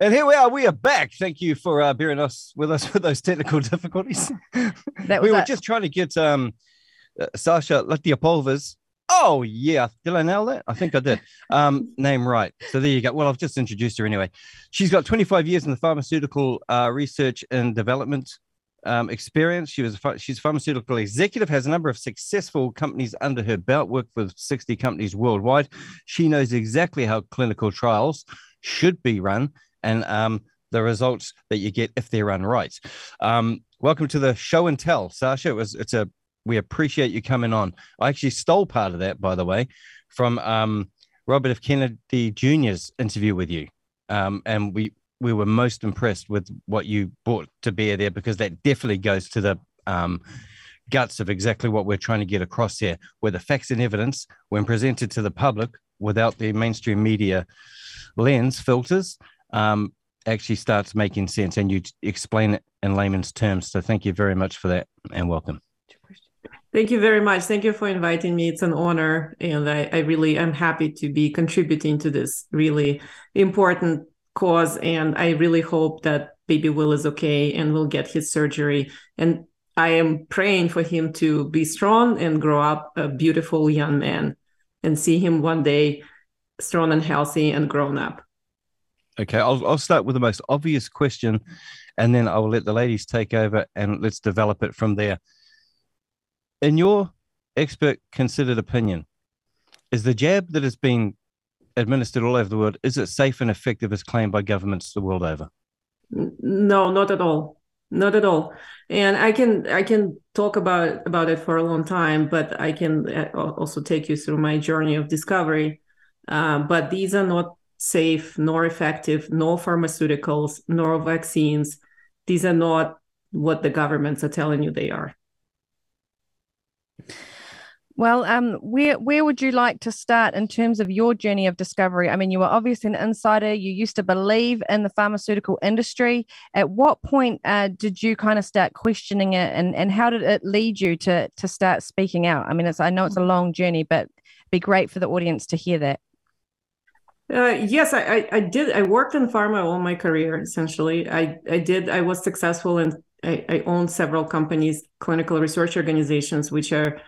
And 0.00 0.14
here 0.14 0.24
we 0.24 0.34
are. 0.34 0.48
We 0.48 0.64
are 0.64 0.72
back. 0.72 1.12
Thank 1.18 1.40
you 1.40 1.56
for 1.56 1.82
uh, 1.82 1.92
bearing 1.92 2.20
us 2.20 2.52
with 2.54 2.70
us 2.70 2.92
with 2.94 3.02
those 3.02 3.20
technical 3.20 3.58
difficulties. 3.74 4.30
We 4.54 5.32
were 5.32 5.42
just 5.44 5.64
trying 5.64 5.82
to 5.82 5.88
get 5.88 6.16
um, 6.16 6.54
uh, 7.20 7.26
Sasha 7.34 7.82
Latiopolva's. 7.82 8.76
Oh 9.08 9.42
yeah, 9.42 9.88
did 10.04 10.14
I 10.14 10.22
nail 10.22 10.44
that? 10.46 10.62
I 10.68 10.74
think 10.74 10.94
I 10.94 11.00
did. 11.00 11.20
Um, 11.50 11.94
name 11.98 12.28
right. 12.28 12.52
So 12.70 12.78
there 12.78 12.90
you 12.90 13.00
go. 13.00 13.12
Well, 13.12 13.26
I've 13.26 13.38
just 13.38 13.58
introduced 13.58 13.98
her 13.98 14.06
anyway. 14.06 14.30
She's 14.70 14.90
got 14.90 15.04
25 15.04 15.48
years 15.48 15.64
in 15.64 15.72
the 15.72 15.76
pharmaceutical 15.76 16.62
uh, 16.68 16.90
research 16.92 17.44
and 17.50 17.74
development 17.74 18.30
um, 18.86 19.10
experience. 19.10 19.70
She 19.70 19.82
was 19.82 19.96
a 19.96 19.98
ph- 19.98 20.20
she's 20.20 20.38
a 20.38 20.42
pharmaceutical 20.42 20.98
executive, 20.98 21.48
has 21.48 21.66
a 21.66 21.70
number 21.70 21.88
of 21.88 21.98
successful 21.98 22.70
companies 22.70 23.16
under 23.20 23.42
her 23.42 23.56
belt, 23.56 23.88
worked 23.88 24.14
with 24.14 24.32
60 24.36 24.76
companies 24.76 25.16
worldwide. 25.16 25.70
She 26.04 26.28
knows 26.28 26.52
exactly 26.52 27.04
how 27.04 27.22
clinical 27.22 27.72
trials 27.72 28.24
should 28.60 29.02
be 29.02 29.18
run 29.18 29.52
and 29.82 30.04
um, 30.04 30.42
the 30.70 30.82
results 30.82 31.32
that 31.50 31.58
you 31.58 31.70
get 31.70 31.92
if 31.96 32.10
they're 32.10 32.26
run 32.26 32.44
right. 32.44 32.74
Um, 33.20 33.62
welcome 33.80 34.08
to 34.08 34.18
the 34.18 34.34
show 34.34 34.66
and 34.66 34.78
tell, 34.78 35.10
Sasha. 35.10 35.50
It 35.50 35.52
was 35.52 35.74
it's 35.74 35.94
a 35.94 36.08
we 36.44 36.56
appreciate 36.56 37.10
you 37.10 37.20
coming 37.20 37.52
on. 37.52 37.74
I 38.00 38.08
actually 38.08 38.30
stole 38.30 38.66
part 38.66 38.92
of 38.92 39.00
that, 39.00 39.20
by 39.20 39.34
the 39.34 39.44
way, 39.44 39.68
from 40.08 40.38
um, 40.38 40.90
Robert 41.26 41.50
F. 41.50 41.60
Kennedy 41.60 42.30
Jr.'s 42.30 42.92
interview 42.98 43.34
with 43.34 43.50
you, 43.50 43.68
um, 44.08 44.42
and 44.46 44.74
we 44.74 44.92
we 45.20 45.32
were 45.32 45.46
most 45.46 45.84
impressed 45.84 46.30
with 46.30 46.48
what 46.66 46.86
you 46.86 47.12
brought 47.24 47.48
to 47.62 47.72
bear 47.72 47.96
there 47.96 48.10
because 48.10 48.36
that 48.38 48.62
definitely 48.62 48.98
goes 48.98 49.28
to 49.30 49.40
the 49.40 49.58
um, 49.86 50.20
guts 50.90 51.20
of 51.20 51.28
exactly 51.28 51.68
what 51.68 51.86
we're 51.86 51.96
trying 51.96 52.20
to 52.20 52.26
get 52.26 52.42
across 52.42 52.78
here, 52.78 52.98
where 53.20 53.32
the 53.32 53.40
facts 53.40 53.70
and 53.70 53.82
evidence, 53.82 54.26
when 54.48 54.64
presented 54.64 55.10
to 55.10 55.22
the 55.22 55.30
public 55.30 55.70
without 55.98 56.38
the 56.38 56.52
mainstream 56.52 57.02
media 57.02 57.46
lens 58.16 58.60
filters, 58.60 59.18
um, 59.52 59.92
actually 60.26 60.56
starts 60.56 60.94
making 60.94 61.28
sense 61.28 61.56
and 61.56 61.70
you 61.70 61.80
explain 62.02 62.54
it 62.54 62.64
in 62.82 62.94
layman's 62.94 63.32
terms. 63.32 63.70
So 63.70 63.80
thank 63.80 64.04
you 64.04 64.12
very 64.12 64.34
much 64.34 64.58
for 64.58 64.68
that 64.68 64.86
and 65.12 65.28
welcome. 65.28 65.60
Thank 66.70 66.90
you 66.90 67.00
very 67.00 67.20
much. 67.20 67.44
Thank 67.44 67.64
you 67.64 67.72
for 67.72 67.88
inviting 67.88 68.36
me. 68.36 68.50
It's 68.50 68.60
an 68.60 68.74
honor, 68.74 69.34
and 69.40 69.68
I, 69.68 69.88
I 69.90 69.98
really 70.00 70.36
am 70.36 70.52
happy 70.52 70.92
to 70.92 71.10
be 71.10 71.30
contributing 71.30 71.96
to 72.00 72.10
this 72.10 72.46
really 72.52 73.00
important 73.34 74.06
cause. 74.34 74.76
And 74.76 75.16
I 75.16 75.30
really 75.30 75.62
hope 75.62 76.02
that 76.02 76.32
baby 76.46 76.68
Will 76.68 76.92
is 76.92 77.06
okay 77.06 77.54
and 77.54 77.72
will 77.72 77.86
get 77.86 78.06
his 78.06 78.30
surgery. 78.30 78.90
And 79.16 79.44
I 79.78 79.88
am 79.88 80.26
praying 80.26 80.68
for 80.68 80.82
him 80.82 81.14
to 81.14 81.48
be 81.48 81.64
strong 81.64 82.20
and 82.20 82.40
grow 82.40 82.60
up 82.60 82.92
a 82.96 83.08
beautiful 83.08 83.70
young 83.70 84.00
man, 84.00 84.36
and 84.82 84.98
see 84.98 85.18
him 85.18 85.40
one 85.40 85.62
day 85.62 86.02
strong 86.60 86.92
and 86.92 87.02
healthy 87.02 87.50
and 87.50 87.70
grown 87.70 87.96
up. 87.96 88.22
Okay, 89.20 89.38
I'll, 89.38 89.66
I'll 89.66 89.78
start 89.78 90.04
with 90.04 90.14
the 90.14 90.20
most 90.20 90.40
obvious 90.48 90.88
question 90.88 91.40
and 91.96 92.14
then 92.14 92.28
I 92.28 92.38
will 92.38 92.50
let 92.50 92.64
the 92.64 92.72
ladies 92.72 93.04
take 93.04 93.34
over 93.34 93.66
and 93.74 94.00
let's 94.00 94.20
develop 94.20 94.62
it 94.62 94.74
from 94.74 94.94
there. 94.94 95.18
In 96.62 96.78
your 96.78 97.10
expert 97.56 97.98
considered 98.12 98.58
opinion, 98.58 99.06
is 99.90 100.04
the 100.04 100.14
jab 100.14 100.52
that 100.52 100.62
has 100.62 100.76
been 100.76 101.16
administered 101.76 102.22
all 102.22 102.36
over 102.36 102.48
the 102.48 102.58
world, 102.58 102.78
is 102.82 102.96
it 102.96 103.08
safe 103.08 103.40
and 103.40 103.50
effective 103.50 103.92
as 103.92 104.02
claimed 104.02 104.32
by 104.32 104.42
governments 104.42 104.92
the 104.92 105.00
world 105.00 105.22
over? 105.22 105.48
No, 106.10 106.90
not 106.90 107.10
at 107.10 107.20
all. 107.20 107.60
Not 107.90 108.14
at 108.14 108.24
all. 108.24 108.52
And 108.90 109.16
I 109.16 109.32
can 109.32 109.66
I 109.66 109.82
can 109.82 110.18
talk 110.34 110.56
about 110.56 111.06
about 111.06 111.30
it 111.30 111.38
for 111.38 111.56
a 111.56 111.62
long 111.62 111.84
time, 111.84 112.28
but 112.28 112.60
I 112.60 112.72
can 112.72 113.08
uh, 113.08 113.30
also 113.34 113.80
take 113.80 114.10
you 114.10 114.16
through 114.16 114.36
my 114.36 114.58
journey 114.58 114.94
of 114.96 115.08
discovery. 115.08 115.80
Uh, 116.26 116.60
but 116.60 116.90
these 116.90 117.14
are 117.14 117.26
not 117.26 117.56
safe 117.78 118.36
nor 118.38 118.66
effective, 118.66 119.30
no 119.30 119.56
pharmaceuticals, 119.56 120.60
nor 120.68 121.00
vaccines. 121.00 121.78
These 122.26 122.44
are 122.44 122.52
not 122.52 122.98
what 123.30 123.62
the 123.62 123.70
governments 123.70 124.22
are 124.24 124.28
telling 124.28 124.62
you 124.62 124.70
they 124.70 124.90
are. 124.90 125.14
Well, 127.98 128.24
um, 128.24 128.52
where 128.62 128.96
where 128.96 129.24
would 129.24 129.42
you 129.42 129.50
like 129.50 129.80
to 129.80 129.90
start 129.90 130.34
in 130.34 130.46
terms 130.46 130.78
of 130.78 130.88
your 130.88 131.14
journey 131.14 131.48
of 131.48 131.56
discovery? 131.56 132.08
I 132.08 132.14
mean, 132.14 132.30
you 132.30 132.38
were 132.38 132.44
obviously 132.44 132.86
an 132.86 132.94
insider. 132.94 133.52
You 133.52 133.72
used 133.72 133.96
to 133.96 134.04
believe 134.04 134.62
in 134.68 134.84
the 134.84 134.90
pharmaceutical 134.90 135.58
industry. 135.62 136.24
At 136.54 136.70
what 136.70 137.02
point 137.02 137.40
uh, 137.44 137.70
did 137.76 138.00
you 138.00 138.14
kind 138.14 138.38
of 138.38 138.44
start 138.44 138.74
questioning 138.74 139.32
it, 139.32 139.52
and 139.52 139.74
and 139.74 139.90
how 139.90 140.10
did 140.10 140.22
it 140.22 140.44
lead 140.44 140.80
you 140.80 140.96
to 140.98 141.28
to 141.28 141.48
start 141.48 141.82
speaking 141.82 142.24
out? 142.24 142.46
I 142.46 142.54
mean, 142.54 142.68
it's 142.68 142.78
I 142.78 142.90
know 142.90 143.04
it's 143.04 143.16
a 143.16 143.20
long 143.20 143.52
journey, 143.52 143.82
but 143.82 144.08
be 144.52 144.60
great 144.60 144.90
for 144.90 145.00
the 145.00 145.08
audience 145.08 145.44
to 145.46 145.56
hear 145.56 145.80
that. 145.80 145.98
Uh, 147.32 147.48
yes, 147.48 147.92
I, 147.92 148.26
I, 148.32 148.40
did. 148.40 148.72
I 148.72 148.82
worked 148.82 149.14
in 149.14 149.28
pharma 149.28 149.62
all 149.62 149.78
my 149.78 149.94
career, 149.94 150.40
essentially. 150.40 151.08
I, 151.10 151.36
I 151.50 151.58
did. 151.58 151.90
I 151.90 152.00
was 152.00 152.24
successful 152.24 152.78
and 152.78 152.94
I, 153.22 153.44
I 153.48 153.62
owned 153.66 153.90
several 153.90 154.24
companies, 154.24 154.84
clinical 154.98 155.38
research 155.38 155.76
organizations, 155.76 156.50
which 156.50 156.72
are 156.72 157.02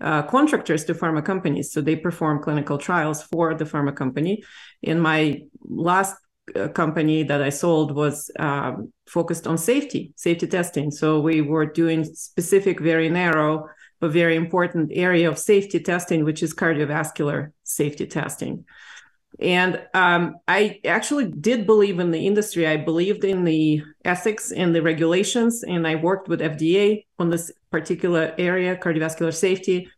uh, 0.00 0.22
contractors 0.22 0.84
to 0.86 0.94
pharma 0.94 1.22
companies. 1.22 1.72
So 1.72 1.82
they 1.82 1.96
perform 1.96 2.42
clinical 2.42 2.78
trials 2.78 3.22
for 3.22 3.54
the 3.54 3.64
pharma 3.64 3.94
company. 3.94 4.42
In 4.82 4.98
my 4.98 5.42
last 5.62 6.16
uh, 6.54 6.68
company 6.68 7.24
that 7.24 7.42
I 7.42 7.50
sold 7.50 7.94
was 7.94 8.30
um, 8.38 8.92
focused 9.06 9.46
on 9.46 9.58
safety, 9.58 10.12
safety 10.16 10.46
testing. 10.46 10.90
So 10.90 11.20
we 11.20 11.42
were 11.42 11.66
doing 11.66 12.04
specific, 12.04 12.80
very 12.80 13.10
narrow, 13.10 13.68
but 14.00 14.12
very 14.12 14.36
important 14.36 14.90
area 14.94 15.28
of 15.28 15.38
safety 15.38 15.80
testing, 15.80 16.24
which 16.24 16.42
is 16.42 16.54
cardiovascular 16.54 17.52
safety 17.64 18.06
testing. 18.06 18.64
And 19.38 19.82
um, 19.92 20.36
I 20.48 20.80
actually 20.84 21.26
did 21.30 21.66
believe 21.66 21.98
in 21.98 22.10
the 22.10 22.26
industry. 22.26 22.66
I 22.66 22.78
believed 22.78 23.22
in 23.22 23.44
the 23.44 23.82
ethics 24.04 24.50
and 24.50 24.74
the 24.74 24.82
regulations, 24.82 25.62
and 25.62 25.86
I 25.86 25.96
worked 25.96 26.28
with 26.28 26.40
FDA 26.40 27.04
on 27.18 27.28
this 27.28 27.52
particular 27.70 28.34
area, 28.38 28.76
cardiovascular 28.76 29.34
safety. 29.34 29.88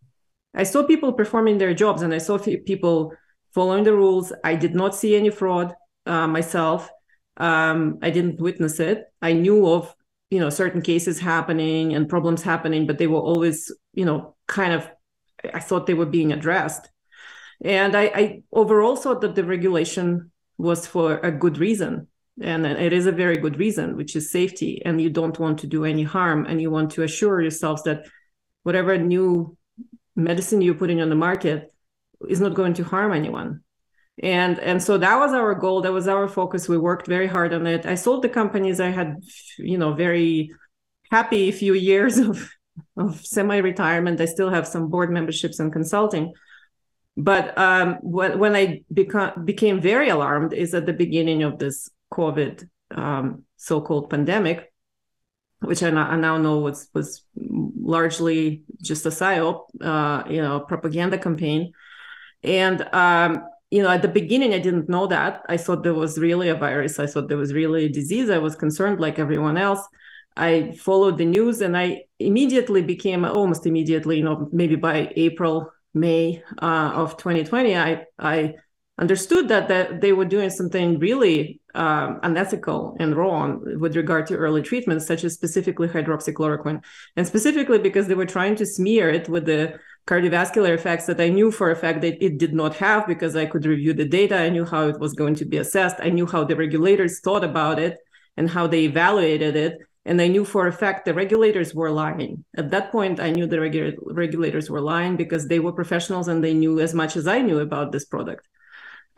I 0.54 0.64
saw 0.64 0.82
people 0.82 1.12
performing 1.12 1.58
their 1.58 1.72
jobs, 1.72 2.02
and 2.02 2.12
I 2.12 2.18
saw 2.18 2.38
people 2.38 3.12
following 3.54 3.84
the 3.84 3.92
rules. 3.92 4.32
I 4.42 4.56
did 4.56 4.74
not 4.74 4.96
see 4.96 5.14
any 5.14 5.30
fraud 5.30 5.72
uh, 6.06 6.26
myself. 6.26 6.90
Um, 7.36 7.98
I 8.02 8.10
didn't 8.10 8.40
witness 8.40 8.80
it. 8.80 9.04
I 9.22 9.34
knew 9.34 9.68
of 9.68 9.94
you 10.30 10.40
know 10.40 10.50
certain 10.50 10.82
cases 10.82 11.20
happening 11.20 11.94
and 11.94 12.08
problems 12.08 12.42
happening, 12.42 12.88
but 12.88 12.98
they 12.98 13.06
were 13.06 13.20
always 13.20 13.72
you 13.94 14.04
know 14.04 14.34
kind 14.48 14.72
of. 14.72 14.90
I 15.54 15.60
thought 15.60 15.86
they 15.86 15.94
were 15.94 16.06
being 16.06 16.32
addressed. 16.32 16.88
And 17.64 17.96
I, 17.96 18.04
I 18.14 18.42
overall 18.52 18.96
thought 18.96 19.20
that 19.22 19.34
the 19.34 19.44
regulation 19.44 20.30
was 20.58 20.86
for 20.86 21.18
a 21.18 21.32
good 21.32 21.58
reason. 21.58 22.08
And 22.40 22.66
it 22.66 22.92
is 22.92 23.06
a 23.06 23.12
very 23.12 23.36
good 23.36 23.58
reason, 23.58 23.96
which 23.96 24.14
is 24.14 24.30
safety. 24.30 24.80
And 24.84 25.00
you 25.00 25.10
don't 25.10 25.38
want 25.38 25.58
to 25.60 25.66
do 25.66 25.84
any 25.84 26.04
harm. 26.04 26.46
And 26.46 26.60
you 26.60 26.70
want 26.70 26.92
to 26.92 27.02
assure 27.02 27.40
yourselves 27.40 27.82
that 27.82 28.06
whatever 28.62 28.96
new 28.96 29.56
medicine 30.14 30.62
you're 30.62 30.74
putting 30.74 31.00
on 31.00 31.08
the 31.08 31.14
market 31.16 31.72
is 32.28 32.40
not 32.40 32.54
going 32.54 32.74
to 32.74 32.84
harm 32.84 33.12
anyone. 33.12 33.62
And 34.20 34.58
and 34.58 34.82
so 34.82 34.98
that 34.98 35.16
was 35.16 35.32
our 35.32 35.54
goal. 35.54 35.82
That 35.82 35.92
was 35.92 36.08
our 36.08 36.28
focus. 36.28 36.68
We 36.68 36.76
worked 36.76 37.06
very 37.06 37.28
hard 37.28 37.52
on 37.54 37.66
it. 37.66 37.86
I 37.86 37.94
sold 37.94 38.22
the 38.22 38.28
companies. 38.28 38.80
I 38.80 38.88
had, 38.88 39.22
you 39.58 39.78
know, 39.78 39.94
very 39.94 40.50
happy 41.10 41.52
few 41.52 41.74
years 41.74 42.18
of 42.28 42.50
of 42.96 43.24
semi-retirement. 43.24 44.20
I 44.20 44.24
still 44.26 44.50
have 44.50 44.66
some 44.66 44.88
board 44.88 45.10
memberships 45.10 45.60
and 45.60 45.72
consulting 45.72 46.32
but 47.18 47.58
um, 47.58 47.98
when, 48.00 48.38
when 48.38 48.54
I 48.54 48.82
beca- 48.94 49.44
became 49.44 49.80
very 49.80 50.08
alarmed 50.08 50.52
is 50.52 50.72
at 50.72 50.86
the 50.86 50.92
beginning 50.92 51.42
of 51.42 51.58
this 51.58 51.90
COVID 52.12 52.68
um, 52.92 53.42
so-called 53.56 54.08
pandemic, 54.08 54.72
which 55.58 55.82
I, 55.82 55.90
now- 55.90 56.08
I 56.08 56.16
now 56.16 56.38
know 56.38 56.58
was 56.58 56.88
was 56.94 57.24
largely 57.36 58.62
just 58.80 59.04
a 59.04 59.08
psyop, 59.08 59.64
uh, 59.80 60.22
you 60.30 60.40
know, 60.40 60.60
propaganda 60.60 61.18
campaign. 61.18 61.72
And 62.44 62.82
um, 62.94 63.44
you 63.68 63.82
know, 63.82 63.90
at 63.90 64.02
the 64.02 64.08
beginning, 64.08 64.54
I 64.54 64.60
didn't 64.60 64.88
know 64.88 65.08
that. 65.08 65.42
I 65.48 65.56
thought 65.56 65.82
there 65.82 65.94
was 65.94 66.18
really 66.18 66.50
a 66.50 66.54
virus. 66.54 67.00
I 67.00 67.06
thought 67.08 67.28
there 67.28 67.36
was 67.36 67.52
really 67.52 67.86
a 67.86 67.88
disease. 67.88 68.30
I 68.30 68.38
was 68.38 68.54
concerned 68.54 69.00
like 69.00 69.18
everyone 69.18 69.58
else. 69.58 69.80
I 70.36 70.70
followed 70.78 71.18
the 71.18 71.24
news, 71.24 71.62
and 71.62 71.76
I 71.76 72.04
immediately 72.20 72.80
became 72.80 73.24
almost 73.24 73.66
immediately, 73.66 74.18
you 74.18 74.22
know, 74.24 74.48
maybe 74.52 74.76
by 74.76 75.12
April 75.16 75.72
May 75.94 76.42
uh, 76.60 76.92
of 76.94 77.16
2020, 77.16 77.76
I 77.76 78.04
I 78.18 78.54
understood 78.98 79.48
that 79.48 79.68
that 79.68 80.00
they 80.00 80.12
were 80.12 80.24
doing 80.24 80.50
something 80.50 80.98
really 80.98 81.60
um, 81.74 82.18
unethical 82.22 82.96
and 82.98 83.16
wrong 83.16 83.62
with 83.80 83.96
regard 83.96 84.26
to 84.26 84.36
early 84.36 84.62
treatments, 84.62 85.06
such 85.06 85.24
as 85.24 85.34
specifically 85.34 85.88
hydroxychloroquine, 85.88 86.82
and 87.16 87.26
specifically 87.26 87.78
because 87.78 88.08
they 88.08 88.14
were 88.14 88.26
trying 88.26 88.56
to 88.56 88.66
smear 88.66 89.08
it 89.08 89.28
with 89.28 89.46
the 89.46 89.78
cardiovascular 90.08 90.70
effects 90.70 91.06
that 91.06 91.20
I 91.20 91.28
knew 91.28 91.50
for 91.50 91.70
a 91.70 91.76
fact 91.76 92.00
that 92.00 92.22
it 92.24 92.38
did 92.38 92.54
not 92.54 92.74
have 92.76 93.06
because 93.06 93.36
I 93.36 93.46
could 93.46 93.66
review 93.66 93.92
the 93.92 94.06
data. 94.06 94.36
I 94.38 94.48
knew 94.48 94.64
how 94.64 94.88
it 94.88 94.98
was 94.98 95.12
going 95.12 95.34
to 95.36 95.44
be 95.44 95.58
assessed. 95.58 95.96
I 96.00 96.08
knew 96.08 96.26
how 96.26 96.44
the 96.44 96.56
regulators 96.56 97.20
thought 97.20 97.44
about 97.44 97.78
it 97.78 97.98
and 98.36 98.48
how 98.48 98.66
they 98.66 98.84
evaluated 98.84 99.54
it. 99.54 99.78
And 100.08 100.22
I 100.22 100.28
knew 100.28 100.44
for 100.44 100.66
a 100.66 100.72
fact 100.72 101.04
the 101.04 101.12
regulators 101.12 101.74
were 101.74 101.90
lying. 101.90 102.42
At 102.56 102.70
that 102.70 102.90
point, 102.90 103.20
I 103.20 103.30
knew 103.30 103.46
the 103.46 103.58
regu- 103.58 103.98
regulators 104.24 104.70
were 104.70 104.80
lying 104.80 105.16
because 105.16 105.46
they 105.46 105.60
were 105.60 105.72
professionals 105.72 106.28
and 106.28 106.42
they 106.42 106.54
knew 106.54 106.80
as 106.80 106.94
much 106.94 107.14
as 107.14 107.26
I 107.26 107.42
knew 107.42 107.58
about 107.60 107.92
this 107.92 108.06
product. 108.06 108.48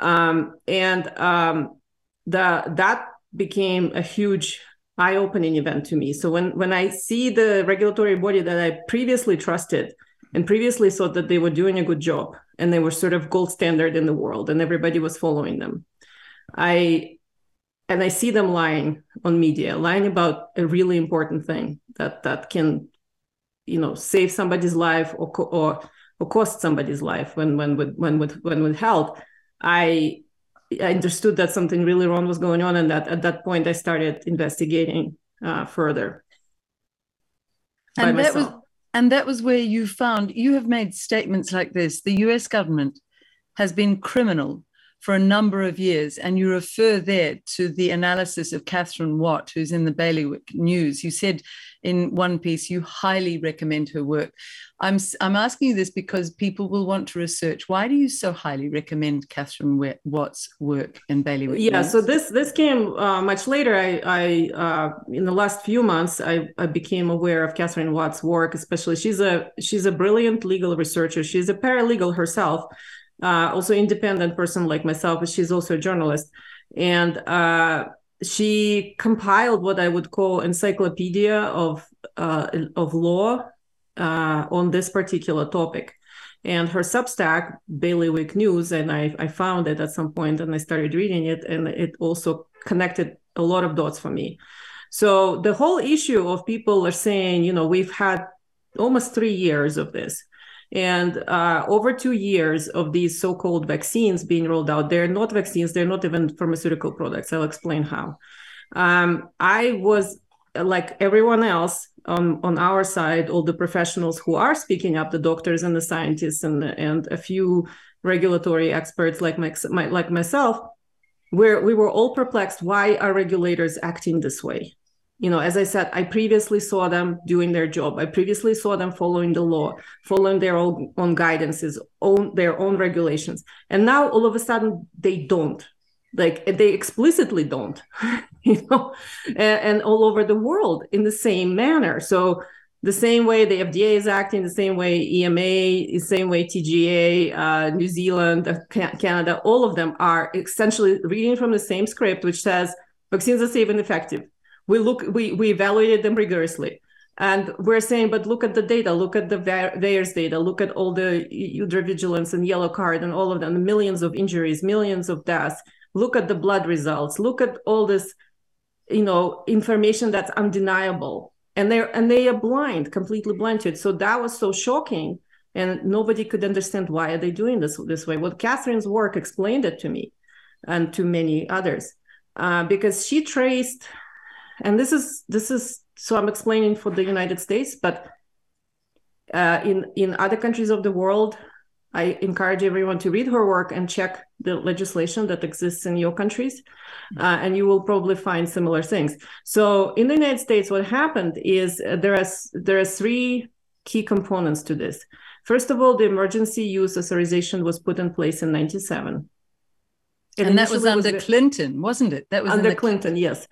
Um, 0.00 0.56
and 0.66 1.06
um, 1.16 1.78
the 2.26 2.64
that 2.76 3.06
became 3.34 3.92
a 3.94 4.02
huge 4.02 4.60
eye-opening 4.98 5.54
event 5.56 5.87
to 5.87 5.96
me. 5.96 6.12
So 6.12 6.28
when 6.31 6.56
when 6.58 6.72
I 6.72 6.88
see 6.88 7.31
the 7.31 7.64
regulatory 7.66 8.16
body 8.16 8.40
that 8.42 8.58
I 8.58 8.81
previously 8.88 9.37
trusted 9.37 9.94
and 10.34 10.44
previously 10.44 10.90
thought 10.90 11.14
that 11.14 11.28
they 11.28 11.38
were 11.38 11.50
doing 11.50 11.78
a 11.78 11.84
good 11.84 12.00
job 12.00 12.37
and 12.58 12.72
they 12.72 12.81
were 12.81 12.90
sort 12.90 13.12
of 13.12 13.31
gold 13.31 13.52
standard 13.52 13.94
in 13.94 14.06
the 14.06 14.19
world 14.25 14.50
and 14.50 14.60
everybody 14.60 14.98
was 14.98 15.16
following 15.16 15.60
them, 15.60 15.84
I 16.56 17.19
and 17.90 18.04
I 18.04 18.08
see 18.08 18.31
them 18.31 18.52
lying 18.52 19.02
on 19.25 19.40
media, 19.40 19.76
lying 19.76 20.06
about 20.06 20.50
a 20.56 20.64
really 20.64 20.96
important 20.96 21.44
thing 21.44 21.81
that 21.98 22.22
that 22.22 22.48
can, 22.48 22.88
you 23.66 23.81
know, 23.81 23.96
save 23.96 24.31
somebody's 24.31 24.76
life 24.76 25.12
or 25.19 25.28
or 25.37 25.90
or 26.20 26.28
cost 26.28 26.60
somebody's 26.60 27.02
life 27.02 27.37
when 27.37 27.56
when 27.56 27.76
with 27.76 27.96
when 27.96 28.20
with 28.20 28.40
when 28.42 28.62
withheld. 28.62 29.19
I 29.60 30.22
I 30.81 30.94
understood 30.94 31.37
that 31.38 31.50
something 31.50 31.84
really 31.84 32.06
wrong 32.06 32.28
was 32.28 32.38
going 32.38 32.62
on, 32.62 32.76
and 32.76 32.90
that 32.92 33.08
at 33.08 33.22
that 33.22 33.44
point 33.44 33.66
I 33.66 33.72
started 33.72 34.22
investigating 34.25 35.19
uh, 35.44 35.66
further. 35.66 36.25
And 37.98 38.16
that 38.20 38.37
was 38.37 38.48
and 38.94 39.10
that 39.10 39.26
was 39.26 39.42
where 39.42 39.58
you 39.58 39.88
found 39.88 40.31
you 40.31 40.54
have 40.54 40.69
made 40.69 40.94
statements 40.94 41.52
like 41.52 41.72
this. 41.72 42.02
The 42.02 42.20
U.S. 42.26 42.46
government 42.46 43.00
has 43.56 43.72
been 43.72 44.00
criminal 44.00 44.64
for 45.00 45.14
a 45.14 45.19
number 45.19 45.62
of 45.62 45.79
years, 45.79 46.19
and 46.19 46.38
you 46.38 46.50
refer 46.50 47.00
there 47.00 47.38
to 47.56 47.69
the 47.69 47.91
analysis 47.91 48.52
of 48.52 48.67
Katherine 48.67 49.19
Watt, 49.19 49.50
who's 49.55 49.73
in 49.73 49.85
the 49.87 49.93
Bailiwick 49.93 50.55
News. 50.55 51.02
You 51.02 51.11
said 51.11 51.43
in 51.82 52.14
one 52.14 52.38
piece 52.38 52.69
you 52.69 52.82
highly 52.82 53.38
recommend 53.38 53.88
her 53.88 54.05
work. 54.05 54.32
I'm 54.81 54.99
I'm 55.20 55.37
asking 55.37 55.69
you 55.69 55.75
this 55.75 55.91
because 55.91 56.31
people 56.31 56.69
will 56.69 56.87
want 56.87 57.08
to 57.08 57.19
research. 57.19 57.69
Why 57.69 57.88
do 57.88 57.94
you 57.94 58.08
so 58.08 58.32
highly 58.32 58.69
recommend 58.69 59.29
Katherine 59.29 59.79
Watt's 60.05 60.49
work 60.58 61.00
in 61.08 61.23
Bailiwick? 61.23 61.61
Yeah, 61.61 61.81
News? 61.81 61.93
so 61.93 62.00
this 62.02 62.29
this 62.29 62.52
came 62.52 62.94
uh, 62.94 63.23
much 63.23 63.47
later. 63.47 63.75
I, 63.75 64.00
I 64.05 64.50
uh, 64.55 64.91
in 65.08 65.25
the 65.25 65.32
last 65.32 65.64
few 65.64 65.82
months 65.82 66.20
I, 66.20 66.49
I 66.58 66.67
became 66.67 67.11
aware 67.11 67.44
of 67.44 67.55
Katherine 67.55 67.93
Watt's 67.93 68.23
work. 68.23 68.55
Especially, 68.55 68.97
she's 68.97 69.20
a 69.20 69.50
she's 69.61 69.87
a 69.87 69.93
brilliant 69.93 70.44
legal 70.44 70.76
researcher. 70.76 71.25
She's 71.25 71.49
a 71.49 71.55
paralegal 71.55 72.14
herself 72.14 72.64
uh, 73.22 73.50
also 73.52 73.75
independent 73.75 74.37
person 74.37 74.67
like 74.67 74.84
myself, 74.84 75.20
but 75.20 75.28
she's 75.28 75.52
also 75.52 75.75
a 75.75 75.78
journalist. 75.78 76.31
And 76.76 77.19
uh, 77.19 77.88
she 78.22 78.94
compiled 78.99 79.62
what 79.62 79.81
I 79.81 79.88
would 79.88 80.11
call 80.11 80.40
encyclopedia 80.40 81.37
of 81.38 81.87
uh, 82.17 82.49
of 82.76 82.94
law 82.94 83.44
uh, 83.96 84.46
on 84.50 84.70
this 84.70 84.90
particular 84.90 85.46
topic. 85.49 85.94
And 86.43 86.69
her 86.70 86.81
Substack, 86.81 87.58
Bailiwick 87.78 88.34
News, 88.34 88.72
and 88.72 88.90
I, 88.90 89.14
I 89.19 89.28
found 89.28 89.69
it 89.69 89.78
at 89.78 89.90
some 89.90 90.12
point 90.12 90.40
and 90.40 90.55
I 90.55 90.58
started 90.58 90.94
reading 90.94 91.26
it, 91.26 91.44
and 91.44 91.69
it 91.69 91.93
also 92.00 92.46
connected 92.64 93.16
a 93.37 93.43
lot 93.43 93.64
of 93.64 93.75
dots 93.75 93.99
for 93.99 94.11
me. 94.11 94.38
So 94.90 95.40
the 95.40 95.55
whole 95.55 95.78
issue 95.78 96.28
of 96.28 96.46
people 96.46 96.87
are 96.87 96.93
saying, 96.93 97.44
you 97.44 97.52
know, 97.52 97.66
we've 97.66 97.93
had 97.93 98.26
almost 98.78 99.14
three 99.14 99.34
years 99.34 99.76
of 99.76 99.93
this 99.93 100.25
and 100.72 101.17
uh, 101.28 101.64
over 101.69 101.93
two 101.93 102.12
years 102.12 102.69
of 102.69 102.93
these 102.93 103.20
so-called 103.20 103.67
vaccines 103.67 104.25
being 104.25 104.49
rolled 104.49 104.70
out, 104.70 104.88
they're 104.88 105.08
not 105.08 105.32
vaccines, 105.32 105.72
they're 105.72 105.87
not 105.87 106.05
even 106.05 106.37
pharmaceutical 106.37 106.93
products. 106.93 107.32
I'll 107.32 107.43
explain 107.43 107.82
how. 107.82 108.17
Um, 108.76 109.31
I 109.40 109.72
was 109.72 110.20
like 110.55 110.96
everyone 111.00 111.43
else 111.43 111.88
on, 112.06 112.40
on 112.43 112.58
our 112.58 112.84
side, 112.84 113.31
all 113.31 113.43
the 113.43 113.55
professionals 113.55 114.19
who 114.19 114.34
are 114.37 114.55
speaking 114.55 114.96
up, 114.96 115.11
the 115.11 115.19
doctors 115.19 115.62
and 115.62 115.75
the 115.75 115.81
scientists 115.81 116.44
and, 116.44 116.62
and 116.62 117.06
a 117.08 117.16
few 117.16 117.66
regulatory 118.02 118.73
experts 118.73 119.20
like 119.20 119.38
my, 119.38 119.55
my 119.70 119.87
like 119.87 120.11
myself, 120.11 120.58
where 121.31 121.61
we 121.61 121.75
were 121.75 121.90
all 121.90 122.14
perplexed. 122.14 122.62
Why 122.62 122.96
are 122.96 123.12
regulators 123.12 123.78
acting 123.82 124.20
this 124.20 124.43
way? 124.43 124.75
You 125.20 125.31
know 125.31 125.38
as 125.38 125.56
i 125.56 125.62
said 125.62 125.88
i 125.93 126.02
previously 126.02 126.58
saw 126.58 126.88
them 126.88 127.20
doing 127.26 127.52
their 127.52 127.67
job. 127.67 127.99
I 127.99 128.06
previously 128.06 128.55
saw 128.55 128.76
them 128.76 128.93
following 128.93 129.32
the 129.32 129.43
law 129.43 129.76
following 130.02 130.38
their 130.38 130.56
own, 130.56 130.93
own 130.96 131.14
guidances 131.14 131.78
own 132.00 132.34
their 132.34 132.58
own 132.58 132.76
regulations. 132.76 133.44
And 133.69 133.84
now 133.84 134.08
all 134.08 134.26
of 134.26 134.34
a 134.34 134.38
sudden 134.38 134.88
they 134.99 135.19
don't. 135.19 135.67
Like 136.12 136.44
they 136.44 136.72
explicitly 136.72 137.44
don't 137.44 137.81
you 138.43 138.67
know 138.69 138.94
and, 139.28 139.61
and, 139.69 139.82
all 139.82 140.02
over 140.02 140.25
the 140.25 140.34
world 140.34 140.84
in 140.90 141.05
the 141.05 141.12
same 141.12 141.55
manner. 141.55 142.00
So 142.00 142.43
the 142.82 142.93
same 142.93 143.26
way 143.26 143.44
the 143.44 143.61
fda 143.61 143.90
is 144.00 144.08
acting 144.08 144.43
the 144.43 144.56
same 144.62 144.75
way 144.75 145.02
ema 145.02 145.40
the 145.40 145.99
same 145.99 146.31
way 146.31 146.44
tga 146.44 147.37
uh, 147.37 147.70
new 147.70 147.87
zealand 147.87 148.49
uh, 148.49 148.58
canada 148.99 149.38
all 149.44 149.64
of 149.64 149.76
them 149.76 149.94
are 150.00 150.31
essentially 150.34 150.99
reading 151.05 151.37
from 151.37 151.52
the 151.52 151.58
same 151.58 151.87
script 151.87 152.25
which 152.25 152.40
says 152.40 152.75
vaccines 153.11 153.43
are 153.43 153.49
safe 153.49 153.69
and 153.69 153.78
effective 153.78 154.23
we 154.66 154.78
look 154.78 155.02
we 155.02 155.32
we 155.32 155.50
evaluated 155.50 156.02
them 156.02 156.14
rigorously. 156.14 156.80
And 157.18 157.52
we're 157.58 157.80
saying 157.80 158.10
but 158.10 158.26
look 158.26 158.44
at 158.44 158.54
the 158.54 158.62
data 158.62 158.92
look 158.92 159.14
at 159.14 159.28
the 159.28 159.36
VAERS 159.36 160.14
data 160.14 160.38
look 160.38 160.60
at 160.60 160.70
all 160.70 160.92
the 160.94 161.26
vigilance 161.30 162.32
and 162.32 162.46
yellow 162.46 162.68
card 162.68 163.02
and 163.02 163.12
all 163.12 163.30
of 163.30 163.40
them 163.40 163.62
millions 163.64 164.02
of 164.02 164.14
injuries 164.14 164.62
millions 164.62 165.08
of 165.08 165.24
deaths. 165.24 165.60
Look 165.92 166.16
at 166.16 166.28
the 166.28 166.34
blood 166.34 166.66
results 166.66 167.18
look 167.18 167.40
at 167.40 167.58
all 167.66 167.86
this 167.86 168.14
you 168.90 169.02
know 169.02 169.44
information 169.46 170.10
that's 170.10 170.30
undeniable. 170.30 171.32
And 171.56 171.70
they're 171.70 171.94
and 171.94 172.10
they 172.10 172.28
are 172.28 172.38
blind 172.38 172.92
completely 172.92 173.36
blind 173.36 173.60
to 173.60 173.70
it. 173.70 173.78
So 173.78 173.92
that 173.92 174.22
was 174.22 174.38
so 174.38 174.52
shocking 174.52 175.18
and 175.54 175.84
nobody 175.84 176.24
could 176.24 176.44
understand 176.44 176.88
why 176.88 177.10
are 177.10 177.18
they 177.18 177.32
doing 177.32 177.60
this 177.60 177.78
this 177.86 178.06
way. 178.06 178.16
Well 178.16 178.32
katherine's 178.32 178.88
work 178.88 179.16
explained 179.16 179.64
it 179.64 179.80
to 179.80 179.88
me 179.88 180.12
and 180.66 180.92
to 180.94 181.04
many 181.04 181.48
others 181.48 181.92
uh, 182.36 182.64
because 182.64 183.06
she 183.06 183.24
traced 183.24 183.86
and 184.60 184.78
this 184.78 184.92
is 184.92 185.24
this 185.28 185.50
is 185.50 185.80
so 185.96 186.16
i'm 186.16 186.28
explaining 186.28 186.74
for 186.74 186.90
the 186.90 187.04
united 187.04 187.38
states 187.38 187.76
but 187.76 188.08
uh, 189.34 189.60
in 189.64 189.86
in 189.96 190.16
other 190.18 190.36
countries 190.36 190.70
of 190.70 190.82
the 190.82 190.92
world 190.92 191.36
i 191.92 192.18
encourage 192.22 192.62
everyone 192.62 192.98
to 192.98 193.10
read 193.10 193.26
her 193.26 193.46
work 193.46 193.72
and 193.72 193.88
check 193.88 194.24
the 194.40 194.54
legislation 194.56 195.26
that 195.26 195.44
exists 195.44 195.86
in 195.86 195.96
your 195.96 196.12
countries 196.12 196.62
uh, 197.18 197.38
and 197.42 197.56
you 197.56 197.66
will 197.66 197.80
probably 197.80 198.14
find 198.14 198.48
similar 198.48 198.82
things. 198.82 199.16
So 199.44 199.94
in 199.94 200.08
the 200.08 200.14
united 200.14 200.40
states 200.40 200.70
what 200.70 200.84
happened 200.84 201.38
is 201.44 201.80
uh, 201.80 201.96
there 201.96 202.14
are 202.14 202.26
there 202.52 202.78
are 202.78 202.85
three 202.85 203.49
key 203.85 204.02
components 204.02 204.62
to 204.64 204.75
this. 204.75 205.04
First 205.44 205.70
of 205.70 205.80
all 205.80 205.96
the 205.96 206.04
emergency 206.04 206.64
use 206.64 206.96
authorization 206.96 207.64
was 207.64 207.78
put 207.78 207.99
in 207.99 208.12
place 208.12 208.42
in 208.42 208.52
97 208.52 209.28
and 210.49 210.59
that 210.59 210.70
was 210.70 210.87
under 210.87 211.12
was, 211.12 211.25
Clinton, 211.25 211.80
wasn't 211.80 212.12
it? 212.12 212.26
That 212.30 212.42
was 212.42 212.52
under 212.52 212.75
Clinton, 212.75 213.16
yes. 213.16 213.47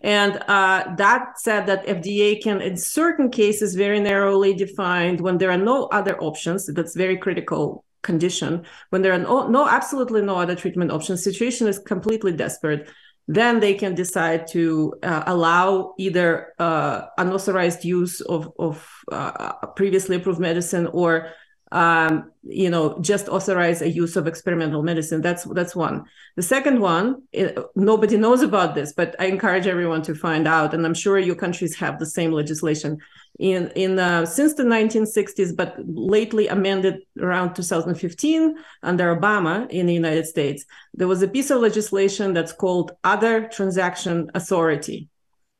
And 0.00 0.36
uh, 0.48 0.94
that 0.96 1.38
said 1.38 1.66
that 1.66 1.86
FDA 1.86 2.42
can, 2.42 2.60
in 2.60 2.76
certain 2.76 3.30
cases, 3.30 3.74
very 3.74 4.00
narrowly 4.00 4.54
defined 4.54 5.20
when 5.20 5.38
there 5.38 5.50
are 5.50 5.58
no 5.58 5.86
other 5.86 6.18
options. 6.20 6.66
That's 6.66 6.94
very 6.96 7.16
critical 7.16 7.84
condition. 8.02 8.64
When 8.90 9.02
there 9.02 9.12
are 9.12 9.18
no, 9.18 9.48
no 9.48 9.68
absolutely 9.68 10.22
no 10.22 10.36
other 10.36 10.56
treatment 10.56 10.90
options, 10.90 11.22
situation 11.22 11.66
is 11.68 11.78
completely 11.78 12.32
desperate. 12.32 12.88
Then 13.28 13.60
they 13.60 13.74
can 13.74 13.94
decide 13.94 14.48
to 14.48 14.94
uh, 15.02 15.22
allow 15.26 15.94
either 15.98 16.54
uh, 16.58 17.02
unauthorized 17.18 17.84
use 17.84 18.20
of, 18.20 18.52
of 18.58 18.86
uh, 19.10 19.66
previously 19.76 20.16
approved 20.16 20.40
medicine 20.40 20.88
or 20.88 21.30
um, 21.72 22.30
you 22.42 22.68
know 22.68 22.98
just 23.00 23.28
authorize 23.28 23.80
a 23.82 23.88
use 23.88 24.14
of 24.16 24.26
experimental 24.26 24.82
medicine. 24.82 25.22
That's 25.22 25.44
that's 25.44 25.74
one. 25.74 26.04
The 26.36 26.42
second 26.42 26.80
one 26.80 27.22
it, 27.32 27.58
nobody 27.74 28.16
knows 28.16 28.42
about 28.42 28.74
this 28.74 28.92
but 28.92 29.16
i 29.18 29.26
encourage 29.26 29.66
everyone 29.66 30.02
to 30.02 30.14
find 30.14 30.46
out 30.46 30.74
and 30.74 30.84
i'm 30.84 30.94
sure 30.94 31.18
your 31.18 31.34
countries 31.34 31.74
have 31.76 31.98
the 31.98 32.06
same 32.06 32.32
legislation. 32.32 32.98
In 33.38 33.72
in 33.74 33.98
uh, 33.98 34.26
since 34.26 34.54
the 34.54 34.64
1960s 34.64 35.56
but 35.56 35.76
lately 35.86 36.48
amended 36.48 37.00
around 37.18 37.54
2015 37.54 38.56
under 38.82 39.16
obama 39.16 39.68
in 39.70 39.86
the 39.86 39.94
united 39.94 40.26
states 40.26 40.66
there 40.92 41.08
was 41.08 41.22
a 41.22 41.28
piece 41.28 41.50
of 41.50 41.62
legislation 41.62 42.34
that's 42.34 42.52
called 42.52 42.92
other 43.04 43.48
transaction 43.48 44.30
authority 44.34 45.08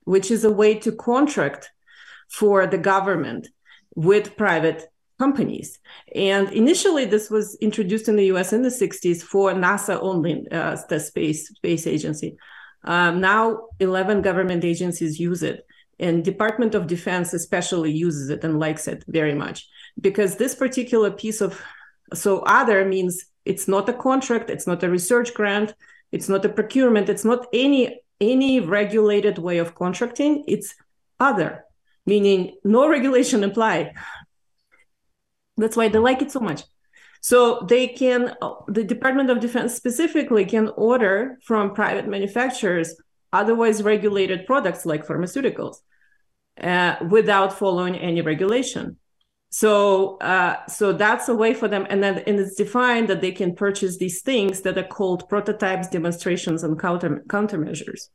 which 0.04 0.30
is 0.30 0.44
a 0.44 0.50
way 0.50 0.74
to 0.74 0.92
contract 0.92 1.70
for 2.28 2.66
the 2.66 2.78
government 2.78 3.48
with 3.94 4.36
private 4.36 4.91
companies. 5.24 5.68
And 6.14 6.46
initially, 6.62 7.04
this 7.14 7.26
was 7.36 7.46
introduced 7.68 8.06
in 8.10 8.16
the 8.16 8.28
US 8.34 8.52
in 8.56 8.62
the 8.68 8.76
60s 8.82 9.20
for 9.32 9.44
NASA 9.64 9.94
only, 10.10 10.32
uh, 10.58 10.76
the 10.90 10.98
space, 11.10 11.40
space 11.60 11.84
agency. 11.94 12.30
Um, 12.94 13.14
now, 13.30 13.42
11 13.78 14.22
government 14.28 14.62
agencies 14.72 15.12
use 15.28 15.42
it. 15.50 15.58
And 16.06 16.24
Department 16.32 16.72
of 16.74 16.88
Defense 16.94 17.28
especially 17.40 17.92
uses 18.06 18.26
it 18.34 18.42
and 18.46 18.58
likes 18.66 18.84
it 18.92 19.00
very 19.18 19.36
much 19.44 19.58
because 20.06 20.32
this 20.34 20.54
particular 20.64 21.10
piece 21.22 21.40
of 21.46 21.50
so 22.24 22.32
other 22.60 22.78
means 22.94 23.12
it's 23.44 23.68
not 23.74 23.88
a 23.88 23.98
contract, 24.08 24.50
it's 24.54 24.66
not 24.70 24.82
a 24.82 24.90
research 24.98 25.30
grant, 25.38 25.70
it's 26.14 26.28
not 26.32 26.44
a 26.44 26.54
procurement, 26.58 27.08
it's 27.12 27.26
not 27.30 27.40
any 27.66 27.80
any 28.34 28.52
regulated 28.78 29.36
way 29.46 29.58
of 29.64 29.74
contracting. 29.82 30.32
It's 30.54 30.68
other, 31.28 31.50
meaning 32.10 32.40
no 32.76 32.82
regulation 32.96 33.40
apply 33.44 33.76
that's 35.62 35.76
why 35.76 35.88
they 35.88 35.98
like 35.98 36.20
it 36.20 36.32
so 36.32 36.40
much. 36.40 36.62
So 37.20 37.64
they 37.68 37.86
can, 37.86 38.34
the 38.66 38.82
Department 38.82 39.30
of 39.30 39.38
Defense 39.38 39.74
specifically 39.74 40.44
can 40.44 40.68
order 40.76 41.38
from 41.44 41.72
private 41.72 42.08
manufacturers 42.08 42.96
otherwise 43.32 43.82
regulated 43.82 44.44
products 44.44 44.84
like 44.84 45.06
pharmaceuticals 45.06 45.76
uh, 46.60 46.96
without 47.08 47.56
following 47.56 47.94
any 47.96 48.22
regulation. 48.22 48.96
So, 49.50 50.16
uh, 50.18 50.66
so 50.66 50.92
that's 50.92 51.28
a 51.28 51.34
way 51.34 51.52
for 51.54 51.68
them, 51.68 51.86
and 51.90 52.02
then 52.02 52.22
and 52.26 52.40
it's 52.40 52.56
defined 52.56 53.08
that 53.08 53.20
they 53.20 53.32
can 53.32 53.54
purchase 53.54 53.98
these 53.98 54.22
things 54.22 54.62
that 54.62 54.78
are 54.78 54.82
called 54.82 55.28
prototypes, 55.28 55.88
demonstrations, 55.88 56.64
and 56.64 56.80
counter 56.80 57.22
countermeasures. 57.26 58.08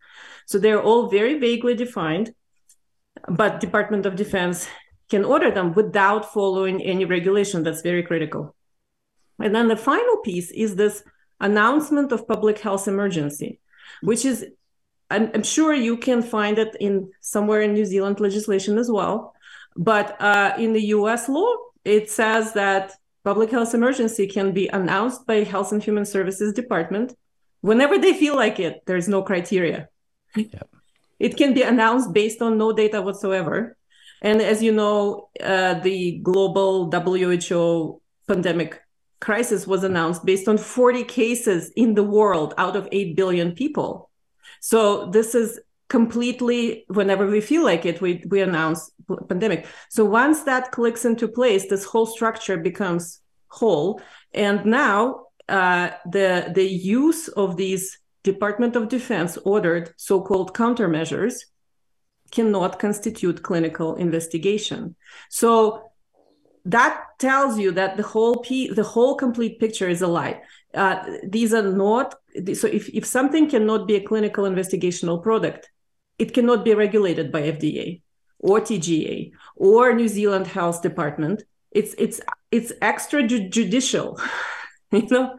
So 0.48 0.58
they're 0.58 0.82
all 0.82 1.10
very 1.10 1.38
vaguely 1.38 1.76
defined, 1.76 2.34
but 3.28 3.60
Department 3.60 4.08
of 4.08 4.16
Defense 4.16 4.68
can 5.10 5.24
order 5.26 5.52
them 5.52 5.74
without 5.74 6.34
following 6.34 6.82
any 6.82 7.06
regulation. 7.06 7.64
That's 7.64 7.82
very 7.82 8.04
critical. 8.04 8.56
And 9.40 9.56
then 9.56 9.68
the 9.68 9.78
final 9.78 10.18
piece 10.18 10.52
is 10.52 10.76
this 10.76 11.04
announcement 11.40 12.12
of 12.12 12.28
public 12.28 12.60
health 12.60 12.88
emergency, 12.88 13.60
which 14.02 14.26
is 14.26 14.46
I'm, 15.10 15.32
I'm 15.34 15.44
sure 15.44 15.74
you 15.74 15.98
can 15.98 16.22
find 16.22 16.58
it 16.58 16.76
in 16.80 17.12
somewhere 17.22 17.62
in 17.62 17.74
New 17.74 17.86
Zealand 17.86 18.20
legislation 18.20 18.78
as 18.78 18.92
well 18.92 19.34
but 19.78 20.20
uh, 20.20 20.56
in 20.58 20.74
the 20.74 20.88
US 20.88 21.30
law, 21.30 21.54
it 21.86 22.10
says 22.10 22.54
that 22.54 22.94
public 23.24 23.52
health 23.52 23.74
emergency 23.74 24.28
can 24.28 24.52
be 24.52 24.68
announced 24.68 25.28
by 25.28 25.44
Health 25.44 25.72
and 25.72 25.82
Human 25.82 26.06
Services 26.06 26.52
Department 26.52 27.16
whenever 27.62 27.98
they 27.98 28.14
feel 28.14 28.36
like 28.36 28.60
it. 28.60 28.82
There's 28.88 29.08
no 29.08 29.22
criteria. 29.22 29.88
Yep. 30.36 30.70
It 31.20 31.38
can 31.38 31.54
be 31.54 31.62
announced 31.62 32.12
based 32.12 32.42
on 32.42 32.58
no 32.58 32.74
data 32.74 33.02
whatsoever. 33.02 33.77
And 34.22 34.42
as 34.42 34.64
you 34.64 34.72
know, 34.72 35.30
uh, 35.42 35.76
the 35.76 36.20
global 36.24 36.90
WHO 36.92 38.02
pandemic 38.28 38.82
crisis 39.20 39.66
was 39.66 39.84
announced 39.84 40.26
based 40.26 40.48
on 40.48 40.58
40 40.58 41.04
cases 41.04 41.72
in 41.76 41.96
the 41.96 42.04
world 42.04 42.54
out 42.58 42.76
of 42.76 42.88
8 42.92 43.16
billion 43.16 43.54
people. 43.54 44.10
So 44.60 45.08
this 45.08 45.36
is 45.36 45.60
completely 45.90 46.86
whenever 46.88 47.28
we 47.28 47.40
feel 47.40 47.64
like 47.64 47.86
it 47.86 48.02
we 48.02 48.22
we 48.28 48.42
announce 48.42 48.92
pandemic 49.30 49.66
so 49.90 50.04
once 50.04 50.44
that 50.44 50.72
clicks 50.72 51.06
into 51.06 51.30
place 51.30 51.70
this 51.70 51.86
whole 51.86 52.06
structure 52.06 52.58
becomes 52.58 53.22
whole 53.48 54.02
and 54.34 54.66
now 54.66 55.24
uh, 55.48 55.90
the 56.12 56.52
the 56.54 56.68
use 56.68 57.30
of 57.30 57.56
these 57.56 58.00
department 58.24 58.76
of 58.76 58.90
defense 58.90 59.38
ordered 59.46 59.94
so-called 59.96 60.54
countermeasures 60.54 61.36
cannot 62.32 62.80
constitute 62.80 63.44
clinical 63.44 63.96
investigation 63.96 64.96
so 65.30 65.84
that 66.66 67.06
tells 67.20 67.58
you 67.58 67.72
that 67.72 67.96
the 67.98 68.04
whole 68.04 68.38
p 68.38 68.70
the 68.70 68.84
whole 68.84 69.16
complete 69.16 69.60
picture 69.60 69.88
is 69.88 70.02
a 70.02 70.08
lie 70.08 70.42
uh, 70.74 71.04
these 71.24 71.54
are 71.54 71.64
not 71.64 72.16
so 72.54 72.68
if, 72.68 72.90
if 72.90 73.06
something 73.06 73.50
cannot 73.50 73.88
be 73.88 73.96
a 73.96 74.02
clinical 74.02 74.44
investigational 74.44 75.22
product 75.22 75.70
it 76.18 76.34
cannot 76.34 76.66
be 76.66 76.74
regulated 76.74 77.32
by 77.32 77.44
FDA 77.44 78.02
or 78.40 78.60
TGA 78.60 79.32
or 79.56 79.94
New 79.94 80.08
Zealand 80.08 80.48
Health 80.48 80.82
Department. 80.82 81.44
It's 81.72 81.94
it's 81.98 82.22
it's 82.52 82.72
extrajudicial, 82.82 84.20
you 84.92 85.08
know. 85.10 85.38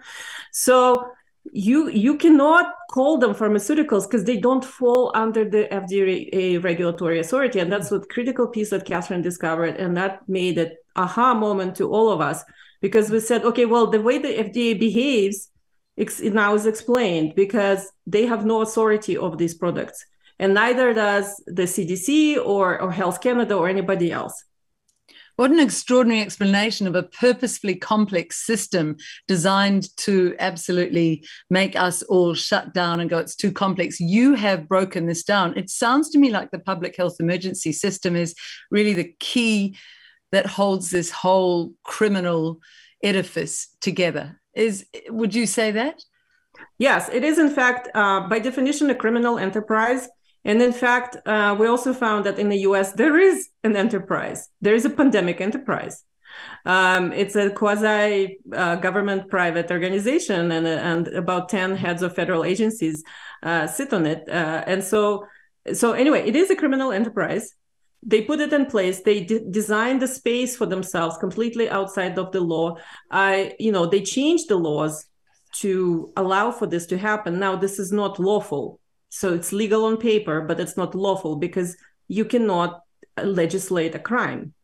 So 0.52 1.10
you 1.52 1.88
you 1.88 2.16
cannot 2.16 2.74
call 2.90 3.18
them 3.18 3.34
pharmaceuticals 3.34 4.04
because 4.04 4.24
they 4.24 4.36
don't 4.36 4.64
fall 4.64 5.12
under 5.14 5.48
the 5.48 5.68
FDA 5.70 6.62
regulatory 6.62 7.20
authority, 7.20 7.58
and 7.60 7.70
that's 7.70 7.90
what 7.90 8.08
critical 8.08 8.46
piece 8.46 8.70
that 8.70 8.84
Katherine 8.84 9.22
discovered, 9.22 9.76
and 9.76 9.96
that 9.96 10.28
made 10.28 10.58
it 10.58 10.76
aha 10.96 11.34
moment 11.34 11.76
to 11.76 11.90
all 11.90 12.10
of 12.10 12.20
us 12.20 12.44
because 12.80 13.10
we 13.10 13.20
said, 13.20 13.44
okay, 13.44 13.64
well, 13.64 13.86
the 13.86 14.00
way 14.00 14.18
the 14.18 14.28
FDA 14.28 14.78
behaves 14.78 15.50
it 15.96 16.32
now 16.32 16.54
is 16.54 16.66
explained 16.66 17.34
because 17.34 17.90
they 18.06 18.24
have 18.26 18.46
no 18.46 18.62
authority 18.62 19.16
of 19.16 19.36
these 19.36 19.54
products 19.54 20.04
and 20.38 20.54
neither 20.54 20.94
does 20.94 21.42
the 21.46 21.64
CDC 21.64 22.36
or, 22.36 22.80
or 22.80 22.92
Health 22.92 23.20
Canada 23.20 23.54
or 23.54 23.68
anybody 23.68 24.12
else. 24.12 24.44
What 25.38 25.52
an 25.52 25.60
extraordinary 25.60 26.20
explanation 26.20 26.88
of 26.88 26.96
a 26.96 27.04
purposefully 27.04 27.76
complex 27.76 28.44
system 28.44 28.96
designed 29.28 29.96
to 29.98 30.34
absolutely 30.40 31.24
make 31.48 31.76
us 31.76 32.02
all 32.02 32.34
shut 32.34 32.74
down 32.74 32.98
and 32.98 33.08
go, 33.08 33.18
it's 33.18 33.36
too 33.36 33.52
complex. 33.52 34.00
You 34.00 34.34
have 34.34 34.66
broken 34.66 35.06
this 35.06 35.22
down. 35.22 35.56
It 35.56 35.70
sounds 35.70 36.10
to 36.10 36.18
me 36.18 36.30
like 36.30 36.50
the 36.50 36.58
public 36.58 36.96
health 36.96 37.18
emergency 37.20 37.70
system 37.70 38.16
is 38.16 38.34
really 38.72 38.94
the 38.94 39.14
key 39.20 39.76
that 40.32 40.46
holds 40.46 40.90
this 40.90 41.12
whole 41.12 41.72
criminal 41.84 42.58
edifice 43.04 43.68
together. 43.80 44.40
Is 44.54 44.86
would 45.08 45.36
you 45.36 45.46
say 45.46 45.70
that? 45.70 46.02
Yes, 46.78 47.08
it 47.12 47.22
is 47.22 47.38
in 47.38 47.50
fact 47.50 47.88
uh, 47.94 48.26
by 48.28 48.40
definition 48.40 48.90
a 48.90 48.94
criminal 48.96 49.38
enterprise 49.38 50.08
and 50.48 50.62
in 50.62 50.72
fact, 50.72 51.18
uh, 51.26 51.54
we 51.58 51.66
also 51.66 51.92
found 51.92 52.24
that 52.24 52.38
in 52.38 52.48
the 52.48 52.60
US, 52.60 52.92
there 52.92 53.18
is 53.18 53.50
an 53.64 53.76
enterprise, 53.76 54.48
there 54.62 54.74
is 54.74 54.86
a 54.86 54.90
pandemic 54.90 55.42
enterprise. 55.42 56.02
Um, 56.64 57.12
it's 57.12 57.36
a 57.36 57.50
quasi 57.50 58.38
uh, 58.54 58.76
government 58.76 59.28
private 59.28 59.70
organization, 59.70 60.50
and, 60.50 60.66
and 60.66 61.08
about 61.08 61.50
10 61.50 61.76
heads 61.76 62.02
of 62.02 62.14
federal 62.14 62.44
agencies 62.44 63.04
uh, 63.42 63.66
sit 63.66 63.92
on 63.92 64.06
it. 64.06 64.26
Uh, 64.26 64.64
and 64.66 64.82
so, 64.82 65.26
so, 65.74 65.92
anyway, 65.92 66.26
it 66.26 66.34
is 66.34 66.50
a 66.50 66.56
criminal 66.56 66.92
enterprise. 66.92 67.52
They 68.02 68.22
put 68.22 68.40
it 68.40 68.52
in 68.54 68.66
place. 68.66 69.02
They 69.02 69.24
de- 69.24 69.50
designed 69.50 70.00
the 70.00 70.08
space 70.08 70.56
for 70.56 70.64
themselves 70.64 71.18
completely 71.18 71.68
outside 71.68 72.18
of 72.18 72.32
the 72.32 72.40
law. 72.40 72.76
I, 73.10 73.54
you 73.58 73.70
know, 73.70 73.84
they 73.84 74.00
changed 74.00 74.48
the 74.48 74.56
laws 74.56 75.04
to 75.56 76.10
allow 76.16 76.52
for 76.52 76.66
this 76.66 76.86
to 76.86 76.96
happen. 76.96 77.38
Now, 77.38 77.54
this 77.54 77.78
is 77.78 77.92
not 77.92 78.18
lawful 78.18 78.80
so 79.08 79.34
it's 79.34 79.52
legal 79.52 79.84
on 79.84 79.96
paper, 79.96 80.40
but 80.40 80.60
it's 80.60 80.76
not 80.76 80.94
lawful 80.94 81.36
because 81.36 81.76
you 82.08 82.24
cannot 82.24 82.82
legislate 83.22 83.94
a 83.94 83.98
crime. 83.98 84.54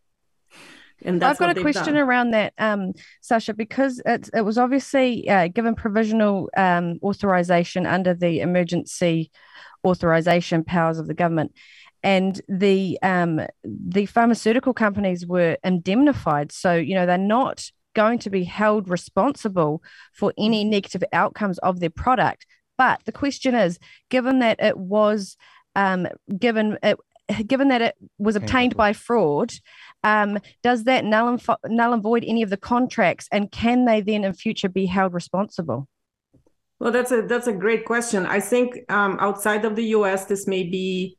And 1.03 1.23
I've 1.23 1.39
got 1.39 1.57
a 1.57 1.61
question 1.61 1.95
done. 1.95 2.03
around 2.03 2.31
that, 2.31 2.55
um, 2.57 2.93
Sasha, 3.21 3.53
because 3.53 4.01
it, 4.07 4.31
it 4.33 4.43
was 4.43 4.57
obviously 4.57 5.29
uh, 5.29 5.49
given 5.49 5.75
provisional 5.75 6.49
um, 6.57 6.99
authorization 7.03 7.85
under 7.85 8.15
the 8.15 8.41
emergency 8.41 9.31
authorization 9.85 10.65
powers 10.65 10.99
of 10.99 11.07
the 11.07 11.15
government, 11.15 11.53
and 12.03 12.41
the 12.49 12.99
um, 13.03 13.41
the 13.65 14.07
pharmaceutical 14.07 14.73
companies 14.73 15.27
were 15.27 15.59
indemnified. 15.63 16.53
So 16.53 16.75
you 16.75 16.95
know 16.95 17.07
they're 17.07 17.19
not 17.19 17.71
going 17.95 18.19
to 18.21 18.31
be 18.31 18.45
held 18.45 18.89
responsible 18.89 19.83
for 20.13 20.33
any 20.39 20.65
negative 20.65 21.05
outcomes 21.13 21.59
of 21.59 21.81
their 21.81 21.91
product. 21.91 22.47
But 22.77 23.01
the 23.05 23.13
question 23.13 23.55
is, 23.55 23.79
given 24.11 24.41
that 24.41 24.61
it 24.61 24.77
was 24.77 25.37
um, 25.77 26.07
given 26.39 26.79
it, 26.83 26.99
given 27.47 27.69
that 27.69 27.83
it 27.83 27.95
was 28.19 28.37
obtained 28.37 28.77
by 28.77 28.93
fraud, 28.93 29.53
um, 30.03 30.39
does 30.63 30.85
that 30.85 31.05
null 31.05 31.29
and, 31.29 31.43
fo- 31.43 31.57
null 31.67 31.93
and 31.93 32.03
void 32.03 32.25
any 32.27 32.43
of 32.43 32.51
the 32.51 32.57
contracts, 32.57 33.29
and 33.33 33.51
can 33.51 33.85
they 33.85 34.01
then 34.01 34.25
in 34.25 34.33
future 34.33 34.69
be 34.69 34.87
held 34.87 35.15
responsible? 35.15 35.89
Well, 36.79 36.93
that's 36.93 37.13
a 37.13 37.23
that's 37.23 37.47
a 37.47 37.53
great 37.53 37.85
question. 37.85 38.27
I 38.27 38.41
think 38.41 38.79
um, 38.91 39.17
outside 39.21 39.65
of 39.65 39.77
the 39.77 39.85
U.S., 39.97 40.27
this 40.27 40.47
may 40.47 40.65
be 40.65 41.17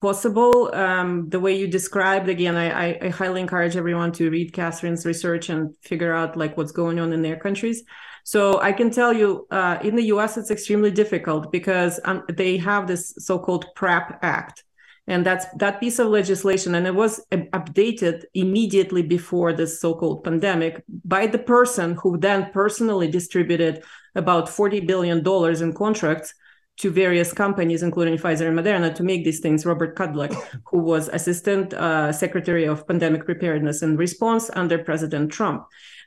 possible. 0.00 0.74
Um, 0.74 1.28
the 1.28 1.40
way 1.40 1.56
you 1.56 1.68
described, 1.68 2.28
again, 2.28 2.56
I, 2.56 2.70
I, 2.70 2.98
I, 3.02 3.08
highly 3.08 3.40
encourage 3.40 3.76
everyone 3.76 4.12
to 4.12 4.30
read 4.30 4.52
Katherine's 4.52 5.06
research 5.06 5.48
and 5.48 5.76
figure 5.82 6.12
out 6.12 6.36
like 6.36 6.56
what's 6.56 6.72
going 6.72 6.98
on 6.98 7.12
in 7.12 7.22
their 7.22 7.36
countries. 7.36 7.82
So 8.26 8.60
I 8.60 8.72
can 8.72 8.90
tell 8.90 9.12
you, 9.12 9.46
uh, 9.52 9.78
in 9.84 9.94
the 9.94 10.06
U.S., 10.14 10.36
it's 10.36 10.50
extremely 10.50 10.90
difficult 10.90 11.52
because 11.52 12.00
um, 12.04 12.24
they 12.28 12.56
have 12.56 12.88
this 12.88 13.14
so-called 13.18 13.66
PREP 13.76 14.18
Act, 14.20 14.64
and 15.06 15.24
that's 15.24 15.46
that 15.58 15.78
piece 15.78 16.00
of 16.00 16.08
legislation, 16.08 16.74
and 16.74 16.88
it 16.88 16.94
was 16.96 17.24
updated 17.30 18.24
immediately 18.34 19.02
before 19.02 19.52
this 19.52 19.80
so-called 19.80 20.24
pandemic 20.24 20.82
by 21.04 21.28
the 21.28 21.38
person 21.38 21.96
who 22.02 22.18
then 22.18 22.50
personally 22.52 23.08
distributed 23.08 23.84
about 24.16 24.48
forty 24.48 24.80
billion 24.80 25.22
dollars 25.22 25.60
in 25.60 25.72
contracts 25.72 26.34
to 26.78 26.90
various 26.90 27.32
companies, 27.32 27.84
including 27.84 28.18
Pfizer 28.18 28.48
and 28.48 28.58
Moderna, 28.58 28.92
to 28.96 29.04
make 29.04 29.24
these 29.24 29.38
things. 29.38 29.64
Robert 29.64 29.96
Kadlec, 29.96 30.34
who 30.66 30.78
was 30.78 31.06
Assistant 31.10 31.74
uh, 31.74 32.10
Secretary 32.10 32.64
of 32.64 32.88
Pandemic 32.88 33.24
Preparedness 33.24 33.82
and 33.82 33.96
Response 33.96 34.50
under 34.52 34.78
President 34.78 35.30
Trump. 35.30 35.64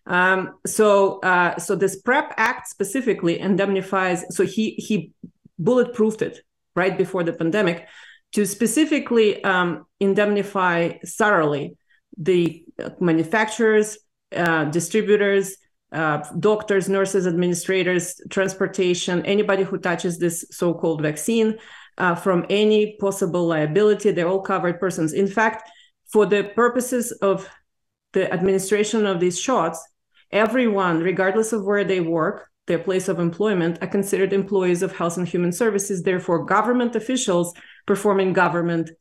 Um, 0.09 0.55
so, 0.65 1.19
uh, 1.19 1.57
so 1.59 1.75
this 1.75 2.01
PREP 2.01 2.33
Act 2.35 2.67
specifically 2.67 3.39
indemnifies. 3.39 4.25
So 4.35 4.43
he 4.43 4.71
he 4.71 5.13
bulletproofed 5.61 6.21
it 6.21 6.41
right 6.75 6.97
before 6.97 7.23
the 7.23 7.33
pandemic 7.33 7.87
to 8.33 8.45
specifically 8.45 9.43
um, 9.43 9.85
indemnify 9.99 10.93
thoroughly 11.05 11.77
the 12.17 12.63
manufacturers, 12.99 13.97
uh, 14.35 14.65
distributors, 14.65 15.55
uh, 15.91 16.23
doctors, 16.39 16.87
nurses, 16.89 17.25
administrators, 17.25 18.19
transportation, 18.29 19.25
anybody 19.25 19.63
who 19.63 19.77
touches 19.77 20.19
this 20.19 20.45
so-called 20.51 21.01
vaccine 21.01 21.57
uh, 21.97 22.15
from 22.15 22.45
any 22.49 22.97
possible 22.99 23.47
liability. 23.47 24.11
They're 24.11 24.27
all 24.27 24.41
covered 24.41 24.79
persons. 24.79 25.13
In 25.13 25.27
fact, 25.27 25.69
for 26.11 26.25
the 26.25 26.51
purposes 26.55 27.11
of 27.11 27.47
the 28.13 28.31
administration 28.31 29.05
of 29.05 29.19
these 29.19 29.39
shots, 29.39 29.83
everyone, 30.31 30.99
regardless 30.99 31.53
of 31.53 31.63
where 31.63 31.83
they 31.83 31.99
work, 31.99 32.49
their 32.67 32.79
place 32.79 33.07
of 33.07 33.19
employment 33.19 33.79
are 33.81 33.87
considered 33.87 34.31
employees 34.31 34.83
of 34.83 34.95
health 34.95 35.17
and 35.17 35.27
human 35.27 35.51
services, 35.51 36.03
therefore, 36.03 36.45
government 36.45 36.95
officials 36.95 37.53
performing 37.87 38.33
government 38.33 38.91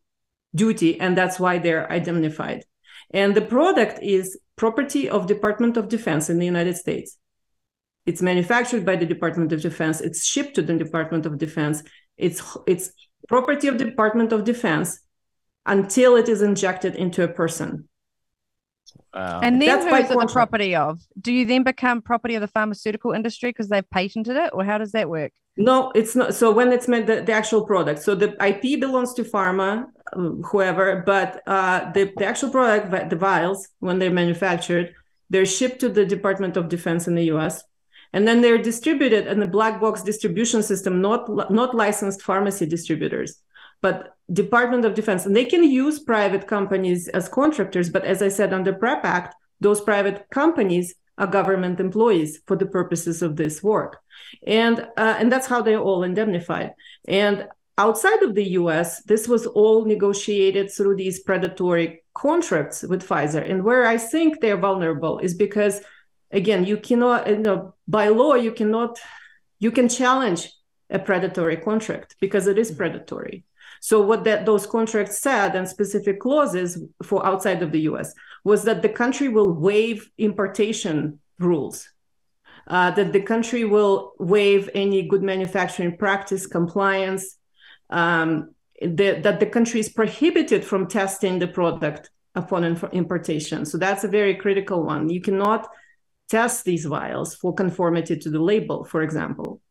duty, 0.55 0.99
and 0.99 1.17
that's 1.17 1.39
why 1.39 1.59
they're 1.59 1.87
indemnified. 1.87 2.65
And 3.11 3.35
the 3.35 3.43
product 3.43 4.01
is 4.03 4.39
property 4.57 5.09
of 5.09 5.27
Department 5.27 5.77
of 5.77 5.89
Defense 5.89 6.31
in 6.31 6.39
the 6.39 6.47
United 6.47 6.77
States. 6.77 7.19
It's 8.07 8.23
manufactured 8.23 8.85
by 8.85 8.97
the 8.97 9.07
Department 9.07 9.53
of 9.53 9.61
Defense. 9.61 10.01
It's 10.01 10.25
shipped 10.25 10.55
to 10.55 10.63
the 10.63 10.77
Department 10.77 11.27
of 11.27 11.39
Defense. 11.39 11.83
It's 12.17 12.43
it's 12.67 12.91
property 13.29 13.69
of 13.69 13.77
Department 13.77 14.33
of 14.33 14.45
Defense 14.45 15.01
until 15.67 16.17
it 16.17 16.29
is 16.29 16.43
injected 16.43 16.95
into 16.97 17.23
a 17.23 17.29
person. 17.29 17.88
Wow. 19.15 19.41
And 19.43 19.61
then 19.61 19.81
who 19.81 19.95
is 19.95 20.11
it 20.11 20.19
the 20.19 20.27
property 20.27 20.75
of? 20.75 21.01
Do 21.21 21.33
you 21.33 21.45
then 21.45 21.63
become 21.63 22.03
property 22.03 22.35
of 22.35 22.41
the 22.41 22.49
pharmaceutical 22.49 23.13
industry 23.13 23.51
because 23.51 23.69
they've 23.69 23.89
patented 23.91 24.37
it, 24.37 24.51
or 24.53 24.65
how 24.65 24.79
does 24.79 24.93
that 24.93 25.09
work? 25.09 25.33
No, 25.57 25.91
it's 25.95 26.15
not. 26.15 26.35
So 26.35 26.53
when 26.53 26.73
it's 26.73 26.87
meant 26.87 27.07
the, 27.07 27.23
the 27.23 27.33
actual 27.33 27.67
product, 27.67 28.03
so 28.03 28.15
the 28.15 28.37
IP 28.45 28.81
belongs 28.81 29.13
to 29.15 29.25
pharma, 29.25 29.87
um, 30.13 30.43
whoever, 30.45 31.03
but 31.05 31.43
uh, 31.47 31.91
the 31.93 32.13
the 32.17 32.25
actual 32.25 32.51
product, 32.51 33.11
the 33.11 33.17
vials, 33.17 33.69
when 33.81 33.99
they're 33.99 34.11
manufactured, 34.11 34.95
they're 35.31 35.47
shipped 35.47 35.81
to 35.81 35.89
the 35.89 36.07
Department 36.07 36.57
of 36.57 36.69
Defense 36.69 37.09
in 37.09 37.17
the 37.17 37.25
U.S. 37.25 37.65
And 38.13 38.27
then 38.27 38.41
they're 38.41 38.63
distributed 38.63 39.27
in 39.27 39.41
the 39.41 39.49
black 39.49 39.81
box 39.81 40.03
distribution 40.03 40.63
system, 40.63 41.03
not 41.03 41.29
not 41.51 41.75
licensed 41.75 42.23
pharmacy 42.23 42.67
distributors 42.67 43.43
but 43.81 44.15
Department 44.33 44.85
of 44.85 44.95
Defense, 44.95 45.25
and 45.25 45.35
they 45.35 45.45
can 45.45 45.65
use 45.65 46.01
private 46.01 46.47
companies 46.47 47.09
as 47.09 47.29
contractors. 47.29 47.89
But 47.89 48.05
as 48.05 48.21
I 48.23 48.29
said, 48.29 48.53
under 48.53 48.73
PREP 48.73 49.05
Act, 49.05 49.35
those 49.61 49.81
private 49.81 50.27
companies 50.31 50.95
are 51.17 51.27
government 51.27 51.81
employees 51.81 52.41
for 52.47 52.57
the 52.57 52.67
purposes 52.67 53.23
of 53.23 53.37
this 53.37 53.63
work, 53.63 54.01
and 54.47 54.81
uh, 54.97 55.17
and 55.19 55.33
that's 55.33 55.47
how 55.47 55.63
they're 55.63 55.81
all 55.81 56.03
indemnified. 56.05 56.73
And 57.07 57.49
outside 57.79 58.23
of 58.23 58.35
the 58.35 58.51
U.S., 58.61 59.03
this 59.05 59.29
was 59.29 59.47
all 59.47 59.85
negotiated 59.85 60.71
through 60.71 60.97
these 60.97 61.21
predatory 61.21 62.03
contracts 62.13 62.83
with 62.83 63.07
Pfizer. 63.07 63.49
And 63.49 63.65
where 63.65 63.87
I 63.87 63.97
think 63.97 64.41
they're 64.41 64.59
vulnerable 64.59 65.21
is 65.21 65.35
because, 65.35 65.81
again, 66.33 66.65
you 66.67 66.77
cannot, 66.77 67.29
you 67.29 67.39
know, 67.39 67.75
by 67.87 68.09
law, 68.09 68.35
you 68.35 68.53
cannot, 68.53 68.99
you 69.61 69.71
can 69.71 69.89
challenge 69.89 70.51
a 70.91 70.99
predatory 70.99 71.57
contract 71.57 72.17
because 72.21 72.49
it 72.49 72.59
is 72.59 72.73
predatory. 72.73 73.45
So 73.81 74.01
what 74.01 74.25
that 74.25 74.47
those 74.47 74.67
contracts 74.67 75.19
said 75.19 75.55
and 75.55 75.69
specific 75.69 76.21
clauses 76.21 76.83
for 77.03 77.25
outside 77.25 77.63
of 77.63 77.73
the 77.73 77.81
US 77.83 78.15
was 78.45 78.65
that 78.65 78.83
the 78.83 78.89
country 78.89 79.29
will 79.29 79.53
waive 79.53 80.11
importation 80.19 81.21
rules. 81.39 81.89
Uh, 82.67 82.91
that 82.91 83.13
the 83.13 83.23
country 83.23 83.65
will 83.65 84.13
waive 84.19 84.69
any 84.75 85.09
good 85.09 85.23
manufacturing 85.23 85.97
practice 85.97 86.47
compliance, 86.47 87.39
um, 87.89 88.55
the, 88.83 89.21
that 89.23 89.41
the 89.41 89.47
country 89.47 89.81
is 89.81 89.89
prohibited 89.89 90.63
from 90.63 90.87
testing 90.87 91.39
the 91.39 91.49
product 91.49 92.11
upon 92.35 92.65
importation. 92.93 93.65
So 93.65 93.79
that's 93.79 94.05
a 94.05 94.09
very 94.09 94.35
critical 94.35 94.85
one. 94.85 95.09
You 95.09 95.23
cannot 95.23 95.67
test 96.29 96.67
these 96.67 96.85
vials 96.85 97.35
for 97.35 97.55
conformity 97.55 98.19
to 98.19 98.29
the 98.31 98.39
label, 98.39 98.85
for 98.85 99.03
example 99.03 99.63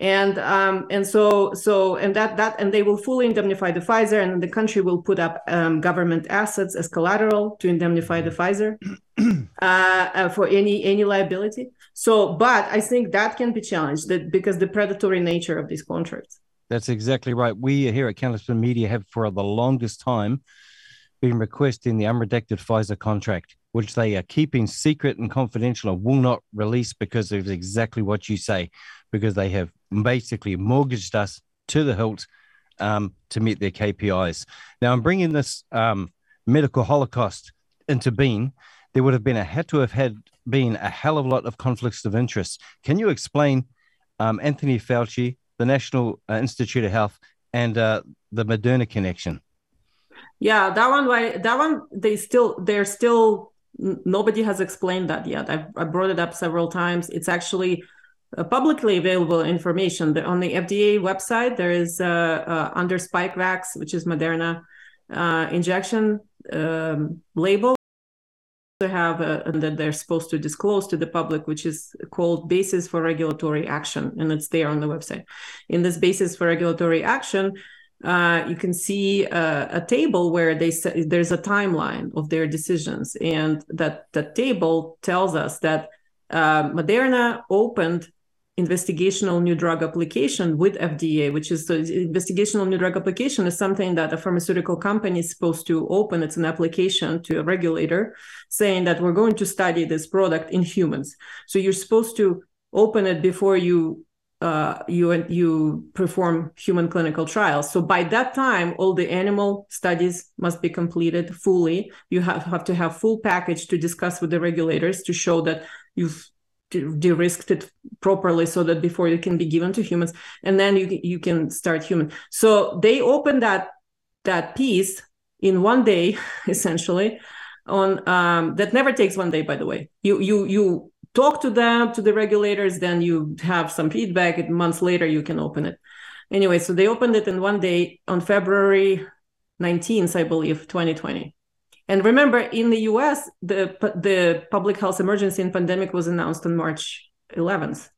and 0.00 0.38
um, 0.38 0.86
and 0.90 1.06
so 1.06 1.54
so 1.54 1.96
and 1.96 2.14
that 2.16 2.36
that 2.36 2.56
and 2.58 2.72
they 2.72 2.82
will 2.82 2.96
fully 2.96 3.26
indemnify 3.26 3.70
the 3.70 3.80
Pfizer, 3.80 4.22
and 4.22 4.42
the 4.42 4.48
country 4.48 4.82
will 4.82 5.02
put 5.02 5.18
up 5.18 5.42
um, 5.46 5.80
government 5.80 6.26
assets 6.30 6.74
as 6.74 6.88
collateral 6.88 7.56
to 7.60 7.68
indemnify 7.68 8.20
the 8.20 8.30
Pfizer 8.30 8.76
uh, 9.62 9.64
uh, 9.64 10.28
for 10.28 10.48
any 10.48 10.82
any 10.84 11.04
liability. 11.04 11.70
So, 11.92 12.32
but 12.32 12.64
I 12.70 12.80
think 12.80 13.12
that 13.12 13.36
can 13.36 13.52
be 13.52 13.60
challenged 13.60 14.08
that 14.08 14.30
because 14.32 14.58
the 14.58 14.66
predatory 14.66 15.20
nature 15.20 15.58
of 15.58 15.68
these 15.68 15.82
contracts. 15.82 16.40
That's 16.70 16.88
exactly 16.88 17.34
right. 17.34 17.56
We 17.56 17.92
here 17.92 18.08
at 18.08 18.16
Counterspin 18.16 18.58
Media 18.58 18.88
have 18.88 19.06
for 19.08 19.30
the 19.30 19.44
longest 19.44 20.00
time 20.00 20.42
been 21.20 21.38
requesting 21.38 21.98
the 21.98 22.06
unredacted 22.06 22.58
Pfizer 22.58 22.98
contract, 22.98 23.56
which 23.74 23.96
they 23.96 24.14
are 24.14 24.22
keeping 24.22 24.68
secret 24.68 25.18
and 25.18 25.32
confidential 25.32 25.90
and 25.90 26.04
will 26.04 26.14
not 26.14 26.40
release 26.54 26.92
because 26.92 27.32
of 27.32 27.48
exactly 27.48 28.02
what 28.02 28.28
you 28.28 28.36
say, 28.36 28.70
because 29.10 29.34
they 29.34 29.48
have 29.48 29.68
basically 29.90 30.54
mortgaged 30.54 31.16
us 31.16 31.40
to 31.66 31.82
the 31.82 31.96
hilt 31.96 32.24
um, 32.78 33.14
to 33.30 33.40
meet 33.40 33.58
their 33.58 33.72
KPIs. 33.72 34.46
Now, 34.80 34.92
I'm 34.92 35.02
bringing 35.02 35.32
this 35.32 35.64
um, 35.72 36.12
medical 36.46 36.84
holocaust 36.84 37.52
into 37.88 38.12
being. 38.12 38.52
There 38.92 39.02
would 39.02 39.12
have 39.12 39.24
been 39.24 39.36
a 39.36 39.42
had 39.42 39.66
to 39.70 39.78
have 39.78 39.90
had 39.90 40.18
been 40.48 40.76
a 40.76 40.88
hell 40.88 41.18
of 41.18 41.26
a 41.26 41.28
lot 41.28 41.44
of 41.44 41.58
conflicts 41.58 42.04
of 42.04 42.14
interest. 42.14 42.62
Can 42.84 43.00
you 43.00 43.08
explain 43.08 43.64
um, 44.20 44.38
Anthony 44.40 44.78
Fauci, 44.78 45.36
the 45.58 45.66
National 45.66 46.20
uh, 46.30 46.34
Institute 46.34 46.84
of 46.84 46.92
Health, 46.92 47.18
and 47.52 47.76
uh, 47.76 48.02
the 48.30 48.44
Moderna 48.44 48.88
connection? 48.88 49.40
Yeah, 50.38 50.70
that 50.70 50.90
one. 50.90 51.08
Why 51.08 51.38
that 51.38 51.58
one? 51.58 51.82
They 51.90 52.14
still 52.14 52.60
they're 52.60 52.84
still 52.84 53.50
nobody 53.78 54.42
has 54.42 54.60
explained 54.60 55.10
that 55.10 55.26
yet. 55.26 55.50
I've, 55.50 55.66
I 55.76 55.84
brought 55.84 56.10
it 56.10 56.18
up 56.18 56.34
several 56.34 56.68
times. 56.68 57.08
It's 57.10 57.28
actually 57.28 57.82
uh, 58.36 58.44
publicly 58.44 58.96
available 58.96 59.42
information. 59.42 60.16
on 60.18 60.40
the 60.40 60.54
FDA 60.54 60.98
website, 60.98 61.56
there 61.56 61.70
is 61.70 62.00
uh, 62.00 62.04
uh, 62.04 62.70
under 62.74 62.98
Spikevax, 62.98 63.76
which 63.76 63.94
is 63.94 64.04
Moderna 64.04 64.62
uh, 65.12 65.48
injection 65.50 66.20
um, 66.52 67.22
label. 67.34 67.74
To 68.80 68.88
have 68.88 69.20
a, 69.20 69.44
and 69.46 69.62
that 69.62 69.76
they're 69.76 69.92
supposed 69.92 70.30
to 70.30 70.38
disclose 70.38 70.88
to 70.88 70.96
the 70.96 71.06
public, 71.06 71.46
which 71.46 71.64
is 71.64 71.94
called 72.10 72.48
Basis 72.48 72.88
for 72.88 73.00
Regulatory 73.00 73.68
Action, 73.68 74.16
and 74.18 74.32
it's 74.32 74.48
there 74.48 74.66
on 74.66 74.80
the 74.80 74.88
website. 74.88 75.24
In 75.68 75.82
this 75.82 75.96
Basis 75.96 76.36
for 76.36 76.48
Regulatory 76.48 77.04
Action, 77.04 77.52
uh, 78.02 78.44
you 78.48 78.56
can 78.56 78.74
see 78.74 79.24
a, 79.24 79.68
a, 79.78 79.86
table 79.86 80.32
where 80.32 80.54
they 80.54 80.70
say 80.70 81.04
there's 81.04 81.32
a 81.32 81.38
timeline 81.38 82.10
of 82.16 82.28
their 82.28 82.46
decisions, 82.46 83.16
and 83.16 83.64
that 83.68 84.06
that 84.12 84.34
table 84.34 84.98
tells 85.00 85.34
us 85.34 85.60
that 85.60 85.88
uh, 86.30 86.64
Moderna 86.70 87.42
opened 87.48 88.08
investigational 88.58 89.42
new 89.42 89.54
drug 89.54 89.82
application 89.82 90.56
with 90.56 90.76
FDA, 90.76 91.32
which 91.32 91.50
is 91.50 91.66
the 91.66 91.74
investigational 91.74 92.68
new 92.68 92.78
drug 92.78 92.96
application 92.96 93.46
is 93.46 93.58
something 93.58 93.96
that 93.96 94.12
a 94.12 94.16
pharmaceutical 94.16 94.76
company 94.76 95.20
is 95.20 95.30
supposed 95.30 95.66
to 95.66 95.88
open. 95.88 96.22
It's 96.22 96.36
an 96.36 96.44
application 96.44 97.22
to 97.24 97.40
a 97.40 97.42
regulator 97.42 98.14
saying 98.50 98.84
that 98.84 99.00
we're 99.00 99.12
going 99.12 99.34
to 99.36 99.46
study 99.46 99.84
this 99.84 100.06
product 100.06 100.50
in 100.52 100.62
humans. 100.62 101.16
So 101.48 101.58
you're 101.58 101.72
supposed 101.72 102.16
to 102.18 102.44
open 102.72 103.06
it 103.06 103.22
before 103.22 103.56
you 103.56 104.03
uh, 104.40 104.82
you 104.88 105.24
you 105.28 105.88
perform 105.94 106.52
human 106.56 106.88
clinical 106.88 107.24
trials. 107.24 107.70
So 107.72 107.80
by 107.80 108.04
that 108.04 108.34
time, 108.34 108.74
all 108.78 108.92
the 108.92 109.08
animal 109.08 109.66
studies 109.70 110.30
must 110.36 110.60
be 110.60 110.68
completed 110.68 111.34
fully. 111.34 111.90
You 112.10 112.20
have, 112.20 112.42
have 112.44 112.64
to 112.64 112.74
have 112.74 112.96
full 112.96 113.20
package 113.20 113.68
to 113.68 113.78
discuss 113.78 114.20
with 114.20 114.30
the 114.30 114.40
regulators 114.40 115.02
to 115.04 115.12
show 115.12 115.40
that 115.42 115.64
you've 115.94 116.28
de-risked 116.70 117.50
it 117.50 117.70
properly 118.00 118.46
so 118.46 118.64
that 118.64 118.82
before 118.82 119.06
it 119.06 119.22
can 119.22 119.38
be 119.38 119.46
given 119.46 119.72
to 119.72 119.82
humans 119.82 120.12
and 120.42 120.58
then 120.58 120.76
you 120.76 120.98
you 121.04 121.20
can 121.20 121.48
start 121.48 121.84
human 121.84 122.10
so 122.30 122.80
they 122.82 123.00
opened 123.00 123.42
that 123.42 123.68
that 124.24 124.56
piece 124.56 125.00
in 125.40 125.62
one 125.62 125.84
day 125.84 126.16
essentially 126.48 127.20
on 127.66 128.06
um, 128.08 128.56
that 128.56 128.72
never 128.72 128.92
takes 128.92 129.16
one 129.16 129.30
day 129.30 129.42
by 129.42 129.54
the 129.54 129.66
way 129.66 129.88
you 130.02 130.18
you 130.20 130.44
you 130.46 130.92
talk 131.14 131.40
to 131.40 131.50
them 131.50 131.92
to 131.92 132.02
the 132.02 132.12
regulators 132.12 132.78
then 132.78 133.00
you 133.00 133.36
have 133.42 133.70
some 133.70 133.90
feedback 133.90 134.38
and 134.38 134.54
months 134.54 134.82
later 134.82 135.06
you 135.06 135.22
can 135.22 135.38
open 135.38 135.66
it 135.66 135.78
anyway 136.32 136.58
so 136.58 136.72
they 136.72 136.88
opened 136.88 137.16
it 137.16 137.28
in 137.28 137.40
one 137.40 137.60
day 137.60 138.00
on 138.08 138.20
february 138.20 139.06
19th 139.60 140.16
i 140.16 140.24
believe 140.24 140.66
2020 140.68 141.34
and 141.88 142.04
remember, 142.04 142.38
in 142.38 142.70
the 142.70 142.80
US, 142.82 143.30
the, 143.42 143.76
the 143.80 144.46
public 144.50 144.78
health 144.78 145.00
emergency 145.00 145.42
and 145.42 145.52
pandemic 145.52 145.92
was 145.92 146.06
announced 146.06 146.46
on 146.46 146.56
March 146.56 147.10
11th. 147.36 147.88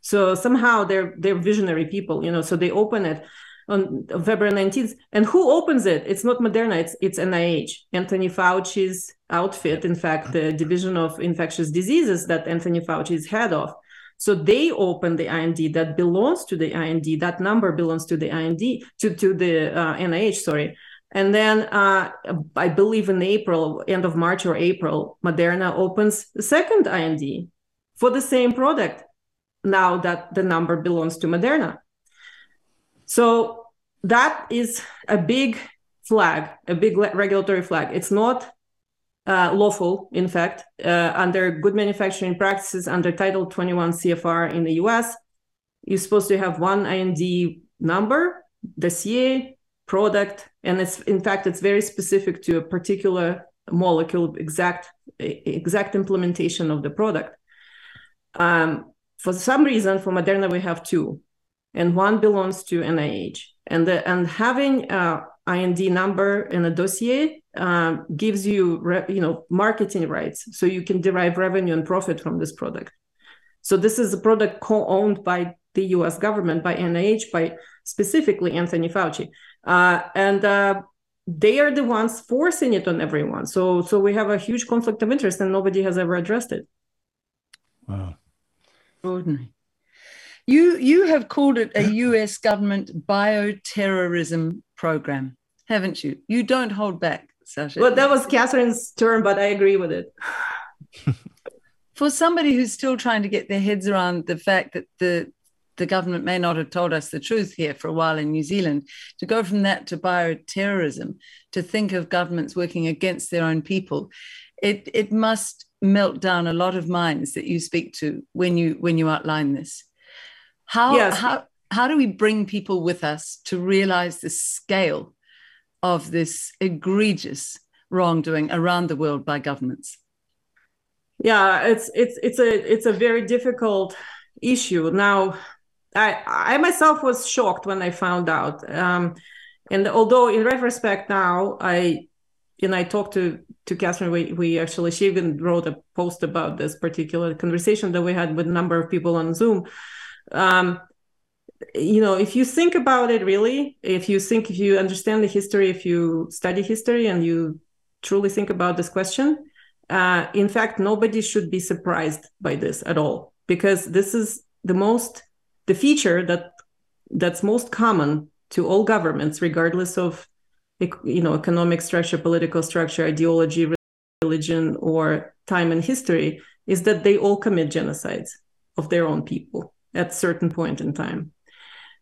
So 0.00 0.34
somehow 0.34 0.84
they're 0.84 1.14
they're 1.18 1.34
visionary 1.34 1.86
people, 1.86 2.24
you 2.24 2.30
know. 2.30 2.42
So 2.42 2.56
they 2.56 2.70
open 2.70 3.06
it 3.06 3.24
on 3.68 4.06
February 4.06 4.52
19th. 4.52 4.92
And 5.12 5.26
who 5.26 5.50
opens 5.50 5.86
it? 5.86 6.04
It's 6.06 6.24
not 6.24 6.38
Moderna, 6.38 6.76
it's 6.76 6.96
it's 7.00 7.18
NIH, 7.18 7.70
Anthony 7.92 8.28
Fauci's 8.28 9.12
outfit. 9.30 9.84
In 9.84 9.94
fact, 9.94 10.32
the 10.32 10.52
division 10.52 10.96
of 10.96 11.20
infectious 11.20 11.70
diseases 11.70 12.26
that 12.26 12.46
Anthony 12.48 12.80
Fauci 12.80 13.12
is 13.12 13.26
head 13.26 13.52
of. 13.52 13.74
So 14.18 14.34
they 14.34 14.70
open 14.70 15.16
the 15.16 15.26
IND 15.26 15.74
that 15.74 15.96
belongs 15.96 16.44
to 16.46 16.56
the 16.56 16.72
IND. 16.72 17.20
That 17.20 17.40
number 17.40 17.72
belongs 17.72 18.06
to 18.06 18.16
the 18.16 18.30
IND 18.30 18.60
to 19.00 19.14
to 19.14 19.34
the 19.34 19.72
uh, 19.76 19.96
NIH. 19.96 20.36
Sorry. 20.36 20.76
And 21.14 21.32
then 21.32 21.62
uh, 21.72 22.10
I 22.56 22.68
believe 22.68 23.08
in 23.08 23.22
April, 23.22 23.84
end 23.86 24.04
of 24.04 24.16
March 24.16 24.44
or 24.46 24.56
April, 24.56 25.18
Moderna 25.24 25.72
opens 25.72 26.26
the 26.34 26.42
second 26.42 26.88
IND 26.88 27.48
for 27.96 28.10
the 28.10 28.20
same 28.20 28.52
product 28.52 29.04
now 29.62 29.98
that 29.98 30.34
the 30.34 30.42
number 30.42 30.76
belongs 30.76 31.16
to 31.18 31.28
Moderna. 31.28 31.78
So 33.06 33.64
that 34.02 34.46
is 34.50 34.82
a 35.08 35.18
big 35.18 35.58
flag, 36.02 36.50
a 36.66 36.74
big 36.74 36.96
regulatory 36.96 37.62
flag. 37.62 37.88
It's 37.92 38.10
not 38.10 38.50
uh, 39.26 39.52
lawful, 39.54 40.08
in 40.12 40.28
fact, 40.28 40.64
uh, 40.84 41.12
under 41.14 41.50
good 41.50 41.74
manufacturing 41.74 42.36
practices 42.36 42.86
under 42.86 43.10
Title 43.10 43.46
21 43.46 43.92
CFR 43.92 44.52
in 44.52 44.64
the 44.64 44.74
US. 44.74 45.14
You're 45.86 45.98
supposed 45.98 46.28
to 46.28 46.38
have 46.38 46.58
one 46.58 46.86
IND 46.86 47.62
number, 47.80 48.44
dossier, 48.78 49.56
product, 49.86 50.48
and 50.62 50.80
it's 50.80 51.00
in 51.02 51.20
fact 51.20 51.46
it's 51.46 51.60
very 51.60 51.82
specific 51.82 52.42
to 52.42 52.56
a 52.58 52.62
particular 52.62 53.46
molecule, 53.70 54.34
exact 54.36 54.88
exact 55.18 55.94
implementation 55.94 56.70
of 56.70 56.82
the 56.82 56.90
product. 56.90 57.36
Um, 58.34 58.92
for 59.18 59.32
some 59.32 59.64
reason, 59.64 59.98
for 59.98 60.12
Moderna 60.12 60.50
we 60.50 60.60
have 60.60 60.82
two, 60.82 61.20
and 61.74 61.96
one 61.96 62.20
belongs 62.20 62.64
to 62.64 62.80
NIH, 62.80 63.40
and 63.66 63.86
the, 63.86 64.06
and 64.08 64.26
having 64.26 64.90
a 64.90 65.26
IND 65.46 65.80
number 65.90 66.42
and 66.42 66.64
a 66.64 66.70
dossier 66.70 67.42
um, 67.56 68.06
gives 68.16 68.46
you 68.46 68.78
re, 68.78 69.02
you 69.08 69.20
know 69.20 69.44
marketing 69.50 70.08
rights. 70.08 70.56
So 70.56 70.66
you 70.66 70.82
can 70.82 71.00
derive 71.00 71.36
revenue 71.36 71.74
and 71.74 71.84
profit 71.84 72.20
from 72.20 72.38
this 72.38 72.52
product. 72.52 72.92
So 73.60 73.76
this 73.76 73.98
is 73.98 74.12
a 74.14 74.18
product 74.18 74.60
co-owned 74.60 75.24
by 75.24 75.56
the 75.74 75.84
us 75.86 76.18
government 76.18 76.62
by 76.62 76.76
nih 76.76 77.30
by 77.32 77.56
specifically 77.84 78.52
anthony 78.52 78.88
fauci. 78.88 79.28
Uh, 79.64 80.02
and 80.14 80.44
uh, 80.44 80.82
they 81.26 81.58
are 81.58 81.70
the 81.70 81.84
ones 81.84 82.20
forcing 82.20 82.74
it 82.74 82.88
on 82.88 83.00
everyone. 83.00 83.46
So 83.46 83.82
so 83.82 83.98
we 83.98 84.14
have 84.14 84.30
a 84.30 84.38
huge 84.38 84.66
conflict 84.66 85.02
of 85.02 85.10
interest 85.10 85.40
and 85.40 85.52
nobody 85.52 85.82
has 85.82 85.98
ever 85.98 86.14
addressed 86.14 86.52
it. 86.52 86.66
Wow. 87.86 88.14
Extraordinary 88.96 89.53
you 90.46 90.76
you 90.78 91.06
have 91.06 91.28
called 91.28 91.58
it 91.58 91.72
a 91.74 91.84
us 91.84 92.38
government 92.38 93.06
bioterrorism 93.06 94.62
program 94.76 95.36
haven't 95.66 96.04
you 96.04 96.18
you 96.28 96.42
don't 96.42 96.70
hold 96.70 97.00
back 97.00 97.28
Sasha. 97.46 97.80
Well, 97.80 97.94
that 97.94 98.10
was 98.10 98.26
Katherine's 98.26 98.90
term, 98.92 99.22
but 99.22 99.38
I 99.38 99.46
agree 99.46 99.76
with 99.76 99.92
it. 99.92 100.12
For 101.94 102.10
somebody 102.10 102.54
who's 102.54 102.72
still 102.72 102.96
trying 102.96 103.22
to 103.22 103.28
get 103.28 103.48
their 103.48 103.60
heads 103.60 103.86
around 103.86 104.26
the 104.26 104.36
fact 104.36 104.74
that 104.74 104.86
the 104.98 105.32
the 105.76 105.86
government 105.86 106.24
may 106.24 106.38
not 106.38 106.56
have 106.56 106.70
told 106.70 106.92
us 106.92 107.08
the 107.08 107.18
truth 107.18 107.54
here 107.54 107.74
for 107.74 107.88
a 107.88 107.92
while 107.92 108.16
in 108.16 108.30
New 108.30 108.44
Zealand, 108.44 108.88
to 109.18 109.26
go 109.26 109.42
from 109.42 109.62
that 109.62 109.88
to 109.88 109.96
bioterrorism, 109.96 111.16
to 111.50 111.62
think 111.62 111.90
of 111.90 112.08
governments 112.08 112.54
working 112.54 112.86
against 112.86 113.32
their 113.32 113.42
own 113.42 113.60
people, 113.60 114.08
it 114.62 114.88
it 114.94 115.12
must 115.12 115.66
melt 115.82 116.20
down 116.20 116.46
a 116.46 116.52
lot 116.52 116.76
of 116.76 116.88
minds 116.88 117.34
that 117.34 117.44
you 117.44 117.58
speak 117.58 117.92
to 117.94 118.24
when 118.32 118.56
you 118.56 118.76
when 118.80 118.98
you 118.98 119.08
outline 119.08 119.52
this. 119.52 119.84
How 120.66 120.96
yes. 120.96 121.16
how 121.16 121.44
how 121.70 121.88
do 121.88 121.96
we 121.96 122.06
bring 122.06 122.46
people 122.46 122.82
with 122.82 123.04
us 123.04 123.40
to 123.44 123.58
realize 123.58 124.20
the 124.20 124.30
scale 124.30 125.14
of 125.82 126.10
this 126.10 126.52
egregious 126.60 127.58
wrongdoing 127.90 128.50
around 128.50 128.88
the 128.88 128.96
world 128.96 129.24
by 129.24 129.38
governments? 129.38 129.98
Yeah, 131.22 131.66
it's 131.66 131.90
it's 131.94 132.18
it's 132.22 132.38
a 132.38 132.72
it's 132.72 132.86
a 132.86 132.92
very 132.92 133.26
difficult 133.26 133.96
issue. 134.42 134.90
Now, 134.90 135.36
I 135.94 136.22
I 136.26 136.58
myself 136.58 137.02
was 137.02 137.28
shocked 137.28 137.66
when 137.66 137.82
I 137.82 137.90
found 137.90 138.28
out, 138.28 138.68
um, 138.72 139.14
and 139.70 139.86
although 139.86 140.28
in 140.28 140.44
retrospect 140.44 141.08
now 141.08 141.56
I 141.60 142.08
and 142.62 142.74
I 142.74 142.84
talked 142.84 143.14
to 143.14 143.40
to 143.66 143.76
Katherine. 143.76 144.10
We 144.10 144.32
we 144.32 144.58
actually 144.58 144.90
she 144.90 145.06
even 145.06 145.38
wrote 145.38 145.66
a 145.66 145.76
post 145.94 146.22
about 146.22 146.58
this 146.58 146.76
particular 146.76 147.34
conversation 147.34 147.92
that 147.92 148.02
we 148.02 148.12
had 148.12 148.36
with 148.36 148.46
a 148.46 148.52
number 148.52 148.78
of 148.78 148.90
people 148.90 149.16
on 149.16 149.34
Zoom. 149.34 149.66
Um, 150.32 150.80
you 151.74 152.00
know 152.00 152.14
if 152.14 152.36
you 152.36 152.44
think 152.44 152.74
about 152.74 153.10
it 153.10 153.24
really 153.24 153.76
if 153.82 154.08
you 154.08 154.20
think 154.20 154.50
if 154.50 154.58
you 154.58 154.78
understand 154.78 155.22
the 155.22 155.28
history 155.28 155.70
if 155.70 155.86
you 155.86 156.28
study 156.30 156.62
history 156.62 157.06
and 157.06 157.24
you 157.24 157.60
truly 158.02 158.28
think 158.28 158.50
about 158.50 158.76
this 158.76 158.88
question 158.88 159.38
uh, 159.90 160.26
in 160.34 160.48
fact 160.48 160.78
nobody 160.78 161.20
should 161.20 161.50
be 161.50 161.60
surprised 161.60 162.26
by 162.40 162.54
this 162.54 162.82
at 162.86 162.98
all 162.98 163.32
because 163.46 163.86
this 163.86 164.14
is 164.14 164.42
the 164.64 164.74
most 164.74 165.22
the 165.66 165.74
feature 165.74 166.24
that 166.24 166.52
that's 167.10 167.42
most 167.42 167.70
common 167.70 168.28
to 168.50 168.66
all 168.66 168.84
governments 168.84 169.40
regardless 169.42 169.96
of 169.98 170.28
you 170.80 171.22
know 171.22 171.34
economic 171.34 171.80
structure 171.80 172.18
political 172.18 172.62
structure 172.62 173.06
ideology 173.06 173.72
religion 174.22 174.76
or 174.80 175.34
time 175.46 175.70
and 175.72 175.84
history 175.84 176.40
is 176.66 176.82
that 176.82 177.04
they 177.04 177.16
all 177.16 177.36
commit 177.36 177.70
genocides 177.70 178.30
of 178.76 178.88
their 178.88 179.06
own 179.06 179.22
people 179.22 179.73
at 179.94 180.14
certain 180.14 180.50
point 180.50 180.80
in 180.80 180.92
time 180.92 181.32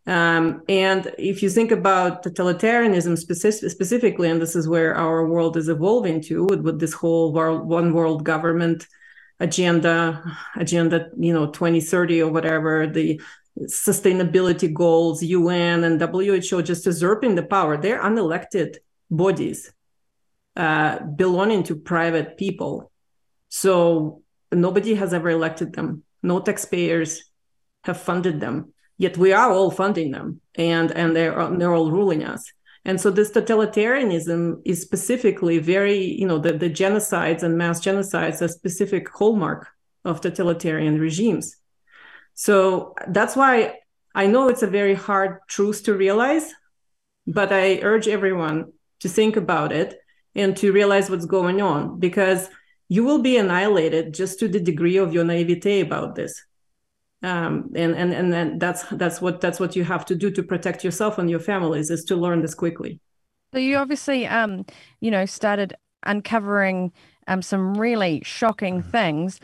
um, 0.06 0.62
and 0.68 1.14
if 1.16 1.42
you 1.42 1.50
think 1.50 1.70
about 1.70 2.24
totalitarianism 2.24 3.16
specific, 3.16 3.70
specifically, 3.70 4.30
and 4.30 4.42
this 4.42 4.56
is 4.56 4.66
where 4.66 4.96
our 4.96 5.26
world 5.26 5.56
is 5.56 5.68
evolving 5.68 6.20
to, 6.22 6.44
with, 6.44 6.60
with 6.60 6.80
this 6.80 6.92
whole 6.92 7.32
world, 7.32 7.66
one 7.66 7.92
world 7.92 8.24
government 8.24 8.86
agenda, 9.38 10.22
agenda, 10.56 11.08
you 11.16 11.32
know, 11.32 11.46
2030 11.46 12.22
or 12.22 12.32
whatever, 12.32 12.86
the 12.88 13.20
sustainability 13.60 14.72
goals, 14.72 15.22
UN 15.22 15.84
and 15.84 16.00
WHO 16.00 16.62
just 16.62 16.86
usurping 16.86 17.36
the 17.36 17.42
power. 17.42 17.76
They're 17.76 18.02
unelected 18.02 18.76
bodies 19.10 19.72
uh, 20.56 20.98
belonging 21.00 21.62
to 21.64 21.76
private 21.76 22.36
people. 22.36 22.90
So 23.50 24.22
nobody 24.50 24.94
has 24.94 25.14
ever 25.14 25.30
elected 25.30 25.74
them. 25.74 26.02
No 26.22 26.40
taxpayers 26.40 27.31
have 27.84 28.00
funded 28.00 28.40
them 28.40 28.72
yet 29.02 29.18
we 29.18 29.32
are 29.32 29.50
all 29.50 29.70
funding 29.70 30.12
them 30.12 30.40
and 30.54 30.92
and 30.92 31.14
they're 31.16 31.36
they're 31.58 31.74
all 31.74 31.90
ruling 31.90 32.24
us. 32.24 32.52
And 32.84 33.00
so 33.00 33.10
this 33.10 33.30
totalitarianism 33.30 34.60
is 34.64 34.82
specifically 34.82 35.58
very 35.58 35.98
you 36.20 36.26
know 36.26 36.38
the, 36.38 36.52
the 36.52 36.70
genocides 36.70 37.42
and 37.42 37.58
mass 37.58 37.80
genocides 37.80 38.40
are 38.42 38.48
specific 38.48 39.08
hallmark 39.08 39.68
of 40.04 40.20
totalitarian 40.20 40.98
regimes. 41.00 41.56
So 42.34 42.94
that's 43.08 43.36
why 43.36 43.78
i 44.14 44.26
know 44.26 44.48
it's 44.48 44.62
a 44.62 44.76
very 44.80 44.94
hard 44.94 45.38
truth 45.48 45.84
to 45.84 45.94
realize 45.94 46.46
but 47.26 47.50
i 47.52 47.78
urge 47.82 48.08
everyone 48.08 48.58
to 49.00 49.08
think 49.08 49.36
about 49.36 49.70
it 49.72 49.90
and 50.34 50.56
to 50.56 50.72
realize 50.72 51.08
what's 51.08 51.26
going 51.38 51.60
on 51.62 51.98
because 51.98 52.48
you 52.88 53.04
will 53.04 53.22
be 53.22 53.36
annihilated 53.38 54.12
just 54.12 54.38
to 54.38 54.48
the 54.48 54.60
degree 54.60 54.98
of 54.98 55.14
your 55.14 55.24
naivete 55.24 55.80
about 55.80 56.14
this 56.14 56.32
um, 57.22 57.70
and 57.74 57.94
and 57.94 58.12
and 58.12 58.32
then 58.32 58.58
that's 58.58 58.84
that's 58.84 59.20
what 59.20 59.40
that's 59.40 59.60
what 59.60 59.76
you 59.76 59.84
have 59.84 60.04
to 60.06 60.14
do 60.14 60.30
to 60.30 60.42
protect 60.42 60.82
yourself 60.82 61.18
and 61.18 61.30
your 61.30 61.40
families 61.40 61.90
is 61.90 62.04
to 62.04 62.16
learn 62.16 62.42
this 62.42 62.54
quickly. 62.54 63.00
So 63.52 63.58
you 63.58 63.76
obviously, 63.76 64.26
um, 64.26 64.64
you 65.00 65.10
know, 65.10 65.26
started 65.26 65.74
uncovering 66.04 66.92
um, 67.28 67.42
some 67.42 67.74
really 67.74 68.22
shocking 68.24 68.80
mm-hmm. 68.80 68.90
things. 68.90 69.40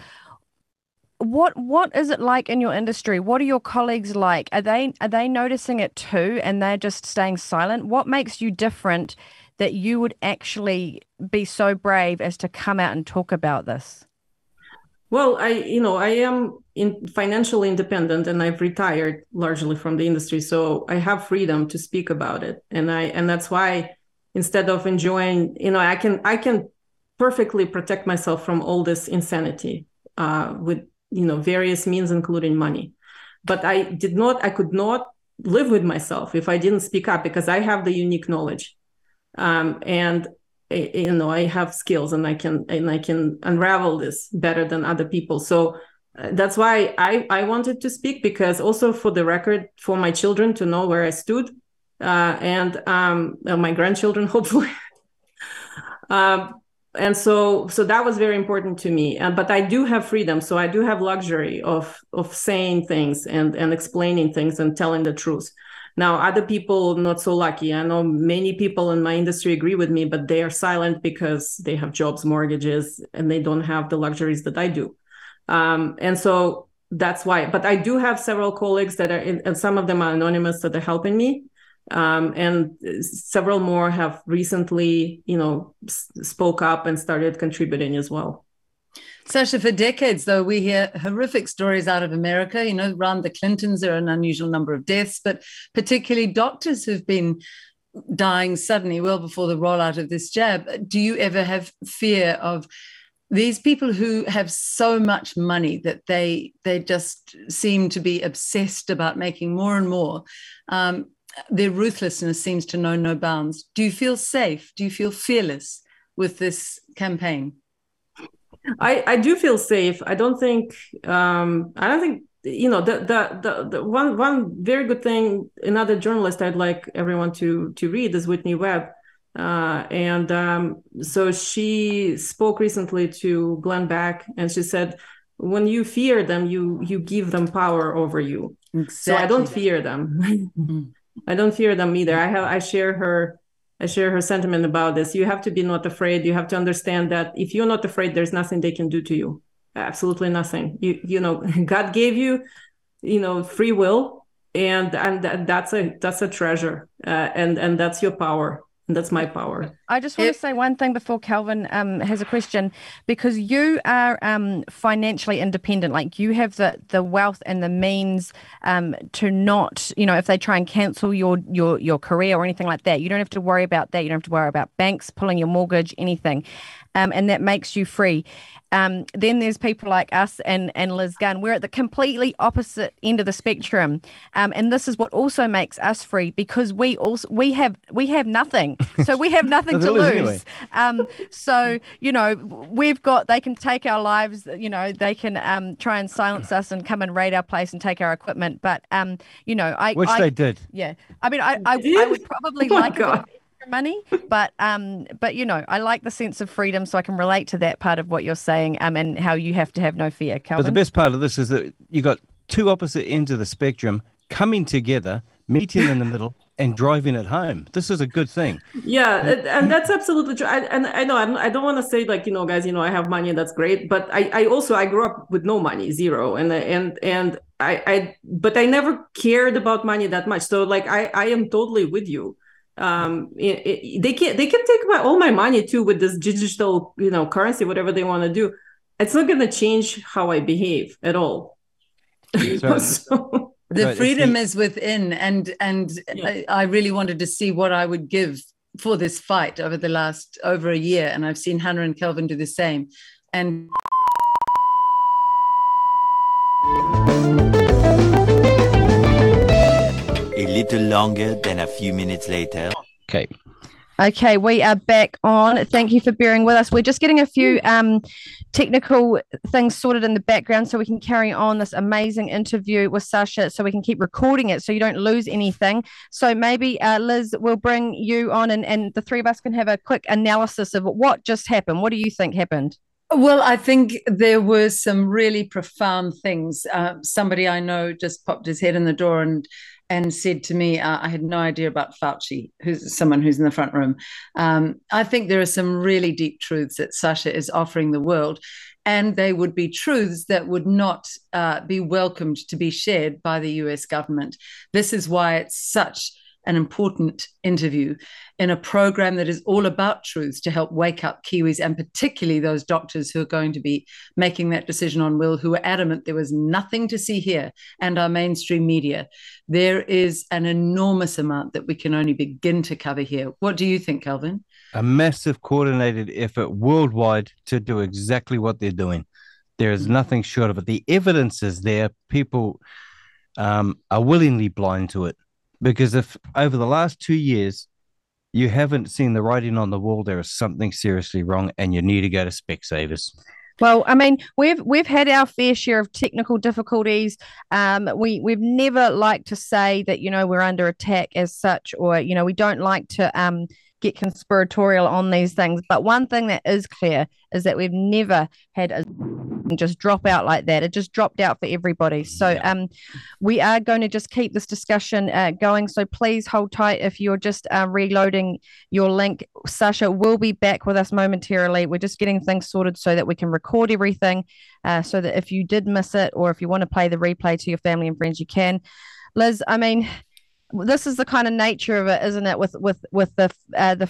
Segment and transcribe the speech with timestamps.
[1.18, 3.20] What what is it like in your industry?
[3.20, 4.48] What are your colleagues like?
[4.52, 7.86] Are they are they noticing it too, and they're just staying silent?
[7.86, 9.14] What makes you different
[9.58, 14.07] that you would actually be so brave as to come out and talk about this?
[15.10, 20.06] Well, I you know I am in financially independent and I've retired largely from the
[20.06, 23.96] industry, so I have freedom to speak about it, and I and that's why
[24.34, 26.68] instead of enjoying, you know, I can I can
[27.18, 32.92] perfectly protect myself from all this insanity uh, with you know various means, including money.
[33.44, 35.06] But I did not, I could not
[35.42, 38.76] live with myself if I didn't speak up because I have the unique knowledge,
[39.38, 40.28] um, and
[40.70, 44.84] you know i have skills and i can and i can unravel this better than
[44.84, 45.40] other people.
[45.40, 45.78] So
[46.18, 50.10] uh, that's why i i wanted to speak because also for the record for my
[50.10, 51.50] children to know where i stood
[52.00, 54.70] uh, and um, my grandchildren hopefully.
[56.10, 56.54] Um,
[56.94, 59.18] and so so that was very important to me.
[59.18, 60.40] Uh, but i do have freedom.
[60.40, 65.02] So i do have luxury of of saying things and and explaining things and telling
[65.02, 65.50] the truth
[65.98, 67.74] now, other people not so lucky.
[67.74, 71.56] I know many people in my industry agree with me, but they are silent because
[71.56, 74.96] they have jobs, mortgages, and they don't have the luxuries that I do.
[75.48, 77.46] Um, and so that's why.
[77.46, 80.62] But I do have several colleagues that are, in, and some of them are anonymous
[80.62, 81.44] that are helping me.
[81.90, 88.44] Um, and several more have recently, you know, spoke up and started contributing as well.
[89.28, 92.64] Sasha, for decades, though, we hear horrific stories out of America.
[92.64, 95.42] You know, around the Clintons, there are an unusual number of deaths, but
[95.74, 97.40] particularly doctors who've been
[98.14, 100.88] dying suddenly well before the rollout of this jab.
[100.88, 102.66] Do you ever have fear of
[103.30, 108.88] these people who have so much money that they they just seem to be obsessed
[108.88, 110.24] about making more and more?
[110.68, 111.10] Um,
[111.50, 113.64] their ruthlessness seems to know no bounds.
[113.74, 114.72] Do you feel safe?
[114.74, 115.82] Do you feel fearless
[116.16, 117.56] with this campaign?
[118.80, 120.02] I, I do feel safe.
[120.06, 124.64] I don't think um, I don't think you know the, the the the one one
[124.64, 128.88] very good thing another journalist I'd like everyone to to read is Whitney Webb.
[129.38, 134.98] Uh, and um, so she spoke recently to Glenn Beck, and she said,
[135.36, 138.56] "When you fear them, you you give them power over you.
[138.74, 138.94] Exactly.
[138.94, 140.20] So I don't fear them.
[140.58, 140.82] Mm-hmm.
[141.26, 142.16] I don't fear them either.
[142.16, 143.40] I have I share her
[143.80, 145.14] I share her sentiment about this.
[145.14, 146.24] You have to be not afraid.
[146.24, 149.14] You have to understand that if you're not afraid, there's nothing they can do to
[149.14, 149.42] you.
[149.76, 150.78] Absolutely nothing.
[150.80, 152.44] You you know, God gave you,
[153.02, 158.02] you know, free will, and and that's a that's a treasure, uh, and and that's
[158.02, 158.64] your power.
[158.88, 159.70] And that's my power.
[159.90, 162.72] I just want to say one thing before Kelvyn um, has a question,
[163.06, 165.92] because you are um, financially independent.
[165.92, 170.24] Like you have the the wealth and the means um, to not, you know, if
[170.24, 173.28] they try and cancel your your your career or anything like that, you don't have
[173.30, 174.04] to worry about that.
[174.04, 176.44] You don't have to worry about banks pulling your mortgage, anything,
[176.94, 178.24] um, and that makes you free.
[178.72, 181.40] Um, then there's people like us and, and Liz Gunn.
[181.40, 184.02] We're at the completely opposite end of the spectrum,
[184.34, 188.06] um, and this is what also makes us free because we also we have we
[188.08, 190.04] have nothing, so we have nothing to lose.
[190.04, 190.40] Anyway.
[190.72, 192.34] Um, so you know
[192.70, 196.52] we've got they can take our lives, you know they can um, try and silence
[196.52, 199.74] us and come and raid our place and take our equipment, but um, you know
[199.78, 200.60] I which I, they did.
[200.72, 203.00] Yeah, I mean I I, I would probably oh like
[203.66, 207.16] money but um but you know i like the sense of freedom so i can
[207.16, 209.96] relate to that part of what you're saying um and how you have to have
[209.96, 210.64] no fear Kelvyn.
[210.64, 213.46] but the best part of this is that you got two opposite ends of the
[213.46, 217.66] spectrum coming together meeting in the middle and driving it home.
[217.72, 218.60] This is a good thing.
[218.84, 220.46] Yeah and that's absolutely true.
[220.46, 222.72] I, and i know I'm, i don't want to say like you know guys you
[222.72, 225.44] know i have money and that's great but i i also i grew up with
[225.44, 230.26] no money zero and and and i i but i never cared about money that
[230.28, 230.42] much.
[230.42, 232.36] So like i i am totally with you
[232.78, 236.16] um it, it, they can they can take my all my money too with this
[236.16, 238.54] digital you know currency whatever they want to do.
[238.98, 241.56] It's not going to change how i behave at all.
[242.78, 246.26] So, the freedom is within and and yeah.
[246.26, 248.40] I, I really wanted to see what i would give
[248.78, 252.26] for this fight over the last over a year and i've seen hannah and kelvyn
[252.26, 252.88] do the same.
[253.32, 253.68] And
[260.46, 262.70] little longer than a few minutes later.
[263.08, 263.26] Okay.
[264.00, 265.64] Okay, we are back on.
[265.66, 266.70] Thank you for bearing with us.
[266.70, 268.00] We're just getting a few um,
[268.52, 273.02] technical things sorted in the background so we can carry on this amazing interview with
[273.02, 275.82] Sasha so we can keep recording it so you don't lose anything.
[276.12, 279.52] So maybe uh, Liz will bring you on and, and the three of us can
[279.52, 281.82] have a quick analysis of what just happened.
[281.82, 282.78] What do you think happened?
[283.10, 286.66] Well, I think there were some really profound things.
[286.72, 289.48] Uh, somebody I know just popped his head in the door and
[289.90, 293.44] and said to me, uh, I had no idea about Fauci, who's someone who's in
[293.44, 293.96] the front room.
[294.34, 298.38] Um, I think there are some really deep truths that Sasha is offering the world,
[298.84, 303.40] and they would be truths that would not uh, be welcomed to be shared by
[303.40, 304.36] the US government.
[304.72, 306.12] This is why it's such
[306.46, 307.94] an important interview
[308.38, 312.40] in a program that is all about truths to help wake up Kiwis and particularly
[312.40, 316.04] those doctors who are going to be making that decision on will, who are adamant
[316.04, 319.08] there was nothing to see here, and our mainstream media.
[319.46, 323.32] There is an enormous amount that we can only begin to cover here.
[323.40, 324.44] What do you think, Kelvyn?
[324.74, 329.04] A massive coordinated effort worldwide to do exactly what they're doing.
[329.58, 330.66] There is nothing short of it.
[330.66, 331.90] The evidence is there.
[332.08, 332.60] People
[333.36, 335.16] um, are willingly blind to it
[335.60, 337.68] because if over the last two years
[338.32, 341.82] you haven't seen the writing on the wall, there is something seriously wrong, and you
[341.82, 343.12] need to go to Specsavers.
[343.60, 347.16] Well, I mean, we've we've had our fair share of technical difficulties.
[347.50, 351.74] Um, we we've never liked to say that you know we're under attack as such,
[351.76, 353.46] or you know we don't like to um,
[353.80, 355.60] get conspiratorial on these things.
[355.68, 358.84] But one thing that is clear is that we've never had a
[359.56, 360.62] just drop out like that.
[360.62, 362.04] It just dropped out for everybody.
[362.04, 362.50] So yeah.
[362.50, 362.68] um,
[363.20, 365.68] we are going to just keep this discussion uh, going.
[365.68, 368.38] So please hold tight if you're just uh, reloading
[368.70, 369.26] your link.
[369.46, 371.66] Sasha will be back with us momentarily.
[371.66, 374.24] We're just getting things sorted so that we can record everything,
[374.64, 376.96] uh, so that if you did miss it or if you want to play the
[376.96, 378.60] replay to your family and friends, you can.
[379.14, 379.88] Liz, I mean,
[380.52, 382.38] this is the kind of nature of it, isn't it?
[382.38, 383.88] With with with the uh, the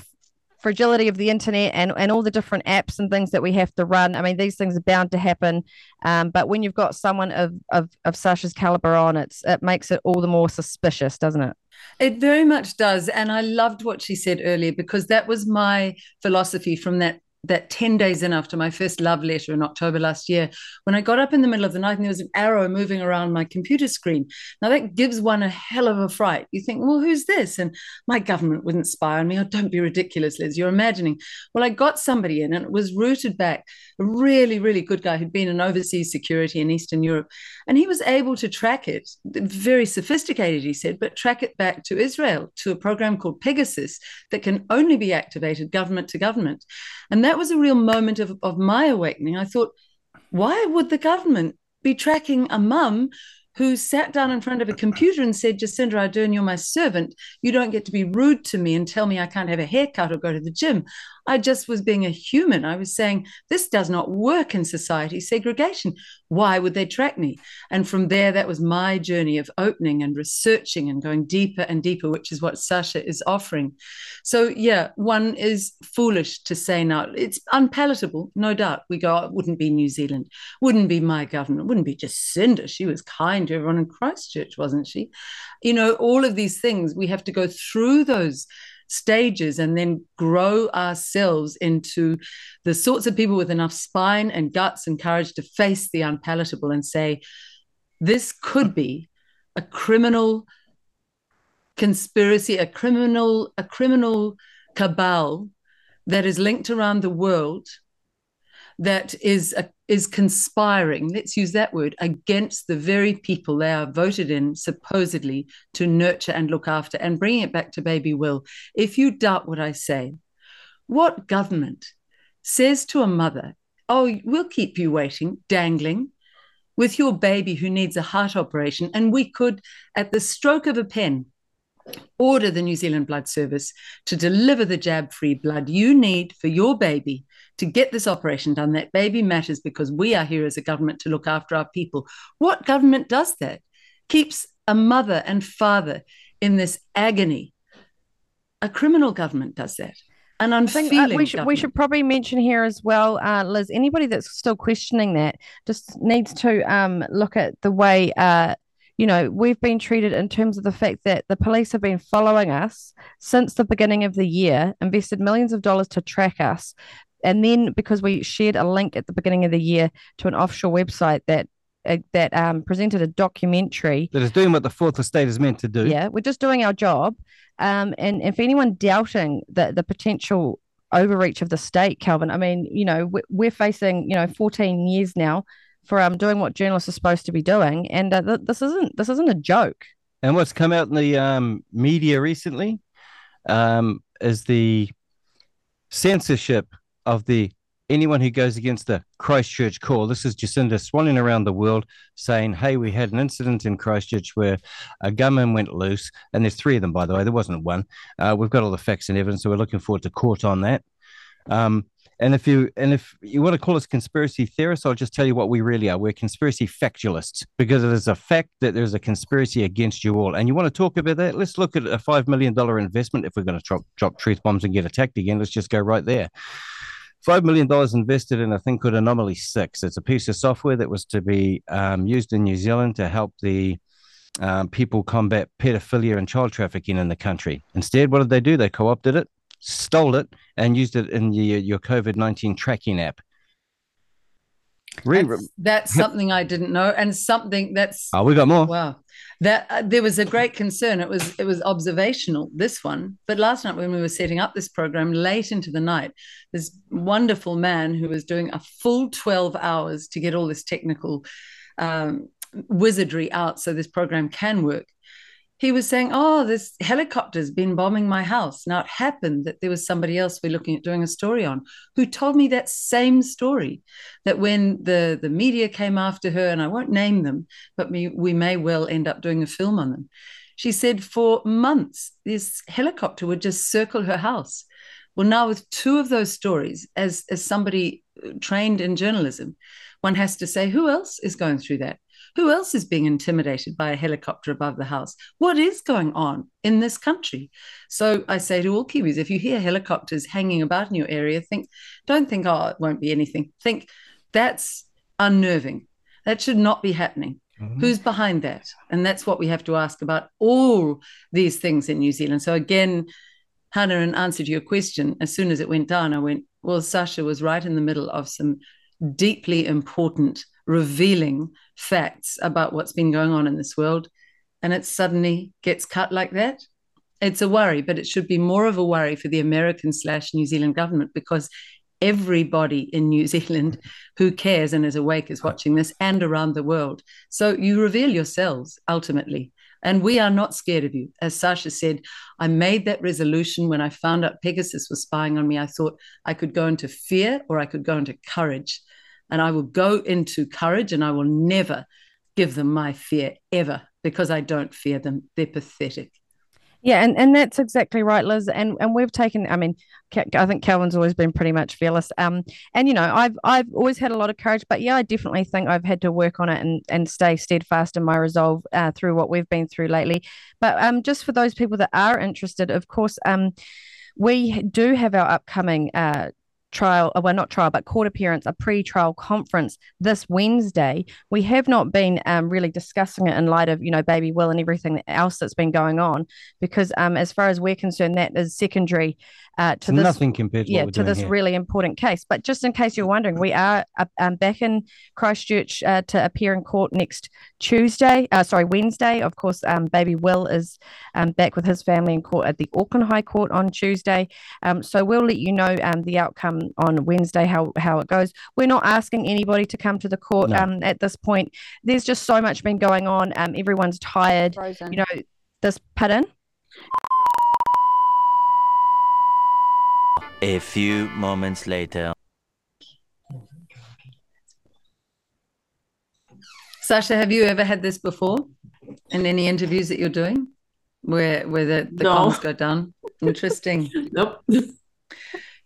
[0.59, 3.75] fragility of the internet and, and all the different apps and things that we have
[3.77, 4.14] to run.
[4.14, 5.62] I mean, these things are bound to happen.
[6.05, 9.90] Um, but when you've got someone of, of, of Sasha's caliber on, it's, it makes
[9.90, 11.57] it all the more suspicious, doesn't it?
[12.01, 13.09] It very much does.
[13.09, 17.70] And I loved what she said earlier because that was my philosophy from that that
[17.70, 20.51] 10 days in after my first love letter in October last year,
[20.85, 22.68] when I got up in the middle of the night and there was an arrow
[22.68, 24.29] moving around my computer screen.
[24.61, 26.46] Now, that gives one a hell of a fright.
[26.51, 27.59] You think, well, who's this?
[27.59, 29.38] And my government wouldn't spy on me.
[29.38, 30.59] Oh, don't be ridiculous, Liz.
[30.59, 31.20] You're imagining.
[31.55, 33.64] Well, I got somebody in and it was rooted back,
[33.98, 37.28] a really, really good guy who'd been in overseas security in Eastern Europe.
[37.66, 41.82] And he was able to track it, very sophisticated, he said, but track it back
[41.84, 43.98] to Israel, to a program called Pegasus
[44.30, 46.64] that can only be activated government to government.
[47.11, 49.37] And that was a real moment of, of my awakening.
[49.37, 49.70] I thought,
[50.30, 53.11] why would the government be tracking a mum
[53.58, 57.12] who sat down in front of a computer and said, Jacinda Ardern, you're my servant.
[57.42, 59.66] You don't get to be rude to me and tell me I can't have a
[59.66, 60.84] haircut or go to the gym.
[61.29, 62.64] I just was being a human.
[62.64, 65.95] I was saying, this does not work in society, segregation.
[66.29, 67.38] Why would they track me?
[67.71, 71.83] And from there, that was my journey of opening and researching and going deeper and
[71.83, 73.75] deeper, which is what Sasha is offering.
[74.25, 77.07] So, yeah, one is foolish to say now.
[77.14, 78.81] It's unpalatable, no doubt.
[78.88, 80.31] We go, oh, it wouldn't be New Zealand,
[80.62, 82.71] wouldn't be my government, wouldn't be Jacinda.
[82.71, 85.11] She was kind to everyone in Christchurch, wasn't she?
[85.62, 88.47] You know, all of these things, we have to go through those
[88.88, 92.18] stages and then grow ourselves into
[92.64, 96.70] the sorts of people with enough spine and guts and courage to face the unpalatable
[96.70, 97.20] and say,
[98.01, 99.09] this could be
[99.57, 100.46] a criminal
[101.77, 104.37] conspiracy, a criminal, a criminal
[104.74, 105.48] cabal
[106.07, 107.68] that is linked around the world
[108.79, 113.91] that is a, is conspiring let's use that word against the very people they are
[113.91, 116.97] voted in supposedly to nurture and look after.
[116.99, 120.14] And bringing it back to baby will if you doubt what i say
[120.87, 121.87] what government
[122.43, 123.57] says to a mother
[123.88, 126.11] oh we'll keep you waiting dangling
[126.77, 129.61] with your baby who needs a heart operation and we could
[129.97, 131.27] at the stroke of a pen
[132.19, 133.73] order the New Zealand Blood Service
[134.07, 137.25] to deliver the jab free blood you need for your baby
[137.59, 138.73] to get this operation done.
[138.73, 142.09] That baby matters because we are here as a government to look after our people.
[142.38, 143.61] What government does that?
[144.09, 146.03] Keeps a mother and father
[146.40, 147.53] in this agony.
[148.62, 149.94] A criminal government does that.
[150.40, 153.71] An unfeeling think, uh, we, should, we should probably mention here as well, uh, Liz,
[153.73, 155.35] anybody that's still questioning that
[155.66, 158.55] just needs to um, look at the way uh,
[158.99, 162.01] you know, we've been treated in terms of the fact that the police have been
[162.01, 166.75] following us since the beginning of the year, invested millions of dollars to track us.
[167.24, 170.35] And then because we shared a link at the beginning of the year to an
[170.35, 171.48] offshore website that
[171.88, 175.59] uh, that um, presented a documentary that is doing what the fourth estate is meant
[175.61, 175.87] to do.
[175.87, 177.14] Yeah, we're just doing our job.
[177.59, 180.61] Um, and if anyone doubting the the potential
[180.92, 185.16] overreach of the state, Kelvyn, I mean, you know, we're facing you know 14 years
[185.16, 185.44] now
[185.85, 188.96] for um, doing what journalists are supposed to be doing, and uh, th- this isn't
[188.96, 189.87] this isn't a joke.
[190.22, 192.81] And what's come out in the um, media recently
[193.48, 194.90] um, is the
[195.90, 196.74] censorship
[197.09, 197.51] of the
[197.88, 200.07] anyone who goes against the Christchurch call.
[200.07, 204.37] This is Jacinda swanning around the world saying, Hey, we had an incident in Christchurch
[204.37, 204.59] where
[205.01, 206.11] a gunman went loose.
[206.35, 207.25] And there's three of them, by the way.
[207.25, 207.85] There wasn't one.
[208.18, 209.42] Uh, we've got all the facts and evidence.
[209.42, 210.83] So we're looking forward to court on that.
[211.49, 211.87] Um,
[212.21, 215.25] and if you and if you want to call us conspiracy theorists, I'll just tell
[215.25, 215.97] you what we really are.
[215.97, 220.35] We're conspiracy factualists because it is a fact that there's a conspiracy against you all.
[220.35, 221.37] And you want to talk about that?
[221.37, 223.25] Let's look at a five million dollar investment.
[223.25, 225.79] If we're going to drop drop truth bombs and get attacked again, let's just go
[225.79, 226.29] right there.
[227.24, 229.83] Five million dollars invested in a thing called Anomaly Six.
[229.83, 233.09] It's a piece of software that was to be um, used in New Zealand to
[233.09, 233.76] help the
[234.40, 237.64] um, people combat pedophilia and child trafficking in the country.
[237.74, 238.57] Instead, what did they do?
[238.57, 239.28] They co-opted it
[239.61, 243.20] stole it and used it in your, your COVID 19 tracking app.
[245.04, 248.66] That's, that's, something I didn't know, and something that's oh, we got more.
[248.66, 248.97] Wow,
[249.41, 251.01] that uh, there was a great concern.
[251.01, 254.55] It was it was observational this one, but last night when we were setting up
[254.55, 256.12] this program, late into the night,
[256.53, 261.25] this wonderful man who was doing a full twelve hours to get all this technical
[261.79, 262.29] um,
[262.69, 264.87] wizardry out so this program can work
[265.59, 268.66] he was saying, Oh, this helicopter's been bombing my house.
[268.66, 271.62] Now it happened that there was somebody else we're looking at doing a story on
[271.96, 273.82] who told me that same story.
[274.24, 277.46] That when the, the media came after her, and I won't name them,
[277.76, 280.09] but we, we may well end up doing a film on them.
[280.54, 284.64] She said for months, this helicopter would just circle her house.
[285.16, 289.56] Well, now with two of those stories, as, as somebody uh, trained in journalism,
[290.00, 291.98] one has to say, who else is going through that?
[292.39, 295.16] Who else is being intimidated by a helicopter above the house?
[295.39, 297.51] What is going on in this country?
[297.89, 301.41] So I say to all Kiwis, if you hear helicopters hanging about in your area,
[301.41, 301.68] think,
[302.07, 303.53] don't think, oh, it won't be anything.
[303.61, 303.89] Think
[304.30, 304.84] that's
[305.18, 305.89] unnerving.
[306.26, 307.41] That should not be happening.
[307.61, 307.80] Mm-hmm.
[307.80, 308.68] Who's behind that?
[308.89, 312.43] And that's what we have to ask about all these things in New Zealand.
[312.43, 313.07] So again,
[313.70, 316.82] Hannah, in answer to your question, as soon as it went down, I went, well,
[316.82, 318.61] Sasha was right in the middle of some
[319.16, 324.09] deeply important, revealing facts about what's been going on in this world.
[324.62, 326.61] And it suddenly gets cut like that.
[327.21, 330.35] It's a worry, but it should be more of a worry for the American slash
[330.35, 331.49] New Zealand government because
[332.01, 333.81] everybody in New Zealand
[334.19, 337.03] who cares and is awake is watching this and around the world.
[337.31, 339.53] So you reveal yourselves ultimately.
[339.83, 341.12] And we are not scared of you.
[341.23, 342.01] As Sasha said,
[342.41, 345.57] I made that resolution when I found out Pegasus was spying on me.
[345.57, 348.81] I thought I could go into fear or I could go into courage.
[349.31, 351.87] And I will go into courage and I will never
[352.37, 355.24] give them my fear ever because I don't fear them.
[355.37, 356.12] They're pathetic.
[356.81, 358.49] Yeah, and, and that's exactly right, Liz.
[358.49, 359.49] And and we've taken.
[359.49, 359.74] I mean,
[360.14, 362.12] I think Kelvyn's always been pretty much fearless.
[362.16, 365.03] Um, and you know, I've I've always had a lot of courage, but yeah, I
[365.03, 368.64] definitely think I've had to work on it and and stay steadfast in my resolve
[368.72, 370.22] uh, through what we've been through lately.
[370.61, 373.51] But um, just for those people that are interested, of course, um,
[374.16, 376.29] we do have our upcoming uh
[376.73, 381.05] trial, uh, well, not trial, but court appearance, a pre trial conference this Wednesday.
[381.31, 384.51] We have not been um, really discussing it in light of, you know, Baby Will
[384.51, 386.27] and everything else that's been going on,
[386.61, 389.16] because um, as far as we're concerned, that is secondary
[389.59, 391.28] uh, to this, nothing compared to yeah to this here.
[391.28, 392.24] really important case.
[392.28, 394.84] But just in case you're wondering, we are uh, um, back in
[395.16, 397.28] Christchurch uh, to appear in court next
[397.59, 398.28] Tuesday.
[398.30, 399.20] Uh, sorry, Wednesday.
[399.20, 400.78] Of course, um, Baby Will is
[401.16, 404.28] um, back with his family in court at the Auckland High Court on Tuesday.
[404.62, 408.32] Um, so we'll let you know um, the outcome on Wednesday how how it goes.
[408.56, 410.56] We're not asking anybody to come to the court no.
[410.56, 411.52] um, at this point.
[411.82, 413.32] There's just so much been going on.
[413.36, 414.54] Um, everyone's tired.
[414.54, 414.92] Frozen.
[414.92, 415.22] You know,
[415.62, 416.24] this pardon.
[420.41, 422.12] A few moments later.
[426.82, 428.39] Sasha, have you ever had this before
[429.11, 430.49] in any interviews that you're doing
[431.03, 432.14] where where the, the no.
[432.14, 432.95] comms go down?
[433.20, 433.91] Interesting.
[434.12, 434.45] nope.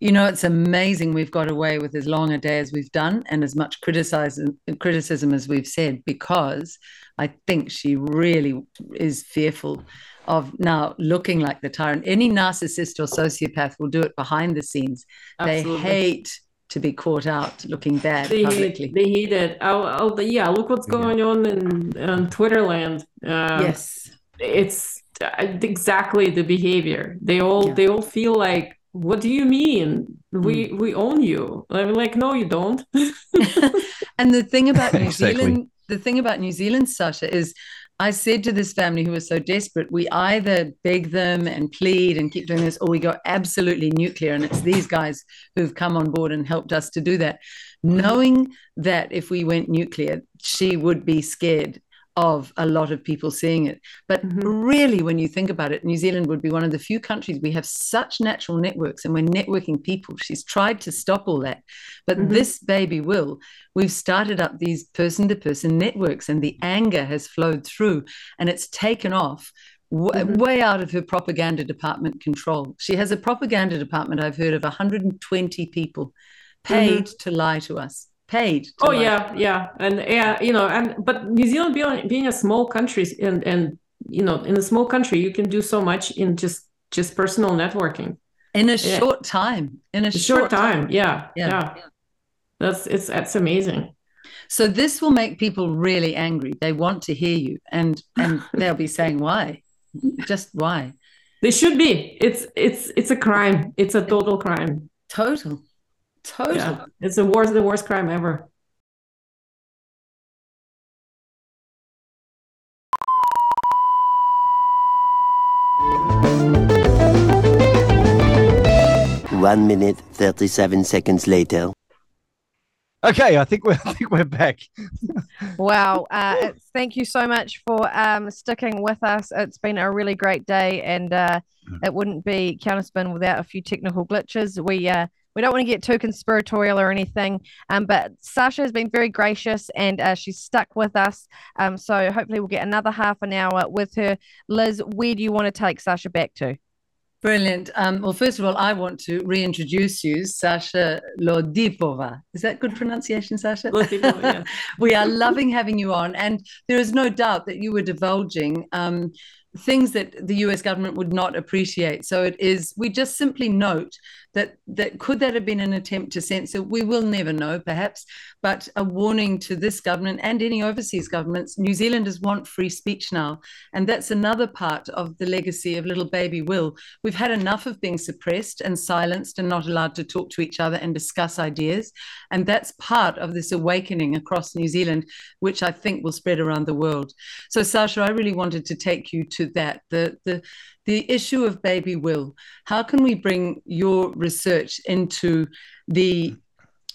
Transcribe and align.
You 0.01 0.11
know, 0.11 0.25
it's 0.27 0.43
amazing 0.43 1.13
we've 1.13 1.31
got 1.31 1.51
away 1.51 1.79
with 1.79 1.95
as 1.95 2.07
long 2.07 2.33
a 2.33 2.39
day 2.39 2.59
as 2.59 2.73
we've 2.73 2.91
done 2.93 3.25
and 3.27 3.45
as 3.45 3.55
much 3.55 3.81
criticism 3.83 4.59
criticism 4.81 5.35
as 5.35 5.47
we've 5.49 5.67
said 5.67 6.03
because 6.07 6.79
I 7.19 7.35
think 7.47 7.71
she 7.71 7.97
really 7.97 8.63
is 8.95 9.23
fearful 9.23 9.85
of 10.27 10.59
now 10.59 10.95
looking 10.99 11.41
like 11.41 11.61
the 11.61 11.69
tyrant. 11.69 12.05
Any 12.07 12.31
narcissist 12.31 12.99
or 13.01 13.07
sociopath 13.07 13.75
will 13.79 13.89
do 13.89 14.01
it 14.01 14.15
behind 14.17 14.57
the 14.57 14.63
scenes. 14.63 15.05
Absolutely. 15.39 15.77
They 15.77 15.89
hate 15.89 16.41
to 16.71 16.81
be 16.81 16.93
caught 16.93 17.27
out 17.27 17.65
looking 17.67 17.99
bad 17.99 18.31
they 18.31 18.45
publicly. 18.45 18.87
Hate, 18.87 18.95
they 18.95 19.09
hate 19.11 19.33
it. 19.33 19.59
Oh, 19.61 19.83
oh, 20.01 20.21
yeah, 20.21 20.49
look 20.49 20.71
what's 20.71 20.87
going 20.87 21.19
yeah. 21.19 21.25
on 21.27 21.47
in, 21.47 21.97
in 21.97 22.27
Twitterland. 22.29 23.03
Uh, 23.25 23.61
yes, 23.61 24.11
it's 24.39 25.03
uh, 25.23 25.29
exactly 25.39 26.31
the 26.31 26.43
behavior. 26.43 27.19
They 27.21 27.41
all 27.41 27.69
yeah. 27.69 27.75
they 27.75 27.89
all 27.89 28.03
feel 28.03 28.35
like, 28.35 28.79
what 28.93 29.21
do 29.21 29.29
you 29.29 29.45
mean? 29.45 30.19
We 30.33 30.69
mm. 30.69 30.79
we 30.79 30.95
own 30.95 31.23
you. 31.23 31.67
I'm 31.71 31.93
like, 31.93 32.17
no, 32.17 32.33
you 32.33 32.47
don't. 32.47 32.83
and 34.19 34.33
the 34.33 34.43
thing 34.43 34.71
about 34.71 34.95
New 34.95 35.11
Zealand, 35.23 35.71
the 35.89 35.99
thing 35.99 36.19
about 36.19 36.41
New 36.41 36.53
Zealand, 36.53 36.89
Sasha, 36.89 37.33
is 37.33 37.55
I 38.01 38.11
said 38.11 38.43
to 38.45 38.53
this 38.53 38.73
family 38.73 39.05
who 39.05 39.13
was 39.13 39.29
so 39.29 39.39
desperate, 39.39 39.93
we 39.93 40.09
either 40.11 40.73
beg 40.83 41.11
them 41.11 41.47
and 41.47 41.71
plead 41.71 42.19
and 42.19 42.33
keep 42.33 42.47
doing 42.47 42.65
this, 42.65 42.79
or 42.81 42.89
we 42.89 42.99
go 42.99 43.17
absolutely 43.27 43.91
nuclear. 43.91 44.35
And 44.35 44.45
it's 44.45 44.61
these 44.61 44.87
guys 44.87 45.25
who've 45.55 45.75
come 45.75 45.97
on 45.97 46.11
board 46.11 46.33
and 46.33 46.47
helped 46.47 46.73
us 46.73 46.91
to 46.91 47.01
do 47.01 47.17
that, 47.19 47.39
knowing 47.83 48.53
that 48.77 49.13
if 49.13 49.31
we 49.31 49.45
went 49.45 49.69
nuclear, 49.69 50.23
she 50.43 50.77
would 50.77 51.05
be 51.05 51.23
scared 51.23 51.81
of 52.17 52.53
a 52.57 52.67
lot 52.67 52.91
of 52.91 53.03
people 53.03 53.31
seeing 53.31 53.67
it. 53.67 53.81
But 54.07 54.27
mm-hmm. 54.27 54.47
really, 54.47 55.03
when 55.03 55.19
you 55.19 55.29
think 55.29 55.51
about 55.51 55.73
it, 55.73 55.85
New 55.85 55.97
Zealand 55.97 56.27
would 56.27 56.43
be 56.43 56.51
one 56.51 56.65
of 56.65 56.71
the 56.71 56.79
few 56.79 57.01
countries 57.01 57.41
we 57.41 57.53
have 57.53 57.65
such 57.65 58.21
natural 58.21 58.59
networks 58.59 59.05
and 59.05 59.15
we're 59.15 59.25
networking 59.25 59.83
people. 59.83 60.17
She's 60.19 60.45
tried 60.45 60.81
to 60.83 60.93
stop 60.93 61.25
all 61.27 61.41
that. 61.41 61.63
But 62.07 62.19
mm-hmm. 62.19 62.33
this 62.33 62.59
baby 62.59 63.01
will. 63.01 63.39
We've 63.75 63.93
started 63.93 64.41
up 64.41 64.59
these 64.59 64.85
person 64.85 65.29
to 65.29 65.37
person 65.37 65.79
networks 65.79 66.29
and 66.29 66.43
the 66.43 66.59
anger 66.63 67.05
has 67.05 67.27
flowed 67.27 67.67
through 67.67 68.05
and 68.39 68.49
it's 68.49 68.69
taken 68.69 69.13
off. 69.13 69.51
mm-hmm. 69.91 70.35
Way 70.35 70.61
out 70.61 70.83
of 70.83 70.91
her 70.91 71.03
propaganda 71.03 71.65
department 71.65 72.23
control. 72.23 72.77
She 72.79 72.97
has 72.97 73.11
a 73.11 73.17
propaganda 73.17 73.79
department, 73.79 74.23
I've 74.23 74.37
heard 74.37 74.55
of 74.55 74.63
120 74.63 75.67
people 75.67 76.13
paid 76.65 77.05
mm-hmm. 77.05 77.17
to 77.21 77.31
lie 77.31 77.59
to 77.61 77.79
us 77.79 78.09
paid. 78.33 78.67
Oh 78.81 78.93
yeah, 78.93 79.33
yeah, 79.35 79.69
and 79.79 79.95
yeah, 79.99 80.43
you 80.43 80.53
know, 80.53 80.67
and 80.67 80.97
but 81.05 81.17
New 81.39 81.47
Zealand 81.47 81.75
being 81.75 82.09
being 82.09 82.27
a 82.27 82.33
small 82.33 82.67
country 82.67 83.05
and 83.21 83.45
and 83.45 83.79
you 84.09 84.25
know 84.25 84.43
in 84.51 84.57
a 84.57 84.63
small 84.63 84.87
country 84.87 85.19
you 85.21 85.33
can 85.39 85.49
do 85.57 85.61
so 85.63 85.81
much 85.81 86.13
in 86.23 86.37
just 86.37 86.59
just 86.91 87.15
personal 87.15 87.51
networking 87.51 88.17
in 88.55 88.69
a 88.69 88.75
yeah. 88.77 88.99
short 88.99 89.25
time. 89.25 89.81
In 89.93 90.05
a, 90.05 90.09
a 90.09 90.11
short, 90.11 90.41
short 90.41 90.51
time. 90.51 90.81
time, 90.83 90.91
Yeah, 90.91 91.29
yeah, 91.37 91.49
yeah. 91.49 91.75
That's 92.59 92.87
it's 92.87 93.07
that's 93.07 93.37
amazing. 93.37 93.95
So 94.49 94.69
this 94.69 95.01
will 95.03 95.15
make 95.23 95.39
people 95.39 95.77
really 95.77 96.15
angry. 96.17 96.53
They 96.61 96.73
want 96.73 97.03
to 97.03 97.15
hear 97.15 97.37
you, 97.37 97.59
and 97.71 98.03
and 98.17 98.43
they'll 98.55 98.83
be 98.87 98.87
saying 98.87 99.19
why, 99.19 99.63
just 100.27 100.55
why. 100.55 100.93
They 101.43 101.51
should 101.51 101.77
be. 101.77 102.17
It's 102.21 102.47
it's 102.57 102.93
it's 102.97 103.11
a 103.11 103.17
crime. 103.17 103.75
It's 103.77 103.95
a 103.95 104.05
total 104.05 104.39
crime. 104.39 104.89
Total. 105.09 105.61
Total. 106.25 106.57
Yeah. 106.57 106.85
It's 107.01 107.17
the 107.17 107.25
worst, 107.25 107.53
the 107.53 107.63
worst 107.63 107.87
crime 107.87 108.09
ever. 108.09 108.49
One 119.43 119.67
minute, 119.67 119.99
37 120.13 120.85
seconds 120.85 121.27
later. 121.27 121.73
Okay, 123.05 123.37
I 123.37 123.45
think 123.45 123.65
we're 123.65 123.73
I 123.85 123.93
think 123.93 124.11
we're 124.11 124.25
back. 124.25 124.61
wow! 125.59 126.07
Uh, 126.13 126.53
thank 126.73 126.95
you 126.95 127.05
so 127.05 127.27
much 127.27 127.61
for 127.67 127.91
um, 127.93 128.31
sticking 128.31 128.83
with 128.83 129.03
us. 129.03 129.33
It's 129.35 129.59
been 129.59 129.79
a 129.79 129.91
really 129.91 130.15
great 130.15 130.47
day, 130.47 130.83
and 130.83 131.13
uh, 131.13 131.41
mm. 131.69 131.79
it 131.85 131.93
wouldn't 131.93 132.25
be 132.25 132.59
counterspin 132.63 133.13
without 133.13 133.41
a 133.41 133.43
few 133.43 133.61
technical 133.61 134.07
glitches. 134.07 134.65
We 134.65 134.89
uh, 134.89 135.09
we 135.35 135.43
don't 135.43 135.53
want 135.53 135.63
to 135.63 135.71
get 135.71 135.83
too 135.83 135.99
conspiratorial 135.99 136.79
or 136.79 136.91
anything. 136.91 137.41
Um, 137.69 137.87
but 137.87 138.13
Sasha 138.21 138.63
has 138.63 138.73
been 138.73 138.91
very 138.91 139.09
gracious 139.09 139.71
and 139.75 140.01
uh, 140.01 140.15
she's 140.15 140.39
stuck 140.39 140.75
with 140.77 140.97
us. 140.97 141.27
Um, 141.59 141.77
so 141.77 142.11
hopefully 142.11 142.41
we'll 142.41 142.49
get 142.49 142.67
another 142.67 142.91
half 142.91 143.19
an 143.23 143.33
hour 143.33 143.69
with 143.69 143.95
her. 143.97 144.19
Liz, 144.49 144.83
where 144.95 145.15
do 145.15 145.23
you 145.23 145.33
want 145.33 145.47
to 145.47 145.53
take 145.53 145.81
Sasha 145.81 146.11
back 146.11 146.35
to? 146.35 146.57
Brilliant. 147.23 147.71
Um, 147.77 148.03
well, 148.03 148.13
first 148.13 148.41
of 148.41 148.45
all, 148.45 148.57
I 148.57 148.73
want 148.73 148.99
to 149.01 149.21
reintroduce 149.25 150.03
you, 150.03 150.25
Sasha 150.27 151.01
Latypova. 151.21 152.21
Is 152.35 152.43
that 152.43 152.59
good 152.59 152.75
pronunciation, 152.75 153.39
Sasha? 153.39 153.71
Lodipova, 153.71 154.23
yeah. 154.23 154.45
we 154.81 154.93
are 154.97 155.07
loving 155.07 155.49
having 155.49 155.79
you 155.79 155.95
on. 155.95 156.17
And 156.17 156.45
there 156.67 156.79
is 156.79 156.93
no 156.93 157.09
doubt 157.09 157.47
that 157.47 157.59
you 157.59 157.71
were 157.71 157.83
divulging 157.83 158.67
um, 158.73 159.13
things 159.59 159.93
that 159.93 160.27
the 160.27 160.37
US 160.37 160.63
government 160.63 160.97
would 160.97 161.13
not 161.13 161.37
appreciate. 161.37 162.05
So 162.05 162.25
it 162.25 162.35
is, 162.41 162.75
we 162.77 162.89
just 162.89 163.17
simply 163.17 163.49
note 163.49 163.97
that 164.35 164.57
that 164.67 164.99
could 164.99 165.21
that 165.21 165.35
have 165.35 165.45
been 165.45 165.61
an 165.61 165.75
attempt 165.75 166.13
to 166.13 166.21
censor? 166.21 166.63
We 166.63 166.83
will 166.83 167.03
never 167.03 167.33
know, 167.33 167.61
perhaps, 167.61 168.07
but 168.43 168.69
a 168.77 168.85
warning 168.85 169.39
to 169.41 169.57
this 169.57 169.81
government 169.81 170.21
and 170.23 170.43
any 170.43 170.63
overseas 170.63 171.09
governments. 171.09 171.59
New 171.59 171.75
Zealanders 171.75 172.21
want 172.21 172.47
free 172.47 172.69
speech 172.69 173.13
now, 173.13 173.41
and 173.73 173.87
that's 173.87 174.11
another 174.11 174.47
part 174.47 174.89
of 174.91 175.19
the 175.19 175.27
legacy 175.27 175.77
of 175.77 175.87
little 175.87 176.09
baby 176.09 176.43
Will. 176.43 176.77
We've 177.03 177.15
had 177.15 177.31
enough 177.31 177.67
of 177.67 177.81
being 177.81 177.99
suppressed 177.99 178.61
and 178.61 178.79
silenced 178.79 179.39
and 179.39 179.49
not 179.49 179.67
allowed 179.67 179.95
to 179.97 180.05
talk 180.05 180.31
to 180.31 180.41
each 180.41 180.61
other 180.61 180.77
and 180.77 180.95
discuss 180.95 181.39
ideas, 181.39 181.93
and 182.31 182.47
that's 182.47 182.73
part 182.79 183.19
of 183.19 183.35
this 183.35 183.53
awakening 183.53 184.17
across 184.17 184.55
New 184.55 184.69
Zealand, 184.69 185.09
which 185.41 185.63
I 185.63 185.73
think 185.73 186.03
will 186.03 186.13
spread 186.13 186.41
around 186.41 186.67
the 186.67 186.75
world. 186.75 187.13
So, 187.51 187.63
Sasha, 187.63 188.03
I 188.03 188.11
really 188.11 188.33
wanted 188.33 188.65
to 188.67 188.75
take 188.75 189.13
you 189.13 189.25
to 189.25 189.47
that 189.55 189.83
the 189.91 190.17
the 190.25 190.43
the 190.85 191.09
issue 191.11 191.45
of 191.45 191.63
baby 191.63 191.95
will 191.95 192.35
how 192.65 192.83
can 192.83 193.03
we 193.03 193.15
bring 193.15 193.63
your 193.65 194.13
research 194.23 194.81
into 194.87 195.47
the 195.89 196.37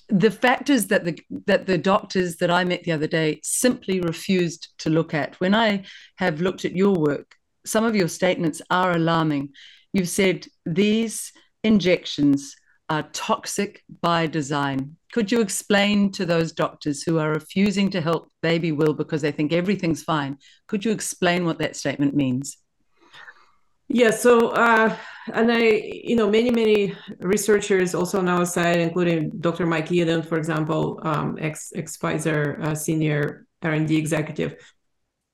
the 0.10 0.32
factors 0.32 0.88
that 0.88 1.04
the 1.04 1.20
that 1.46 1.66
the 1.66 1.78
doctors 1.78 2.38
that 2.38 2.50
I 2.50 2.64
met 2.64 2.84
the 2.84 2.94
other 2.94 3.08
day 3.08 3.42
simply 3.44 4.00
refused 4.00 4.70
to 4.80 4.90
look 4.90 5.14
at. 5.14 5.40
When 5.42 5.54
I 5.54 5.84
have 6.16 6.42
looked 6.42 6.64
at 6.66 6.76
your 6.76 6.96
work 6.96 7.38
some 7.68 7.84
of 7.84 7.96
your 7.96 8.08
statements 8.08 8.62
are 8.70 8.92
alarming. 8.92 9.50
You've 9.94 10.10
said 10.10 10.48
these 10.66 11.32
injections 11.64 12.56
are 12.90 13.04
toxic 13.12 13.84
by 14.02 14.28
design. 14.28 14.96
Could 15.12 15.32
you 15.32 15.42
explain 15.42 16.12
to 16.14 16.26
those 16.26 16.54
doctors 16.54 17.04
who 17.04 17.20
are 17.20 17.32
refusing 17.32 17.90
to 17.92 18.02
help 18.02 18.32
baby 18.42 18.72
will 18.72 18.94
because 18.94 19.22
they 19.22 19.32
think 19.32 19.52
everything's 19.52 20.04
fine 20.04 20.38
could 20.68 20.86
you 20.86 20.92
explain 20.92 21.46
what 21.46 21.60
that 21.60 21.76
statement 21.76 22.16
means 22.16 22.58
yeah, 23.90 24.12
so 24.12 24.50
uh, 24.50 24.96
and 25.34 25.52
I, 25.52 25.60
you 26.04 26.16
know, 26.16 26.30
many 26.30 26.52
many 26.52 26.94
researchers 27.20 27.96
also 27.96 28.20
on 28.20 28.28
our 28.28 28.46
side, 28.46 28.78
including 28.78 29.30
Dr. 29.40 29.66
Mike 29.66 29.88
Yeadon, 29.88 30.26
for 30.26 30.38
example, 30.38 31.00
um, 31.04 31.38
ex 31.40 31.72
ex 31.76 31.98
Pfizer 31.98 32.60
uh, 32.64 32.76
senior 32.76 33.48
R 33.62 33.72
and 33.72 33.88
D 33.88 33.98
executive, 33.98 34.56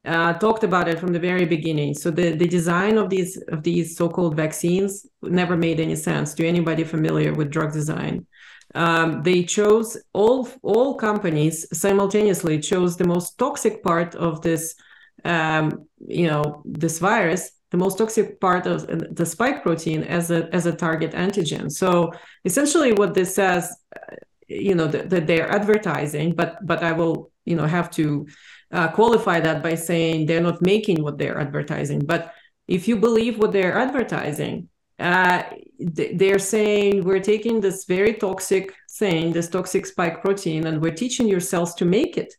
uh, 0.06 0.34
talked 0.34 0.64
about 0.64 0.88
it 0.88 1.00
from 1.00 1.14
the 1.14 1.20
very 1.20 1.46
beginning. 1.46 1.94
So 1.94 2.12
the 2.12 2.36
the 2.36 2.48
design 2.48 2.98
of 2.98 3.10
these 3.10 3.38
of 3.48 3.64
these 3.64 3.98
so-called 3.98 4.36
vaccines 4.36 5.06
never 5.22 5.58
made 5.58 5.80
any 5.80 5.96
sense 5.96 6.34
to 6.36 6.48
anybody 6.48 6.84
familiar 6.84 7.34
with 7.34 7.52
drug 7.52 7.74
design. 7.74 8.28
Um, 8.76 9.24
they 9.24 9.44
chose 9.44 9.98
all 10.14 10.48
all 10.62 10.96
companies 10.96 11.68
simultaneously 11.78 12.60
chose 12.60 12.98
the 12.98 13.08
most 13.08 13.38
toxic 13.38 13.84
part 13.84 14.16
of 14.16 14.42
this, 14.42 14.76
um, 15.26 15.88
you 16.08 16.28
know, 16.28 16.62
this 16.66 17.00
virus 17.00 17.52
the 17.74 17.78
most 17.86 17.98
toxic 17.98 18.40
part 18.40 18.68
of 18.68 18.78
the 19.20 19.26
spike 19.26 19.64
protein 19.64 20.04
as 20.04 20.30
a 20.30 20.48
as 20.58 20.68
a 20.68 20.76
target 20.86 21.12
antigen. 21.26 21.72
So 21.72 22.14
essentially, 22.46 22.92
what 22.94 23.16
this 23.16 23.34
says, 23.34 23.64
uh, 23.96 24.16
you 24.48 24.76
know, 24.76 24.88
that, 24.94 25.10
that 25.10 25.26
they're 25.26 25.50
advertising, 25.50 26.36
but 26.36 26.52
but 26.70 26.84
I 26.84 26.92
will 26.92 27.32
you 27.46 27.56
know 27.56 27.66
have 27.66 27.90
to 28.00 28.28
uh, 28.72 28.90
qualify 28.90 29.40
that 29.40 29.64
by 29.64 29.74
saying 29.74 30.28
they're 30.28 30.48
not 30.50 30.62
making 30.62 31.02
what 31.02 31.18
they're 31.18 31.40
advertising. 31.40 32.02
But 32.06 32.32
if 32.68 32.88
you 32.88 32.96
believe 33.08 33.40
what 33.40 33.52
they're 33.54 33.78
advertising, 33.86 34.70
uh, 35.00 35.42
they're 35.80 36.46
saying 36.56 37.04
we're 37.04 37.28
taking 37.34 37.60
this 37.60 37.86
very 37.86 38.14
toxic 38.14 38.76
thing, 39.00 39.32
this 39.32 39.50
toxic 39.50 39.88
spike 39.88 40.22
protein, 40.22 40.68
and 40.68 40.80
we're 40.80 41.00
teaching 41.04 41.28
your 41.28 41.46
cells 41.52 41.74
to 41.80 41.86
make 41.86 42.18
it. 42.18 42.32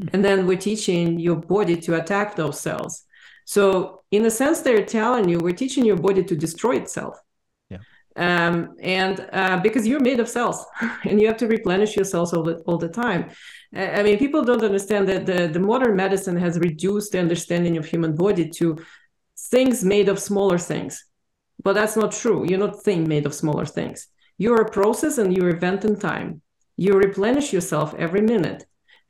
Hmm. 0.00 0.08
And 0.14 0.24
then 0.24 0.46
we're 0.46 0.64
teaching 0.70 1.18
your 1.18 1.36
body 1.36 1.76
to 1.82 2.00
attack 2.00 2.36
those 2.36 2.58
cells. 2.58 3.04
So, 3.46 4.02
in 4.10 4.24
a 4.24 4.30
sense, 4.30 4.60
they're 4.60 4.84
telling 4.84 5.28
you 5.28 5.38
we're 5.38 5.52
teaching 5.52 5.84
your 5.84 5.96
body 5.96 6.22
to 6.24 6.36
destroy 6.36 6.76
itself. 6.76 7.18
Yeah. 7.70 7.78
Um, 8.16 8.76
and 8.80 9.28
uh, 9.32 9.58
because 9.58 9.86
you're 9.86 10.00
made 10.00 10.20
of 10.20 10.28
cells 10.28 10.64
and 11.04 11.20
you 11.20 11.26
have 11.26 11.36
to 11.38 11.48
replenish 11.48 11.96
your 11.96 12.04
cells 12.04 12.32
all 12.32 12.42
the, 12.42 12.56
all 12.66 12.78
the 12.78 12.88
time. 12.88 13.30
I 13.74 14.02
mean, 14.02 14.18
people 14.18 14.42
don't 14.42 14.62
understand 14.62 15.08
that 15.08 15.26
the, 15.26 15.48
the 15.48 15.58
modern 15.58 15.96
medicine 15.96 16.36
has 16.36 16.58
reduced 16.58 17.12
the 17.12 17.18
understanding 17.18 17.76
of 17.76 17.84
human 17.84 18.14
body 18.14 18.48
to 18.50 18.78
things 19.50 19.84
made 19.84 20.08
of 20.08 20.18
smaller 20.18 20.58
things. 20.58 21.04
But 21.62 21.74
that's 21.74 21.96
not 21.96 22.12
true. 22.12 22.46
You're 22.48 22.58
not 22.58 22.82
thing 22.82 23.08
made 23.08 23.26
of 23.26 23.34
smaller 23.34 23.66
things. 23.66 24.08
You're 24.38 24.62
a 24.62 24.70
process 24.70 25.18
and 25.18 25.36
you're 25.36 25.50
event 25.50 25.84
in 25.84 25.98
time. 25.98 26.42
You 26.76 26.94
replenish 26.94 27.52
yourself 27.52 27.94
every 27.98 28.20
minute 28.20 28.66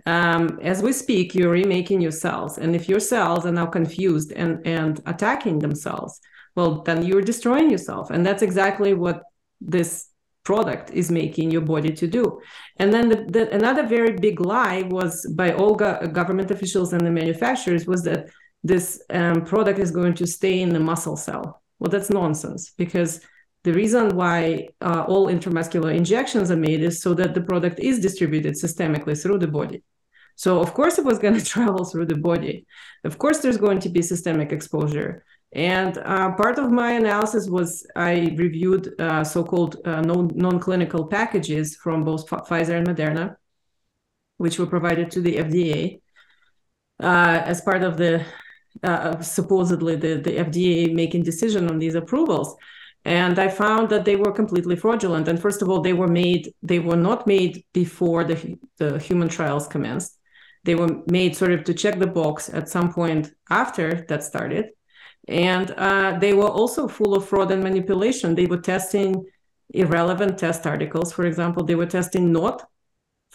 um, 0.07 0.61
as 0.63 0.83
we 0.83 0.93
speak, 0.93 1.35
you're 1.35 1.51
remaking 1.51 2.01
your 2.01 2.13
cells. 2.13 2.59
And 2.59 2.77
if 2.77 2.89
your 2.89 3.01
cells 3.01 3.45
are 3.45 3.53
now 3.53 3.67
confused 3.67 4.33
and, 4.33 4.65
and 4.67 5.03
attacking 5.07 5.59
themselves, 5.59 6.21
well, 6.55 6.83
then 6.83 7.05
you're 7.05 7.23
destroying 7.23 7.71
yourself. 7.71 8.11
And 8.11 8.25
that's 8.25 8.43
exactly 8.43 8.95
what 8.95 9.23
this 9.61 10.09
product 10.45 10.91
is 10.91 11.11
making 11.11 11.51
your 11.51 11.61
body 11.61 11.93
to 11.93 12.07
do. 12.07 12.41
And 12.77 12.93
then 12.93 13.09
the, 13.09 13.27
the, 13.29 13.51
another 13.53 13.85
very 13.85 14.13
big 14.13 14.41
lie 14.41 14.83
was 14.83 15.27
by 15.35 15.53
all 15.53 15.75
go- 15.75 16.07
government 16.07 16.53
officials 16.53 16.93
and 16.93 17.05
the 17.05 17.11
manufacturers 17.11 17.87
was 17.87 18.03
that 18.05 18.31
this 18.63 19.03
um, 19.11 19.45
product 19.45 19.81
is 19.81 19.91
going 19.91 20.15
to 20.15 20.27
stay 20.27 20.61
in 20.61 20.71
the 20.73 20.81
muscle 20.81 21.17
cell. 21.17 21.63
Well, 21.81 21.91
that's 21.91 22.11
nonsense 22.11 22.73
because 22.79 23.21
the 23.65 23.73
reason 23.73 24.17
why 24.17 24.69
uh, 24.81 25.05
all 25.09 25.27
intramuscular 25.27 25.93
injections 25.95 26.53
are 26.53 26.57
made 26.57 26.81
is 26.81 27.03
so 27.03 27.13
that 27.15 27.35
the 27.35 27.41
product 27.41 27.81
is 27.81 27.99
distributed 27.99 28.55
systemically 28.55 29.21
through 29.21 29.39
the 29.39 29.49
body. 29.49 29.83
So 30.37 30.61
of 30.61 30.75
course 30.75 30.99
it 30.99 31.05
was 31.05 31.19
going 31.19 31.35
to 31.39 31.45
travel 31.45 31.85
through 31.85 32.07
the 32.07 32.17
body. 32.17 32.67
Of 33.05 33.19
course 33.19 33.39
there's 33.39 33.57
going 33.57 33.81
to 33.81 33.89
be 33.89 34.03
systemic 34.03 34.53
exposure. 34.53 35.25
And 35.53 35.97
uh, 35.99 36.33
part 36.33 36.59
of 36.59 36.71
my 36.71 36.93
analysis 36.93 37.49
was 37.49 37.87
I 37.97 38.35
reviewed 38.37 39.01
uh, 39.01 39.25
so-called 39.25 39.77
uh, 39.85 40.03
non- 40.03 40.61
clinical 40.61 41.07
packages 41.07 41.77
from 41.77 42.05
both 42.05 42.29
Pfizer 42.29 42.77
and 42.77 42.87
Moderna, 42.87 43.37
which 44.37 44.59
were 44.59 44.67
provided 44.67 45.11
to 45.13 45.21
the 45.21 45.37
FDA 45.37 46.01
uh, 47.03 47.43
as 47.45 47.61
part 47.61 47.83
of 47.83 47.97
the 47.97 48.25
uh, 48.83 49.21
supposedly 49.23 49.97
the, 49.97 50.17
the 50.17 50.33
FDA 50.33 50.93
making 50.93 51.23
decision 51.23 51.71
on 51.71 51.79
these 51.79 51.95
approvals. 51.95 52.55
And 53.07 53.39
I 53.39 53.49
found 53.49 53.89
that 53.91 54.05
they 54.05 54.17
were 54.17 54.33
completely 54.33 54.77
fraudulent. 54.77 55.29
And 55.29 55.41
first 55.41 55.63
of 55.63 55.71
all, 55.71 55.81
they 55.81 55.93
were 55.93 56.09
made, 56.09 56.53
they 56.63 56.81
were 56.81 56.97
not 56.97 57.27
made 57.27 57.65
before 57.73 58.25
the, 58.25 58.59
the 58.79 58.99
human 58.99 59.29
trials 59.29 59.69
commenced 59.69 60.19
they 60.67 60.75
were 60.75 61.01
made 61.07 61.37
sort 61.37 61.53
of 61.53 61.65
to 61.65 61.73
check 61.73 61.99
the 61.99 62.07
box 62.07 62.51
at 62.53 62.69
some 62.69 62.93
point 62.93 63.33
after 63.49 64.05
that 64.09 64.23
started. 64.25 64.67
And 65.29 65.71
uh, 65.71 66.19
they 66.19 66.35
were 66.35 66.49
also 66.49 66.89
full 66.89 67.15
of 67.15 67.27
fraud 67.29 67.51
and 67.53 67.63
manipulation. 67.63 68.35
They 68.35 68.47
were 68.47 68.59
testing 68.59 69.25
irrelevant 69.71 70.39
test 70.39 70.67
articles. 70.67 71.13
For 71.13 71.25
example, 71.25 71.65
they 71.65 71.77
were 71.77 71.87
testing 71.87 72.33
not 72.33 72.69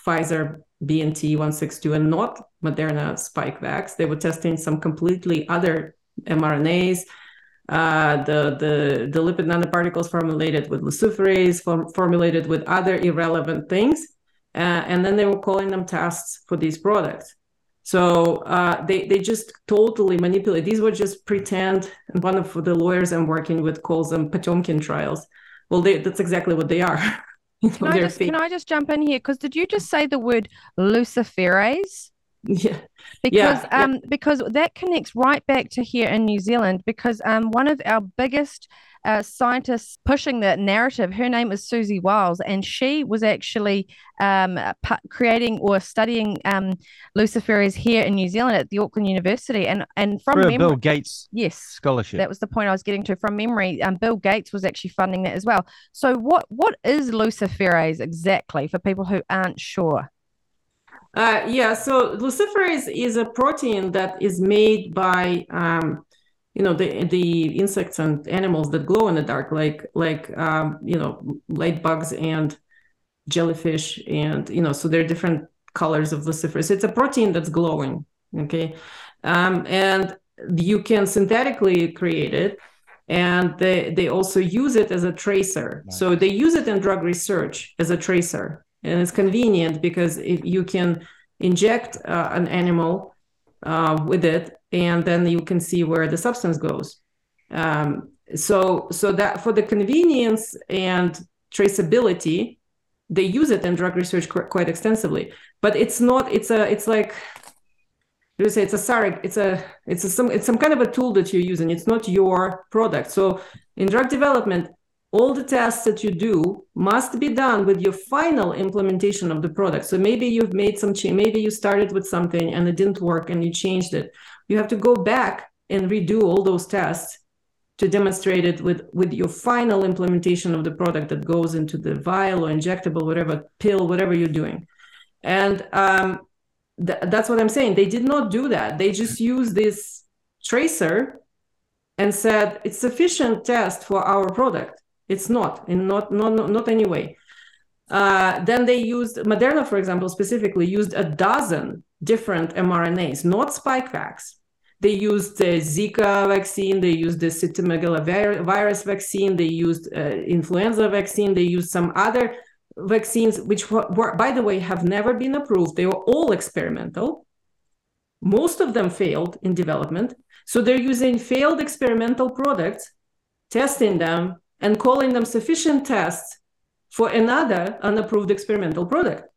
Pfizer 0.05 0.61
BNT 0.84 1.38
162 1.38 1.93
and 1.93 2.09
not 2.09 2.41
Moderna 2.63 3.13
Spikevax. 3.13 3.95
They 3.95 4.05
were 4.05 4.15
testing 4.15 4.57
some 4.57 4.79
completely 4.82 5.47
other 5.47 5.95
mRNAs. 6.23 6.99
Uh, 7.69 8.23
the, 8.23 8.57
the, 8.59 9.09
the 9.09 9.21
lipid 9.21 9.45
nanoparticles 9.45 10.11
formulated 10.11 10.69
with 10.69 10.82
luciferase, 10.82 11.61
form, 11.61 11.88
formulated 11.93 12.45
with 12.47 12.63
other 12.63 12.97
irrelevant 12.97 13.69
things 13.69 14.07
uh, 14.53 14.83
and 14.87 15.05
then 15.05 15.15
they 15.15 15.25
were 15.25 15.39
calling 15.39 15.69
them 15.69 15.85
tests 15.85 16.43
for 16.47 16.57
these 16.57 16.77
products. 16.77 17.35
So 17.83 18.37
uh, 18.37 18.85
they 18.85 19.07
they 19.07 19.19
just 19.19 19.53
totally 19.67 20.17
manipulate. 20.17 20.65
These 20.65 20.81
were 20.81 20.91
just 20.91 21.25
pretend. 21.25 21.91
And 22.09 22.23
one 22.23 22.37
of 22.37 22.53
the 22.53 22.75
lawyers 22.75 23.11
I'm 23.11 23.27
working 23.27 23.61
with 23.61 23.81
calls 23.81 24.09
them 24.09 24.29
Potemkin 24.29 24.79
trials. 24.79 25.25
Well, 25.69 25.81
they, 25.81 25.97
that's 25.97 26.19
exactly 26.19 26.53
what 26.53 26.67
they 26.67 26.81
are. 26.81 26.97
can, 27.61 27.87
I 27.87 27.99
just, 27.99 28.19
can 28.19 28.35
I 28.35 28.49
just 28.49 28.67
jump 28.67 28.89
in 28.89 29.01
here? 29.01 29.19
Because 29.19 29.37
did 29.37 29.55
you 29.55 29.65
just 29.65 29.89
say 29.89 30.05
the 30.07 30.19
word 30.19 30.49
luciferase? 30.79 32.09
Yeah. 32.43 32.79
Because 33.21 33.61
yeah, 33.63 33.83
um 33.83 33.93
yeah. 33.93 33.99
because 34.09 34.41
that 34.47 34.73
connects 34.73 35.15
right 35.15 35.45
back 35.45 35.69
to 35.71 35.83
here 35.83 36.09
in 36.09 36.25
New 36.25 36.39
Zealand 36.39 36.81
because 36.87 37.21
um 37.23 37.51
one 37.51 37.67
of 37.67 37.79
our 37.85 38.01
biggest 38.01 38.67
uh, 39.03 39.21
scientist 39.21 39.99
pushing 40.05 40.41
that 40.41 40.59
narrative. 40.59 41.13
Her 41.13 41.29
name 41.29 41.51
is 41.51 41.67
Siouxsie 41.67 42.01
Wiles, 42.01 42.39
and 42.41 42.63
she 42.63 43.03
was 43.03 43.23
actually 43.23 43.87
um, 44.19 44.59
creating 45.09 45.59
or 45.59 45.79
studying 45.79 46.37
um, 46.45 46.77
luciferase 47.17 47.73
here 47.73 48.03
in 48.03 48.15
New 48.15 48.29
Zealand 48.29 48.55
at 48.55 48.69
the 48.69 48.79
Auckland 48.79 49.07
University. 49.07 49.67
And 49.67 49.85
and 49.95 50.21
from 50.21 50.39
memory, 50.39 50.57
Bill 50.57 50.75
Gates 50.75 51.27
yes 51.31 51.57
scholarship. 51.57 52.19
That 52.19 52.29
was 52.29 52.39
the 52.39 52.47
point 52.47 52.69
I 52.69 52.71
was 52.71 52.83
getting 52.83 53.03
to. 53.03 53.15
From 53.15 53.35
memory, 53.35 53.81
um, 53.81 53.95
Bill 53.95 54.17
Gates 54.17 54.53
was 54.53 54.63
actually 54.63 54.91
funding 54.91 55.23
that 55.23 55.33
as 55.33 55.45
well. 55.45 55.65
So 55.91 56.15
what 56.15 56.45
what 56.49 56.75
is 56.83 57.11
luciferase 57.11 57.99
exactly 57.99 58.67
for 58.67 58.79
people 58.79 59.05
who 59.05 59.21
aren't 59.29 59.59
sure? 59.59 60.11
Uh, 61.13 61.43
yeah, 61.45 61.73
so 61.73 62.15
luciferase 62.15 62.87
is 62.87 63.17
a 63.17 63.25
protein 63.25 63.91
that 63.91 64.21
is 64.21 64.39
made 64.39 64.93
by 64.93 65.45
um, 65.49 66.05
you 66.53 66.63
know 66.63 66.73
the 66.73 67.03
the 67.05 67.57
insects 67.59 67.99
and 67.99 68.27
animals 68.27 68.69
that 68.71 68.85
glow 68.85 69.07
in 69.07 69.15
the 69.15 69.21
dark 69.21 69.51
like 69.51 69.85
like 69.95 70.35
um, 70.37 70.79
you 70.83 70.97
know 70.97 71.23
light 71.47 71.81
bugs 71.81 72.11
and 72.13 72.57
jellyfish 73.27 74.01
and 74.07 74.49
you 74.49 74.61
know 74.61 74.73
so 74.73 74.87
there 74.87 75.01
are 75.01 75.07
different 75.07 75.45
colors 75.73 76.11
of 76.11 76.21
luciferase 76.21 76.71
it's 76.71 76.83
a 76.83 76.91
protein 76.91 77.31
that's 77.31 77.49
glowing 77.49 78.05
okay? 78.37 78.75
Um, 79.23 79.65
and 79.67 80.15
you 80.55 80.81
can 80.81 81.05
synthetically 81.05 81.91
create 81.91 82.33
it 82.33 82.57
and 83.07 83.57
they 83.57 83.93
they 83.93 84.07
also 84.07 84.39
use 84.39 84.75
it 84.75 84.91
as 84.91 85.03
a 85.03 85.11
tracer. 85.11 85.83
Nice. 85.85 85.99
so 85.99 86.15
they 86.15 86.29
use 86.29 86.55
it 86.55 86.67
in 86.67 86.79
drug 86.79 87.03
research 87.03 87.75
as 87.77 87.89
a 87.89 87.97
tracer 87.97 88.65
and 88.83 89.01
it's 89.01 89.11
convenient 89.11 89.81
because 89.81 90.17
if 90.17 90.43
you 90.43 90.63
can 90.63 91.05
inject 91.39 91.97
uh, 92.05 92.29
an 92.31 92.47
animal 92.47 93.15
uh, 93.63 94.03
with 94.07 94.25
it 94.25 94.55
and 94.72 95.03
then 95.03 95.28
you 95.28 95.41
can 95.41 95.59
see 95.59 95.84
where 95.84 96.07
the 96.07 96.17
substance 96.17 96.57
goes. 96.57 97.01
Um, 97.49 98.11
so 98.36 98.88
so 98.91 99.11
that 99.11 99.41
for 99.41 99.51
the 99.51 99.63
convenience 99.63 100.55
and 100.69 101.19
traceability 101.53 102.57
they 103.09 103.24
use 103.24 103.49
it 103.51 103.65
in 103.65 103.76
drug 103.76 103.95
research 103.97 104.30
qu- 104.30 104.43
quite 104.43 104.69
extensively. 104.69 105.34
But 105.61 105.76
it's 105.76 105.99
not 105.99 106.32
it's 106.32 106.49
a 106.49 106.69
it's 106.72 106.88
like 106.88 107.13
Do 108.38 108.45
you 108.45 108.49
say 108.49 108.63
it's 108.63 108.74
a 108.74 108.78
surrogate 108.78 109.19
it's 109.24 109.38
a 109.38 109.63
it's 109.86 110.03
a 110.05 110.09
some 110.09 110.32
it's 110.32 110.45
some 110.45 110.57
kind 110.57 110.74
of 110.74 110.82
a 110.82 110.89
tool 110.89 111.11
that 111.13 111.34
you're 111.34 111.41
using. 111.41 111.69
It's 111.69 111.88
not 111.88 112.07
your 112.07 112.65
product. 112.72 113.11
So 113.11 113.41
in 113.76 113.88
drug 113.88 114.09
development 114.09 114.69
all 115.13 115.34
the 115.34 115.43
tests 115.43 115.84
that 115.84 116.05
you 116.05 116.11
do 116.11 116.65
must 116.74 117.19
be 117.19 117.34
done 117.34 117.65
with 117.65 117.82
your 117.82 117.91
final 117.91 118.53
implementation 118.53 119.30
of 119.30 119.41
the 119.41 119.49
product. 119.49 119.84
So 119.84 119.97
maybe 119.97 120.26
you've 120.28 120.53
made 120.53 120.80
some 120.80 120.93
change 120.93 121.15
maybe 121.15 121.41
you 121.41 121.51
started 121.51 121.91
with 121.91 122.07
something 122.07 122.53
and 122.53 122.65
it 122.67 122.78
didn't 122.78 123.01
work 123.01 123.30
and 123.30 123.43
you 123.43 123.51
changed 123.51 123.93
it 123.93 124.13
you 124.51 124.57
have 124.57 124.67
to 124.67 124.75
go 124.75 124.93
back 124.95 125.49
and 125.69 125.89
redo 125.89 126.23
all 126.23 126.43
those 126.43 126.67
tests 126.67 127.17
to 127.77 127.87
demonstrate 127.87 128.45
it 128.45 128.61
with 128.61 128.81
with 128.93 129.11
your 129.13 129.27
final 129.27 129.83
implementation 129.83 130.53
of 130.53 130.63
the 130.63 130.75
product 130.81 131.07
that 131.09 131.25
goes 131.25 131.55
into 131.55 131.77
the 131.77 131.95
vial 131.95 132.45
or 132.45 132.49
injectable 132.49 133.05
whatever 133.09 133.49
pill 133.59 133.87
whatever 133.87 134.13
you're 134.13 134.39
doing. 134.41 134.67
And 135.23 135.67
um, 135.71 136.07
th- 136.87 137.03
that's 137.11 137.29
what 137.29 137.39
i'm 137.39 137.55
saying. 137.57 137.73
They 137.75 137.89
did 137.95 138.05
not 138.13 138.29
do 138.29 138.49
that. 138.49 138.77
They 138.77 138.91
just 138.91 139.19
used 139.19 139.55
this 139.55 140.03
tracer 140.43 140.95
and 141.97 142.13
said 142.13 142.59
it's 142.65 142.79
sufficient 142.87 143.45
test 143.45 143.79
for 143.89 144.03
our 144.03 144.27
product. 144.39 144.75
It's 145.07 145.29
not 145.37 145.53
in 145.69 145.87
not 145.87 146.11
not 146.11 146.33
not 146.57 146.67
anyway. 146.67 147.17
Uh, 147.89 148.43
then 148.49 148.65
they 148.65 148.77
used 148.97 149.17
Moderna, 149.31 149.63
for 149.67 149.77
example, 149.77 150.07
specifically 150.07 150.65
used 150.65 150.93
a 150.93 151.03
dozen 151.03 151.83
different 152.03 152.55
mRNAs, 152.55 153.25
not 153.25 153.49
Spikevax. 153.49 154.35
They 154.82 154.95
used 155.11 155.38
the 155.38 155.61
Zika 155.61 156.27
vaccine, 156.27 156.82
they 156.82 156.89
used 156.89 157.19
the 157.19 157.27
cytomegalovirus 157.27 158.84
vaccine, 158.84 159.36
they 159.36 159.51
used 159.67 159.88
uh, 159.95 159.99
influenza 160.38 160.89
vaccine, 160.89 161.36
they 161.36 161.43
used 161.57 161.69
some 161.69 161.93
other 161.95 162.36
vaccines, 162.75 163.39
which 163.39 163.69
were, 163.69 164.15
by 164.15 164.32
the 164.32 164.41
way, 164.41 164.57
have 164.57 164.84
never 164.84 165.13
been 165.13 165.36
approved. 165.36 165.75
They 165.75 165.86
were 165.86 166.03
all 166.05 166.32
experimental. 166.32 167.27
Most 168.23 168.59
of 168.59 168.73
them 168.73 168.89
failed 168.89 169.38
in 169.43 169.53
development. 169.53 170.15
So 170.45 170.61
they're 170.61 170.88
using 170.93 171.19
failed 171.19 171.61
experimental 171.61 172.32
products, 172.32 172.91
testing 173.51 173.99
them, 173.99 174.38
and 174.59 174.79
calling 174.79 175.13
them 175.13 175.25
sufficient 175.25 175.86
tests 175.86 176.39
for 176.89 177.09
another 177.09 177.77
unapproved 177.84 178.32
experimental 178.32 178.86
product. 178.88 179.27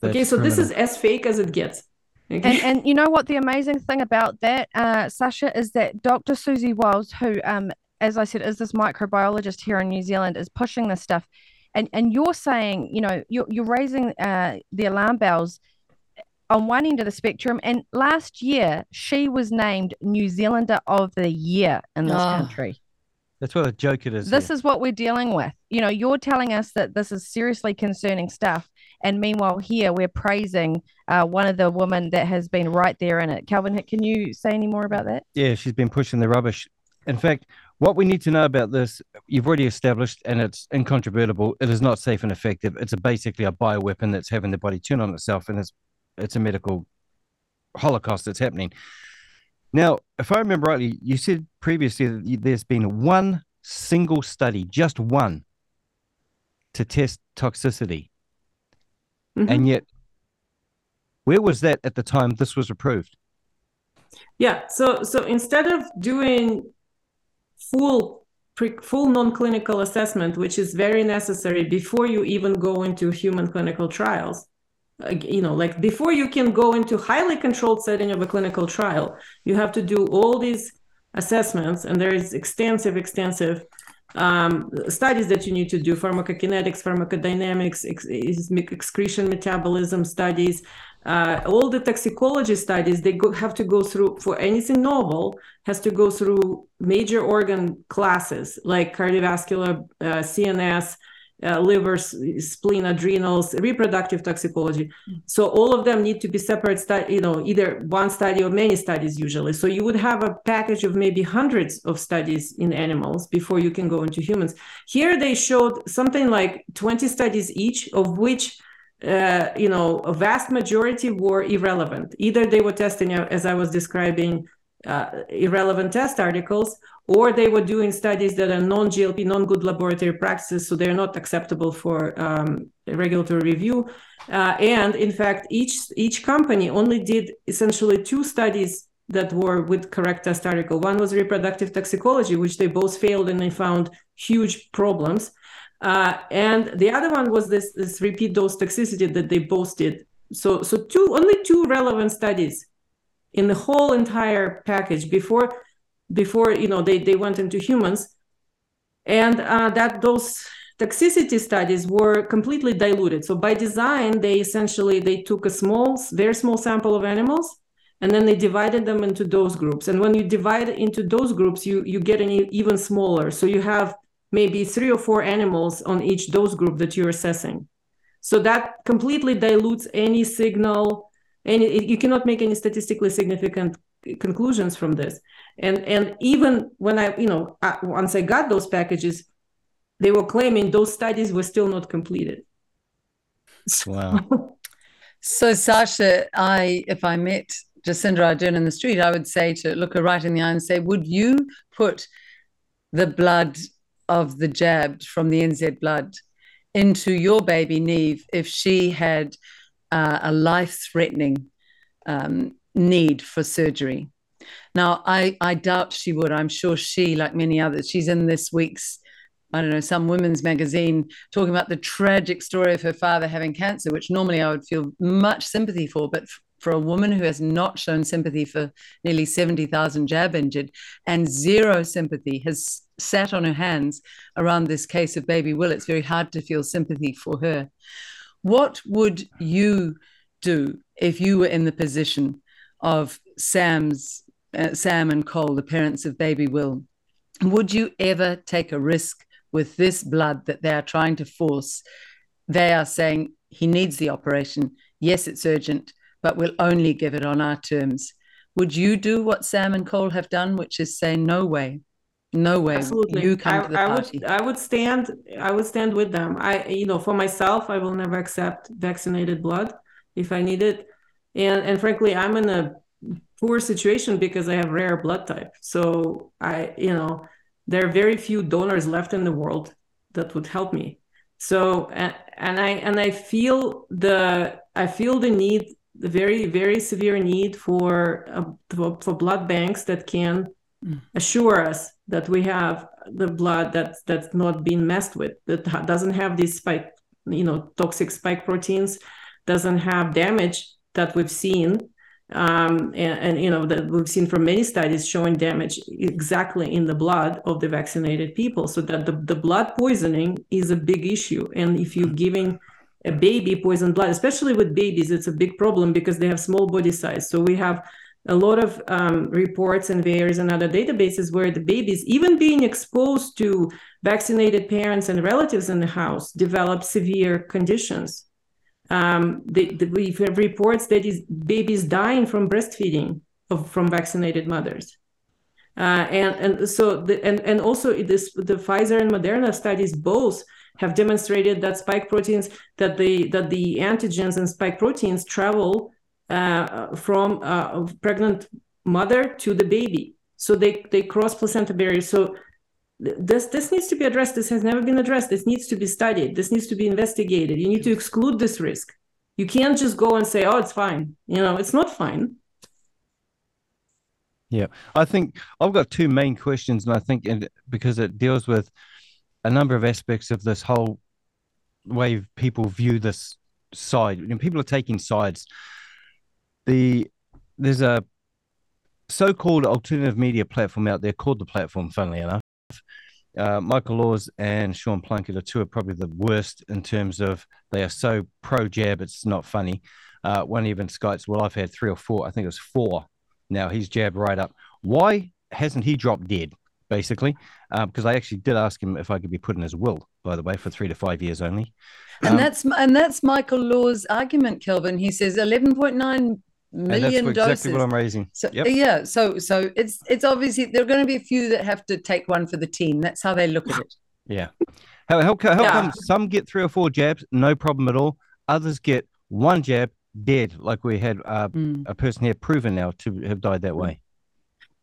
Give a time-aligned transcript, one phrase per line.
[0.00, 0.56] That's okay, so criminal.
[0.56, 1.82] this is as fake as it gets.
[2.30, 2.48] Okay.
[2.48, 6.34] And, and you know what the amazing thing about that, uh, Sasha, is that Dr.
[6.34, 10.48] Siouxsie Wiles, who, um, as I said, is this microbiologist here in New Zealand, is
[10.48, 11.26] pushing this stuff
[11.74, 15.60] and and you're saying you know you're, you're raising uh, the alarm bells
[16.48, 21.14] on one end of the spectrum and last year she was named new zealander of
[21.14, 22.36] the year in this oh.
[22.38, 22.80] country
[23.40, 24.54] that's what a joke it is this here.
[24.54, 28.28] is what we're dealing with you know you're telling us that this is seriously concerning
[28.28, 28.68] stuff
[29.02, 33.18] and meanwhile here we're praising uh, one of the women that has been right there
[33.18, 36.28] in it kelvyn can you say any more about that yeah she's been pushing the
[36.28, 36.68] rubbish
[37.06, 37.46] in fact
[37.80, 41.56] what we need to know about this, you've already established, and it's incontrovertible.
[41.62, 42.76] It is not safe and effective.
[42.78, 45.72] It's a, basically a bioweapon that's having the body turn on itself, and it's
[46.18, 46.86] it's a medical
[47.74, 48.70] holocaust that's happening.
[49.72, 55.00] Now, if I remember rightly, you said previously that there's been one single study, just
[55.00, 55.46] one,
[56.74, 58.09] to test toxicity,
[59.38, 59.50] mm-hmm.
[59.50, 59.84] and yet,
[61.24, 63.16] where was that at the time this was approved?
[64.38, 64.66] Yeah.
[64.68, 66.72] So so instead of doing
[67.70, 68.26] full
[68.56, 73.88] pre, full non-clinical assessment, which is very necessary before you even go into human clinical
[73.88, 74.46] trials.
[75.10, 79.16] You know, like before you can go into highly controlled setting of a clinical trial,
[79.44, 80.72] you have to do all these
[81.14, 83.64] assessments, and there is extensive, extensive
[84.14, 88.06] um, studies that you need to do: pharmacokinetics, pharmacodynamics, ex-
[88.50, 90.62] excretion metabolism studies,
[91.06, 95.80] uh, all the toxicology studies they go, have to go through for anything novel has
[95.80, 100.96] to go through major organ classes like cardiovascular uh, cns
[101.42, 104.90] uh, liver spleen adrenals reproductive toxicology.
[105.26, 108.50] So all of them need to be separate study you know either one study or
[108.50, 109.52] many studies usually.
[109.52, 113.70] So you would have a package of maybe hundreds of studies in animals before you
[113.70, 114.54] can go into humans.
[114.86, 118.58] Here they showed something like 20 studies each of which
[119.02, 122.14] uh, you know, a vast majority were irrelevant.
[122.18, 124.46] Either they were testing, uh, as I was describing,
[124.86, 130.68] uh, irrelevant test articles, or they were doing studies that are non-GLP, non-good laboratory practices,
[130.68, 133.88] so they're not acceptable for um, regulatory review.
[134.28, 139.90] Uh, and in fact, each each company only did essentially two studies that were with
[139.90, 140.78] correct test article.
[140.78, 145.32] One was reproductive toxicology, which they both failed and they found huge problems.
[145.80, 150.06] Uh, and the other one was this, this repeat dose toxicity that they boasted.
[150.32, 152.66] So, so two only two relevant studies
[153.32, 155.52] in the whole entire package before
[156.12, 158.16] before you know they, they went into humans.
[159.06, 160.44] And uh, that those
[160.78, 163.24] toxicity studies were completely diluted.
[163.24, 167.56] So by design they essentially they took a small very small sample of animals
[168.00, 169.88] and then they divided them into those groups.
[169.88, 173.30] And when you divide into those groups you you get an even smaller.
[173.30, 173.94] So you have
[174.32, 177.68] maybe three or four animals on each dose group that you're assessing.
[178.20, 181.09] So that completely dilutes any signal,
[181.44, 183.76] and you cannot make any statistically significant
[184.18, 185.20] conclusions from this.
[185.58, 189.24] And and even when I, you know, once I got those packages,
[189.98, 192.44] they were claiming those studies were still not completed.
[193.86, 194.56] Wow.
[195.20, 197.50] so Sasha, I if I met
[197.86, 200.50] Jacinda Ardern in the street, I would say to look her right in the eye
[200.50, 202.06] and say, would you put
[202.92, 203.58] the blood
[204.08, 206.14] of the jabbed from the NZ blood
[206.74, 209.36] into your baby Neve if she had
[209.92, 211.46] uh, a life-threatening
[212.06, 214.08] um, need for surgery?
[214.74, 216.32] Now, I, I doubt she would.
[216.32, 219.00] I'm sure she, like many others, she's in this week's
[219.52, 223.52] I don't know, some women's magazine talking about the tragic story of her father having
[223.52, 226.08] cancer, which normally I would feel much sympathy for.
[226.08, 226.24] But
[226.60, 228.72] for a woman who has not shown sympathy for
[229.02, 230.70] nearly 70,000 jab injured
[231.06, 234.02] and zero sympathy has sat on her hands
[234.36, 237.70] around this case of baby Will, it's very hard to feel sympathy for her.
[238.42, 239.96] What would you
[240.40, 242.42] do if you were in the position
[242.80, 244.22] of Sam's,
[244.56, 246.84] uh, Sam and Cole, the parents of baby Will?
[247.42, 251.82] Would you ever take a risk with this blood that they are trying to force?
[252.48, 254.76] They are saying he needs the operation.
[255.00, 258.12] Yes, it's urgent but we'll only give it on our terms.
[258.56, 261.80] Would you do what Sam and Cole have done, which is say, no way,
[262.32, 263.22] no way, Absolutely.
[263.22, 264.18] you come I, to the I party?
[264.18, 265.10] Would, I would stand.
[265.38, 266.36] I would stand with them.
[266.38, 269.72] I, you know, for myself, I will never accept vaccinated blood
[270.14, 270.88] if I need it,
[271.34, 272.74] and and frankly, I'm in a
[273.40, 275.54] poor situation because I have rare blood type.
[275.60, 277.26] So I, you know,
[277.66, 279.74] there are very few donors left in the world
[280.12, 280.98] that would help me.
[281.38, 286.78] So and, and I and I feel the I feel the need the very very
[286.80, 290.48] severe need for uh, for, blood banks that can.
[291.14, 296.14] Assure us that we have the blood that's that's not being messed with that doesn't
[296.14, 296.90] have these spike
[297.26, 298.98] you know toxic spike proteins
[299.46, 301.88] doesn't have damage that we've seen
[302.32, 306.86] um, and, and, you know that we've seen from many studies showing damage exactly in
[306.86, 311.04] the blood of the vaccinated people so that the, the blood poisoning is a big
[311.04, 312.58] issue and if you're giving
[313.04, 316.66] a baby poison blood, especially with babies, it's a big problem because they have small
[316.66, 317.30] body size.
[317.30, 317.88] So we have
[318.28, 322.62] a lot of um, reports and various and other databases where the babies, even being
[322.62, 323.70] exposed to
[324.02, 328.26] vaccinated parents and relatives in the house, develop severe conditions.
[328.90, 334.46] Um, the, the, we have reports that is babies dying from breastfeeding of, from vaccinated
[334.46, 334.96] mothers.
[335.76, 340.42] Uh, and and so the, and and also this the Pfizer and Moderna studies both
[340.78, 345.92] have demonstrated that spike proteins that the that the antigens and spike proteins travel
[346.30, 348.48] uh, from a pregnant
[348.84, 350.14] mother to the baby.
[350.36, 352.34] So they they cross placenta barriers so
[352.98, 354.34] this this needs to be addressed.
[354.34, 355.30] This has never been addressed.
[355.30, 356.36] This needs to be studied.
[356.36, 357.58] This needs to be investigated.
[357.58, 358.92] You need to exclude this risk.
[359.36, 361.16] You can't just go and say oh it's fine.
[361.26, 362.36] You know it's not fine.
[364.50, 364.66] Yeah.
[364.94, 368.68] I think i've got two main questions and i think and because it deals with
[369.44, 370.98] a number of aspects of this whole
[371.86, 373.36] way people view this
[373.72, 374.20] side.
[374.20, 375.46] Know, people are taking sides.
[376.66, 377.08] The
[377.58, 378.04] there's a
[379.08, 381.90] so-called alternative media platform out there called the platform.
[381.90, 382.42] Funnily enough,
[383.36, 387.46] uh, Michael Laws and Sean Plunket are two of probably the worst in terms of
[387.72, 389.00] they are so pro jab.
[389.00, 389.82] It's not funny.
[390.22, 391.26] Uh, one even skites.
[391.26, 392.26] Well, I've had three or four.
[392.26, 393.06] I think it was four.
[393.48, 394.54] Now he's jabbed right up.
[394.82, 396.54] Why hasn't he dropped dead?
[396.90, 397.36] basically,
[397.70, 400.06] because um, I actually did ask him if I could be put in his will,
[400.22, 401.72] by the way, for three to five years only.
[402.20, 404.98] And um, that's and that's Michael Laws' argument, Kelvyn.
[404.98, 406.42] He says eleven point nine
[406.72, 407.50] million and that's doses.
[407.52, 408.28] exactly what I'm raising.
[408.32, 408.66] So yep.
[408.68, 411.84] yeah, so so it's it's obviously there are going to be a few that have
[411.86, 413.00] to take one for the team.
[413.00, 413.94] That's how they look at it.
[414.26, 414.48] Yeah.
[415.08, 415.72] How how, how yeah.
[415.72, 418.16] come some get three or four jabs, no problem at all.
[418.46, 419.90] Others get one jab,
[420.24, 421.82] dead, like we had uh, mm.
[421.86, 424.00] a person here proven now to have died that way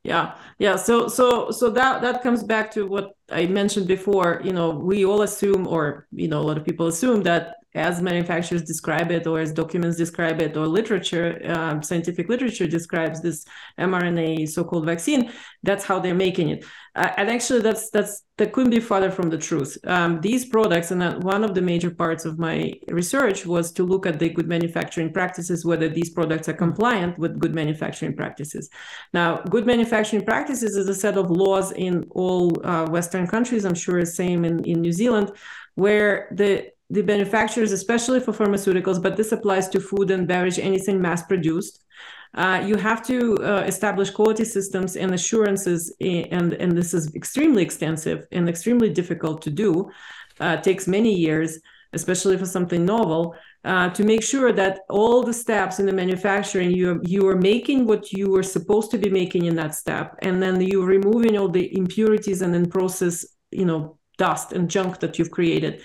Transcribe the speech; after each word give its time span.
yeah 0.07 0.35
yeah 0.57 0.77
so 0.77 1.07
so 1.09 1.51
so 1.51 1.69
that 1.69 2.01
that 2.01 2.23
comes 2.23 2.41
back 2.41 2.71
to 2.71 2.87
what 2.87 3.11
i 3.29 3.45
mentioned 3.45 3.87
before 3.87 4.41
you 4.43 4.53
know 4.53 4.69
we 4.69 5.03
all 5.05 5.21
assume 5.23 5.67
or 5.67 6.07
you 6.11 6.29
know 6.29 6.39
a 6.39 6.45
lot 6.49 6.57
of 6.57 6.63
people 6.63 6.87
assume 6.87 7.21
that 7.23 7.56
as 7.75 8.01
manufacturers 8.01 8.63
describe 8.63 9.11
it 9.11 9.27
or 9.27 9.39
as 9.39 9.51
documents 9.51 9.97
describe 9.97 10.41
it 10.41 10.57
or 10.57 10.67
literature 10.67 11.39
um, 11.45 11.83
scientific 11.83 12.29
literature 12.29 12.65
describes 12.65 13.21
this 13.21 13.45
mrna 13.77 14.47
so-called 14.47 14.85
vaccine 14.85 15.31
that's 15.63 15.83
how 15.83 15.99
they're 15.99 16.15
making 16.15 16.49
it. 16.49 16.65
Uh, 16.95 17.13
and 17.17 17.29
actually 17.29 17.61
that's 17.61 17.89
that's 17.89 18.23
that 18.37 18.53
couldn't 18.53 18.69
be 18.69 18.79
farther 18.79 19.09
from 19.09 19.29
the 19.29 19.37
truth. 19.37 19.77
Um, 19.85 20.21
these 20.21 20.45
products 20.45 20.91
and 20.91 21.23
one 21.23 21.43
of 21.43 21.55
the 21.55 21.61
major 21.61 21.89
parts 21.89 22.23
of 22.25 22.37
my 22.37 22.73
research 22.89 23.45
was 23.45 23.71
to 23.73 23.83
look 23.83 24.05
at 24.05 24.19
the 24.19 24.29
good 24.29 24.47
manufacturing 24.47 25.11
practices 25.11 25.65
whether 25.65 25.89
these 25.89 26.11
products 26.11 26.47
are 26.47 26.53
compliant 26.53 27.17
with 27.17 27.39
good 27.39 27.53
manufacturing 27.53 28.15
practices. 28.15 28.69
Now 29.13 29.41
good 29.55 29.65
manufacturing 29.65 30.23
practices 30.23 30.75
is 30.75 30.87
a 30.87 30.95
set 30.95 31.17
of 31.17 31.29
laws 31.29 31.71
in 31.71 32.05
all 32.11 32.51
uh, 32.65 32.85
western 32.87 33.27
countries 33.27 33.65
i'm 33.65 33.75
sure 33.75 33.99
the 33.99 34.05
same 34.05 34.45
in, 34.45 34.63
in 34.63 34.81
new 34.81 34.91
zealand 34.91 35.31
where 35.75 36.27
the 36.31 36.71
the 36.89 37.03
manufacturers, 37.03 37.71
especially 37.71 38.19
for 38.19 38.33
pharmaceuticals, 38.33 39.01
but 39.01 39.17
this 39.17 39.31
applies 39.31 39.67
to 39.69 39.79
food 39.79 40.11
and 40.11 40.27
beverage, 40.27 40.59
anything 40.59 41.01
mass 41.01 41.23
produced. 41.23 41.83
Uh, 42.33 42.63
you 42.65 42.75
have 42.75 43.05
to 43.05 43.37
uh, 43.41 43.63
establish 43.65 44.09
quality 44.11 44.45
systems 44.45 44.95
and 44.95 45.13
assurances, 45.13 45.93
and, 46.01 46.53
and 46.53 46.71
this 46.77 46.93
is 46.93 47.13
extremely 47.15 47.63
extensive 47.63 48.25
and 48.31 48.47
extremely 48.47 48.89
difficult 48.89 49.41
to 49.41 49.49
do. 49.49 49.89
Uh, 50.39 50.55
takes 50.57 50.87
many 50.87 51.13
years. 51.13 51.59
especially 51.93 52.37
for 52.37 52.45
something 52.45 52.85
novel, 52.85 53.35
uh, 53.63 53.89
to 53.89 54.03
make 54.03 54.23
sure 54.23 54.51
that 54.51 54.81
all 54.89 55.23
the 55.23 55.33
steps 55.33 55.79
in 55.79 55.85
the 55.85 55.93
manufacturing 55.93 56.71
you 56.71 57.01
you 57.03 57.27
are 57.27 57.39
making 57.53 57.85
what 57.85 58.11
you 58.11 58.29
were 58.29 58.43
supposed 58.43 58.91
to 58.91 58.97
be 58.97 59.09
making 59.09 59.45
in 59.45 59.55
that 59.55 59.75
step, 59.75 60.15
and 60.21 60.41
then 60.41 60.59
you're 60.61 60.85
removing 60.85 61.37
all 61.37 61.49
the 61.49 61.75
impurities 61.77 62.41
and 62.41 62.53
then 62.53 62.65
process, 62.65 63.25
you 63.51 63.65
know, 63.65 63.97
dust 64.17 64.53
and 64.53 64.69
junk 64.69 64.99
that 64.99 65.17
you've 65.17 65.31
created 65.31 65.81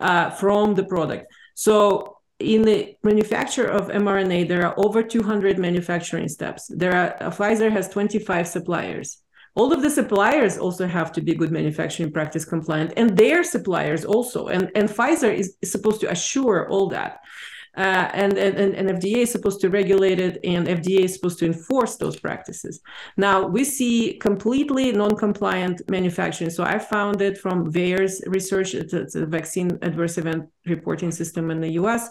uh, 0.00 0.30
from 0.30 0.74
the 0.74 0.84
product. 0.84 1.32
So 1.54 2.18
in 2.38 2.62
the 2.62 2.96
manufacture 3.02 3.66
of 3.66 3.88
mRNA, 3.88 4.48
there 4.48 4.66
are 4.66 4.74
over 4.76 5.02
200 5.02 5.58
manufacturing 5.58 6.28
steps. 6.28 6.66
There 6.68 6.94
are 6.94 7.22
uh, 7.22 7.30
Pfizer 7.30 7.70
has 7.70 7.88
25 7.88 8.48
suppliers. 8.48 9.18
All 9.56 9.72
of 9.72 9.82
the 9.82 9.90
suppliers 9.90 10.58
also 10.58 10.86
have 10.86 11.12
to 11.12 11.20
be 11.20 11.34
good 11.34 11.52
manufacturing 11.52 12.10
practice 12.10 12.44
compliant, 12.44 12.92
and 12.96 13.16
their 13.16 13.44
suppliers 13.44 14.04
also. 14.04 14.48
And, 14.48 14.70
and 14.74 14.88
Pfizer 14.88 15.32
is, 15.32 15.56
is 15.62 15.70
supposed 15.70 16.00
to 16.00 16.10
assure 16.10 16.68
all 16.68 16.88
that. 16.88 17.20
Uh, 17.76 18.08
and, 18.12 18.38
and, 18.38 18.74
and 18.74 18.88
FDA 18.88 19.18
is 19.18 19.32
supposed 19.32 19.60
to 19.60 19.68
regulate 19.68 20.20
it, 20.20 20.38
and 20.44 20.68
FDA 20.68 21.00
is 21.00 21.14
supposed 21.14 21.38
to 21.40 21.46
enforce 21.46 21.96
those 21.96 22.18
practices. 22.18 22.80
Now, 23.16 23.46
we 23.46 23.64
see 23.64 24.14
completely 24.14 24.92
non 24.92 25.16
compliant 25.16 25.82
manufacturing. 25.90 26.50
So, 26.50 26.62
I 26.62 26.78
found 26.78 27.20
it 27.20 27.38
from 27.38 27.72
VAERS 27.72 28.22
research, 28.26 28.74
it's 28.74 29.16
a 29.16 29.26
vaccine 29.26 29.78
adverse 29.82 30.18
event 30.18 30.48
reporting 30.66 31.10
system 31.10 31.50
in 31.50 31.60
the 31.60 31.72
US. 31.72 32.10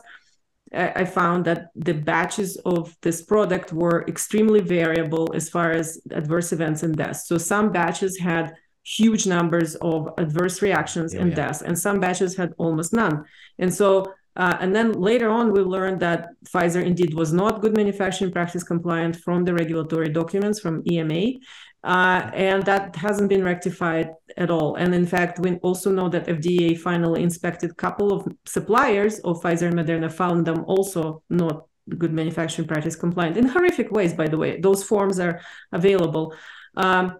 I 0.74 1.05
found 1.05 1.45
that 1.45 1.68
the 1.76 1.93
batches 1.93 2.57
of 2.66 2.95
this 3.01 3.22
product 3.22 3.72
were 3.72 4.05
extremely 4.07 4.59
variable 4.59 5.32
as 5.36 5.47
far 5.47 5.72
as 5.72 6.01
adverse 6.09 6.51
events 6.51 6.82
and 6.82 6.97
deaths. 6.97 7.28
So 7.28 7.38
some 7.38 7.72
batches 7.72 8.18
had 8.18 8.55
huge 8.84 9.28
numbers 9.28 9.76
of 9.76 10.09
adverse 10.18 10.61
reactions 10.61 11.14
and 11.14 11.30
yeah. 11.30 11.36
deaths, 11.36 11.61
and 11.61 11.78
some 11.78 11.99
batches 11.99 12.36
had 12.36 12.53
almost 12.57 12.91
none. 12.91 13.24
And 13.59 13.74
so, 13.74 14.14
uh, 14.36 14.57
and 14.59 14.75
then 14.75 14.93
later 14.93 15.29
on, 15.29 15.51
we 15.51 15.61
learned 15.61 15.99
that 15.99 16.29
Pfizer 16.45 16.84
indeed 16.84 17.13
was 17.13 17.31
not 17.31 17.61
good 17.61 17.75
manufacturing 17.75 18.31
practice 18.31 18.63
compliant 18.63 19.15
from 19.17 19.43
the 19.43 19.53
regulatory 19.53 20.09
documents 20.09 20.59
from 20.59 20.81
EMA. 20.89 21.34
Uh, 21.84 22.31
and 22.34 22.63
that 22.63 22.95
hasn't 22.95 23.27
been 23.27 23.43
rectified 23.43 24.09
at 24.38 24.49
all. 24.49 24.75
And 24.75 24.95
in 24.95 25.05
fact, 25.05 25.39
we 25.39 25.57
also 25.57 25.91
know 25.91 26.07
that 26.09 26.27
FDA 26.27 26.79
finally 26.79 27.21
inspected 27.21 27.71
a 27.71 27.73
couple 27.73 28.13
of 28.13 28.25
suppliers 28.45 29.19
of 29.19 29.41
Pfizer 29.41 29.67
and 29.67 29.75
Moderna, 29.75 30.09
found 30.09 30.47
them 30.47 30.63
also 30.65 31.21
not 31.29 31.65
good 31.97 32.13
manufacturing 32.13 32.69
practice 32.69 32.95
compliant 32.95 33.36
in 33.36 33.47
horrific 33.47 33.91
ways, 33.91 34.13
by 34.13 34.29
the 34.29 34.38
way. 34.38 34.61
Those 34.61 34.81
forms 34.84 35.19
are 35.19 35.41
available. 35.73 36.34
Um, 36.77 37.17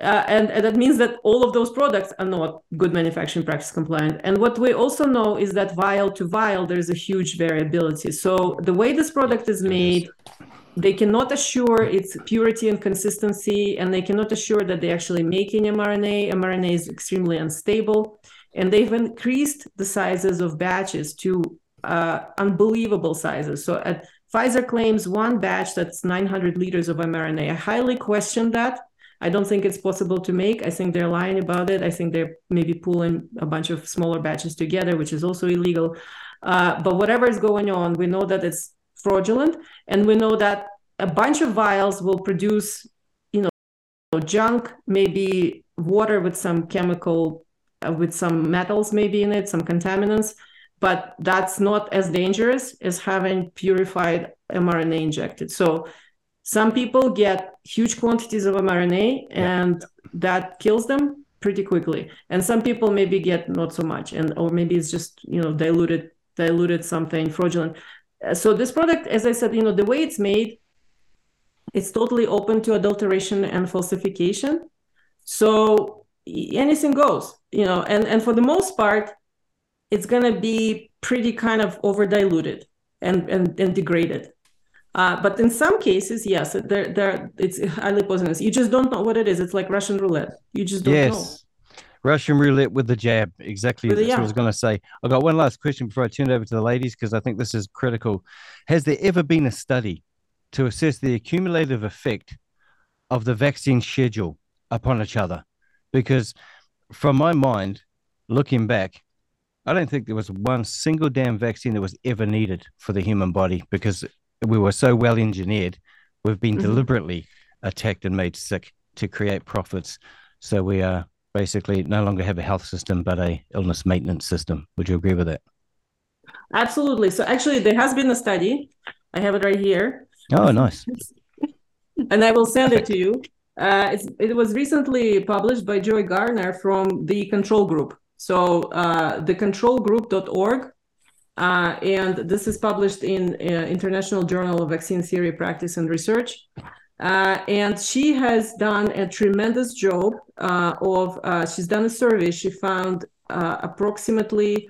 uh, 0.00 0.24
and, 0.28 0.50
and, 0.50 0.64
that 0.64 0.76
means 0.76 0.96
that 0.98 1.16
all 1.24 1.42
of 1.42 1.52
those 1.52 1.70
products 1.70 2.12
are 2.20 2.24
not 2.24 2.62
good 2.76 2.92
manufacturing 2.92 3.44
practice 3.44 3.72
compliant. 3.72 4.20
And 4.22 4.38
what 4.38 4.58
we 4.58 4.72
also 4.72 5.04
know 5.06 5.36
is 5.36 5.50
that 5.52 5.74
vial 5.74 6.10
to 6.12 6.24
vial, 6.26 6.66
there's 6.66 6.88
a 6.88 6.94
huge 6.94 7.36
variability. 7.36 8.12
So 8.12 8.58
the 8.62 8.72
way 8.72 8.92
this 8.92 9.10
product 9.10 9.48
is 9.48 9.62
made 9.62 10.08
they 10.78 10.92
cannot 10.92 11.32
assure 11.32 11.82
its 11.82 12.16
purity 12.24 12.68
and 12.68 12.80
consistency, 12.80 13.78
and 13.78 13.92
they 13.92 14.00
cannot 14.00 14.30
assure 14.30 14.62
that 14.62 14.80
they're 14.80 14.94
actually 14.94 15.24
making 15.24 15.64
mRNA. 15.64 16.32
mRNA 16.32 16.72
is 16.72 16.88
extremely 16.88 17.38
unstable, 17.38 18.20
and 18.54 18.72
they've 18.72 18.92
increased 18.92 19.66
the 19.76 19.84
sizes 19.84 20.40
of 20.40 20.56
batches 20.56 21.14
to 21.14 21.42
uh, 21.82 22.20
unbelievable 22.38 23.14
sizes. 23.14 23.64
So 23.64 23.82
at 23.84 24.06
Pfizer 24.32 24.66
claims 24.66 25.08
one 25.08 25.40
batch 25.40 25.74
that's 25.74 26.04
900 26.04 26.56
liters 26.56 26.88
of 26.88 26.98
mRNA. 26.98 27.50
I 27.50 27.54
highly 27.54 27.96
question 27.96 28.52
that. 28.52 28.80
I 29.20 29.28
don't 29.28 29.46
think 29.46 29.64
it's 29.64 29.78
possible 29.78 30.20
to 30.20 30.32
make. 30.32 30.64
I 30.64 30.70
think 30.70 30.94
they're 30.94 31.08
lying 31.08 31.38
about 31.38 31.70
it. 31.70 31.82
I 31.82 31.90
think 31.90 32.12
they're 32.12 32.36
maybe 32.50 32.74
pulling 32.74 33.28
a 33.38 33.46
bunch 33.46 33.70
of 33.70 33.88
smaller 33.88 34.20
batches 34.20 34.54
together, 34.54 34.96
which 34.96 35.12
is 35.12 35.24
also 35.24 35.48
illegal. 35.48 35.96
Uh, 36.42 36.80
but 36.82 36.96
whatever 36.96 37.28
is 37.28 37.38
going 37.38 37.68
on, 37.70 37.94
we 37.94 38.06
know 38.06 38.24
that 38.24 38.44
it's 38.44 38.74
fraudulent. 38.94 39.56
And 39.88 40.06
we 40.06 40.14
know 40.14 40.36
that 40.36 40.66
a 40.98 41.06
bunch 41.06 41.40
of 41.40 41.52
vials 41.52 42.00
will 42.00 42.18
produce, 42.18 42.86
you 43.32 43.42
know, 43.42 44.20
junk, 44.20 44.72
maybe 44.86 45.64
water 45.76 46.20
with 46.20 46.36
some 46.36 46.66
chemical, 46.66 47.44
uh, 47.86 47.92
with 47.92 48.12
some 48.12 48.50
metals 48.50 48.92
maybe 48.92 49.22
in 49.22 49.32
it, 49.32 49.48
some 49.48 49.62
contaminants, 49.62 50.34
but 50.80 51.14
that's 51.18 51.58
not 51.60 51.92
as 51.92 52.10
dangerous 52.10 52.76
as 52.80 52.98
having 52.98 53.50
purified 53.50 54.32
mRNA 54.52 55.00
injected. 55.00 55.50
So 55.50 55.88
some 56.48 56.72
people 56.72 57.10
get 57.10 57.56
huge 57.62 58.00
quantities 58.00 58.46
of 58.46 58.54
mRNA 58.54 59.26
and 59.32 59.84
that 60.14 60.58
kills 60.58 60.86
them 60.86 61.26
pretty 61.40 61.62
quickly. 61.62 62.10
And 62.30 62.42
some 62.42 62.62
people 62.62 62.90
maybe 62.90 63.20
get 63.20 63.50
not 63.50 63.74
so 63.74 63.82
much 63.82 64.14
and 64.14 64.32
or 64.38 64.48
maybe 64.48 64.74
it's 64.74 64.90
just, 64.90 65.22
you 65.24 65.42
know, 65.42 65.52
diluted 65.52 66.10
diluted 66.36 66.86
something 66.86 67.28
fraudulent. 67.28 67.76
Uh, 68.26 68.32
so 68.32 68.54
this 68.54 68.72
product 68.72 69.06
as 69.08 69.26
i 69.26 69.32
said 69.32 69.54
you 69.54 69.62
know 69.62 69.72
the 69.72 69.84
way 69.84 70.02
it's 70.02 70.18
made 70.18 70.58
it's 71.74 71.90
totally 71.90 72.26
open 72.26 72.62
to 72.62 72.72
adulteration 72.72 73.44
and 73.44 73.68
falsification. 73.70 74.70
So 75.26 76.06
anything 76.26 76.92
goes 76.92 77.36
you 77.52 77.66
know 77.66 77.82
and 77.82 78.06
and 78.06 78.22
for 78.22 78.32
the 78.32 78.46
most 78.54 78.74
part 78.74 79.10
it's 79.90 80.06
going 80.06 80.26
to 80.32 80.40
be 80.40 80.90
pretty 81.02 81.32
kind 81.34 81.60
of 81.60 81.78
over 81.82 82.06
diluted 82.06 82.66
and 83.02 83.28
and, 83.28 83.60
and 83.60 83.74
degraded 83.74 84.32
uh, 84.98 85.14
but 85.24 85.38
in 85.40 85.50
some 85.50 85.80
cases 85.80 86.26
yes 86.26 86.52
there 86.70 86.86
there 86.98 87.30
it's 87.38 87.58
highly 87.82 88.02
poisonous 88.02 88.40
you 88.40 88.50
just 88.50 88.70
don't 88.70 88.90
know 88.92 89.02
what 89.02 89.16
it 89.16 89.26
is 89.32 89.40
it's 89.40 89.54
like 89.54 89.68
russian 89.70 89.96
roulette 89.98 90.32
you 90.52 90.64
just 90.64 90.84
don't 90.84 90.94
yes. 90.94 91.12
know 91.14 91.36
Russian 92.04 92.38
roulette 92.38 92.72
with 92.72 92.86
the 92.86 92.96
jab. 92.96 93.32
Exactly. 93.38 93.88
That's 93.88 94.02
yeah. 94.02 94.14
what 94.14 94.20
I 94.20 94.22
was 94.22 94.32
going 94.32 94.50
to 94.50 94.56
say. 94.56 94.80
I've 95.02 95.10
got 95.10 95.22
one 95.22 95.36
last 95.36 95.60
question 95.60 95.88
before 95.88 96.04
I 96.04 96.08
turn 96.08 96.30
it 96.30 96.34
over 96.34 96.44
to 96.44 96.54
the 96.54 96.62
ladies 96.62 96.94
because 96.94 97.12
I 97.12 97.20
think 97.20 97.38
this 97.38 97.54
is 97.54 97.66
critical. 97.66 98.24
Has 98.66 98.84
there 98.84 98.96
ever 99.00 99.22
been 99.22 99.46
a 99.46 99.50
study 99.50 100.04
to 100.52 100.66
assess 100.66 100.98
the 100.98 101.14
accumulative 101.14 101.82
effect 101.82 102.38
of 103.10 103.24
the 103.24 103.34
vaccine 103.34 103.80
schedule 103.80 104.38
upon 104.70 105.02
each 105.02 105.16
other? 105.16 105.44
Because 105.92 106.34
from 106.92 107.16
my 107.16 107.32
mind, 107.32 107.82
looking 108.28 108.66
back, 108.66 109.02
I 109.66 109.74
don't 109.74 109.90
think 109.90 110.06
there 110.06 110.14
was 110.14 110.30
one 110.30 110.64
single 110.64 111.10
damn 111.10 111.36
vaccine 111.36 111.74
that 111.74 111.80
was 111.80 111.96
ever 112.04 112.24
needed 112.24 112.64
for 112.78 112.92
the 112.92 113.02
human 113.02 113.32
body 113.32 113.62
because 113.70 114.04
we 114.46 114.58
were 114.58 114.72
so 114.72 114.94
well 114.94 115.18
engineered. 115.18 115.78
We've 116.24 116.40
been 116.40 116.56
mm-hmm. 116.56 116.62
deliberately 116.62 117.26
attacked 117.62 118.04
and 118.04 118.16
made 118.16 118.36
sick 118.36 118.72
to 118.96 119.08
create 119.08 119.44
profits. 119.44 119.98
So 120.40 120.62
we 120.62 120.82
are 120.82 121.06
basically 121.34 121.82
no 121.82 122.02
longer 122.04 122.24
have 122.24 122.38
a 122.38 122.42
health 122.42 122.64
system 122.64 123.02
but 123.02 123.18
a 123.18 123.44
illness 123.54 123.84
maintenance 123.84 124.26
system. 124.26 124.66
Would 124.76 124.88
you 124.88 124.96
agree 124.96 125.14
with 125.14 125.26
that? 125.26 125.42
Absolutely. 126.54 127.10
So 127.10 127.24
actually, 127.24 127.60
there 127.60 127.74
has 127.74 127.94
been 127.94 128.10
a 128.10 128.14
study. 128.14 128.70
I 129.14 129.20
have 129.20 129.34
it 129.34 129.44
right 129.44 129.58
here. 129.58 130.08
Oh, 130.32 130.50
nice. 130.50 130.84
and 132.10 132.24
I 132.24 132.30
will 132.32 132.46
send 132.46 132.72
Perfect. 132.72 132.90
it 132.90 132.92
to 132.92 132.98
you. 132.98 133.22
Uh, 133.58 133.96
it 134.20 134.36
was 134.36 134.52
recently 134.52 135.24
published 135.24 135.66
by 135.66 135.80
Joy 135.80 136.04
Garner 136.04 136.52
from 136.52 137.06
the 137.06 137.26
Control 137.26 137.66
Group. 137.66 137.96
So 138.16 138.62
uh, 138.72 139.20
the 139.20 139.34
controlgroup.org. 139.34 140.72
Uh, 141.38 141.78
and 141.82 142.16
this 142.28 142.48
is 142.48 142.58
published 142.58 143.04
in 143.04 143.34
uh, 143.34 143.66
International 143.76 144.24
Journal 144.24 144.60
of 144.60 144.70
Vaccine 144.70 145.02
Theory, 145.02 145.30
Practice, 145.30 145.76
and 145.76 145.88
Research. 145.88 146.48
Uh, 146.98 147.38
and 147.46 147.78
she 147.78 148.12
has 148.12 148.54
done 148.54 148.90
a 148.90 149.06
tremendous 149.06 149.72
job 149.72 150.14
uh, 150.38 150.74
of, 150.82 151.20
uh, 151.22 151.46
she's 151.46 151.68
done 151.68 151.84
a 151.84 151.90
survey. 151.90 152.32
She 152.32 152.50
found 152.50 153.04
uh, 153.30 153.58
approximately 153.62 154.68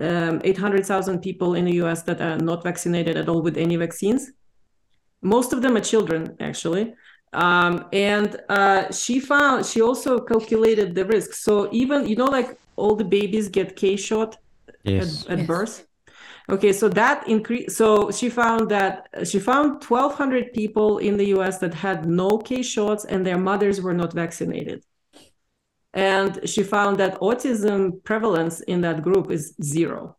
um, 0.00 0.40
800,000 0.44 1.20
people 1.20 1.54
in 1.54 1.66
the 1.66 1.74
US 1.82 2.02
that 2.04 2.22
are 2.22 2.38
not 2.38 2.62
vaccinated 2.62 3.18
at 3.18 3.28
all 3.28 3.42
with 3.42 3.58
any 3.58 3.76
vaccines. 3.76 4.30
Most 5.20 5.52
of 5.52 5.60
them 5.60 5.76
are 5.76 5.80
children, 5.80 6.36
actually. 6.40 6.94
Um, 7.34 7.84
and 7.92 8.40
uh, 8.48 8.90
she 8.90 9.20
found, 9.20 9.66
she 9.66 9.82
also 9.82 10.20
calculated 10.20 10.94
the 10.94 11.04
risk. 11.04 11.34
So 11.34 11.68
even, 11.70 12.08
you 12.08 12.16
know, 12.16 12.24
like 12.24 12.58
all 12.76 12.96
the 12.96 13.04
babies 13.04 13.50
get 13.50 13.76
K 13.76 13.96
shot 13.96 14.38
yes. 14.84 15.26
at, 15.26 15.32
at 15.32 15.38
yes. 15.40 15.46
birth. 15.46 15.87
Okay, 16.50 16.72
so 16.72 16.88
that 16.88 17.28
increase. 17.28 17.76
So 17.76 18.10
she 18.10 18.30
found 18.30 18.70
that 18.70 19.08
she 19.24 19.38
found 19.38 19.84
1,200 19.84 20.54
people 20.54 20.98
in 20.98 21.18
the 21.18 21.26
U.S. 21.36 21.58
that 21.58 21.74
had 21.74 22.06
no 22.06 22.38
K 22.38 22.62
shots 22.62 23.04
and 23.04 23.24
their 23.26 23.36
mothers 23.36 23.82
were 23.82 23.92
not 23.92 24.14
vaccinated. 24.14 24.82
And 25.92 26.48
she 26.48 26.62
found 26.62 26.98
that 26.98 27.20
autism 27.20 28.02
prevalence 28.02 28.60
in 28.60 28.80
that 28.80 29.02
group 29.02 29.30
is 29.30 29.54
zero. 29.62 30.16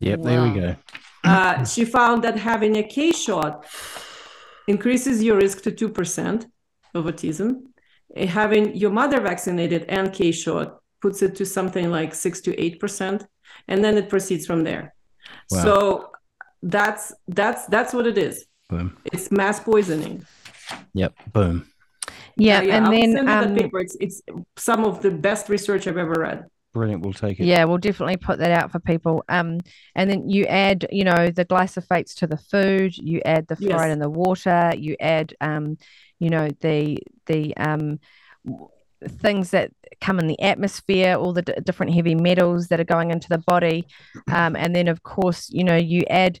Yep, 0.00 0.18
wow. 0.18 0.24
there 0.24 0.42
we 0.42 0.60
go. 0.60 0.76
uh, 1.24 1.64
she 1.64 1.86
found 1.86 2.24
that 2.24 2.36
having 2.36 2.76
a 2.76 2.82
K 2.82 3.12
shot 3.12 3.64
increases 4.66 5.22
your 5.22 5.36
risk 5.36 5.62
to 5.62 5.70
2% 5.70 6.46
of 6.94 7.04
autism. 7.06 7.62
Having 8.16 8.76
your 8.76 8.90
mother 8.90 9.20
vaccinated 9.20 9.84
and 9.88 10.12
K 10.12 10.30
shot 10.30 10.78
puts 11.00 11.22
it 11.22 11.36
to 11.36 11.46
something 11.46 11.90
like 11.90 12.14
6 12.14 12.40
to 12.42 12.54
8%. 12.54 13.26
And 13.68 13.82
then 13.82 13.96
it 13.96 14.08
proceeds 14.08 14.46
from 14.46 14.64
there. 14.64 14.93
Wow. 15.50 15.62
So 15.62 16.10
that's 16.62 17.12
that's 17.28 17.66
that's 17.66 17.92
what 17.92 18.06
it 18.06 18.18
is. 18.18 18.46
Boom. 18.68 18.96
It's 19.04 19.30
mass 19.30 19.60
poisoning. 19.60 20.24
Yep. 20.94 21.14
Boom. 21.32 21.68
Yeah, 22.36 22.62
yeah 22.62 22.76
and 22.76 22.92
then 22.92 23.28
um, 23.28 23.54
the 23.54 23.62
paper. 23.62 23.78
It's, 23.78 23.96
it's 24.00 24.22
some 24.56 24.84
of 24.84 25.02
the 25.02 25.10
best 25.10 25.48
research 25.48 25.86
I've 25.86 25.98
ever 25.98 26.14
read. 26.18 26.46
Brilliant. 26.72 27.02
We'll 27.02 27.12
take 27.12 27.38
it. 27.38 27.46
Yeah, 27.46 27.64
we'll 27.64 27.78
definitely 27.78 28.16
put 28.16 28.40
that 28.40 28.50
out 28.50 28.72
for 28.72 28.80
people. 28.80 29.24
Um, 29.28 29.60
and 29.94 30.10
then 30.10 30.28
you 30.28 30.44
add, 30.46 30.88
you 30.90 31.04
know, 31.04 31.30
the 31.30 31.44
glyphosates 31.44 32.14
to 32.16 32.26
the 32.26 32.36
food. 32.36 32.98
You 32.98 33.20
add 33.24 33.46
the 33.46 33.54
fluoride 33.54 33.86
yes. 33.86 33.92
in 33.92 33.98
the 34.00 34.10
water. 34.10 34.72
You 34.76 34.96
add, 34.98 35.34
um, 35.40 35.78
you 36.18 36.30
know, 36.30 36.48
the 36.60 36.98
the 37.26 37.56
um 37.56 38.00
things 39.08 39.50
that 39.50 39.70
come 40.00 40.18
in 40.18 40.26
the 40.26 40.40
atmosphere, 40.40 41.14
all 41.14 41.32
the 41.32 41.42
d- 41.42 41.54
different 41.64 41.94
heavy 41.94 42.14
metals 42.14 42.68
that 42.68 42.80
are 42.80 42.84
going 42.84 43.10
into 43.10 43.28
the 43.28 43.38
body, 43.38 43.86
um, 44.30 44.56
and 44.56 44.74
then 44.74 44.88
of 44.88 45.02
course, 45.02 45.48
you 45.50 45.64
know, 45.64 45.76
you 45.76 46.02
add 46.10 46.40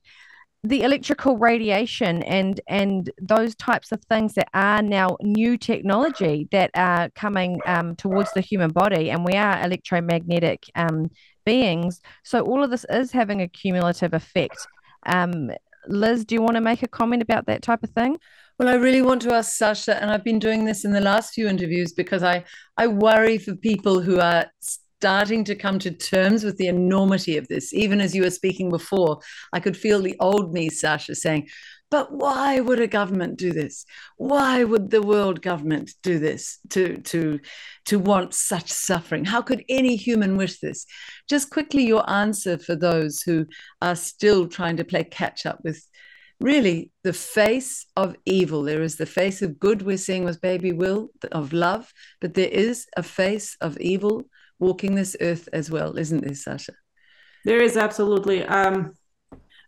the 0.64 0.82
electrical 0.82 1.36
radiation 1.36 2.22
and 2.22 2.58
and 2.66 3.10
those 3.20 3.54
types 3.54 3.92
of 3.92 4.02
things 4.04 4.32
that 4.32 4.48
are 4.54 4.80
now 4.80 5.14
new 5.20 5.58
technology 5.58 6.48
that 6.52 6.70
are 6.74 7.10
coming 7.10 7.60
um, 7.66 7.94
towards 7.96 8.32
the 8.32 8.40
human 8.40 8.70
body 8.70 9.10
and 9.10 9.26
we 9.26 9.34
are 9.34 9.62
electromagnetic 9.62 10.64
um, 10.74 11.10
beings. 11.44 12.00
So 12.22 12.40
all 12.40 12.64
of 12.64 12.70
this 12.70 12.86
is 12.88 13.12
having 13.12 13.42
a 13.42 13.48
cumulative 13.48 14.14
effect. 14.14 14.66
Um, 15.04 15.50
liz 15.86 16.24
do 16.24 16.34
you 16.34 16.40
want 16.40 16.54
to 16.54 16.62
make 16.62 16.82
a 16.82 16.88
comment 16.88 17.20
about 17.20 17.44
that 17.44 17.60
type 17.60 17.82
of 17.82 17.90
thing 17.90 18.16
well, 18.58 18.68
I 18.68 18.74
really 18.74 19.02
want 19.02 19.22
to 19.22 19.34
ask 19.34 19.56
Sasha, 19.56 20.00
and 20.00 20.10
I've 20.10 20.24
been 20.24 20.38
doing 20.38 20.64
this 20.64 20.84
in 20.84 20.92
the 20.92 21.00
last 21.00 21.34
few 21.34 21.48
interviews 21.48 21.92
because 21.92 22.22
I, 22.22 22.44
I 22.76 22.86
worry 22.86 23.38
for 23.38 23.54
people 23.56 24.00
who 24.00 24.20
are 24.20 24.46
starting 25.00 25.44
to 25.44 25.54
come 25.54 25.78
to 25.78 25.90
terms 25.90 26.44
with 26.44 26.56
the 26.56 26.68
enormity 26.68 27.36
of 27.36 27.48
this. 27.48 27.74
Even 27.74 28.00
as 28.00 28.14
you 28.14 28.22
were 28.22 28.30
speaking 28.30 28.70
before, 28.70 29.18
I 29.52 29.60
could 29.60 29.76
feel 29.76 30.00
the 30.00 30.16
old 30.20 30.52
me, 30.52 30.70
Sasha, 30.70 31.14
saying, 31.14 31.48
but 31.90 32.12
why 32.12 32.60
would 32.60 32.80
a 32.80 32.86
government 32.86 33.36
do 33.38 33.52
this? 33.52 33.84
Why 34.16 34.64
would 34.64 34.90
the 34.90 35.02
world 35.02 35.42
government 35.42 35.92
do 36.02 36.18
this 36.18 36.58
to, 36.70 36.98
to, 37.02 37.38
to 37.86 37.98
want 37.98 38.34
such 38.34 38.72
suffering? 38.72 39.24
How 39.24 39.42
could 39.42 39.64
any 39.68 39.96
human 39.96 40.36
wish 40.36 40.60
this? 40.60 40.86
Just 41.28 41.50
quickly, 41.50 41.84
your 41.84 42.08
answer 42.08 42.56
for 42.56 42.74
those 42.74 43.20
who 43.22 43.46
are 43.82 43.96
still 43.96 44.48
trying 44.48 44.76
to 44.78 44.84
play 44.84 45.04
catch 45.04 45.44
up 45.44 45.58
with 45.62 45.86
really 46.40 46.90
the 47.02 47.12
face 47.12 47.86
of 47.96 48.16
evil. 48.24 48.62
There 48.62 48.82
is 48.82 48.96
the 48.96 49.06
face 49.06 49.42
of 49.42 49.58
good 49.58 49.82
we're 49.82 49.96
seeing 49.96 50.24
with 50.24 50.40
baby 50.40 50.72
Will, 50.72 51.10
of 51.32 51.52
love, 51.52 51.92
but 52.20 52.34
there 52.34 52.48
is 52.48 52.86
a 52.96 53.02
face 53.02 53.56
of 53.60 53.78
evil 53.78 54.24
walking 54.58 54.94
this 54.94 55.16
earth 55.20 55.48
as 55.52 55.70
well, 55.70 55.96
isn't 55.96 56.24
there, 56.24 56.34
Sasha? 56.34 56.72
There 57.44 57.62
is 57.62 57.76
absolutely. 57.76 58.44
Um, 58.44 58.94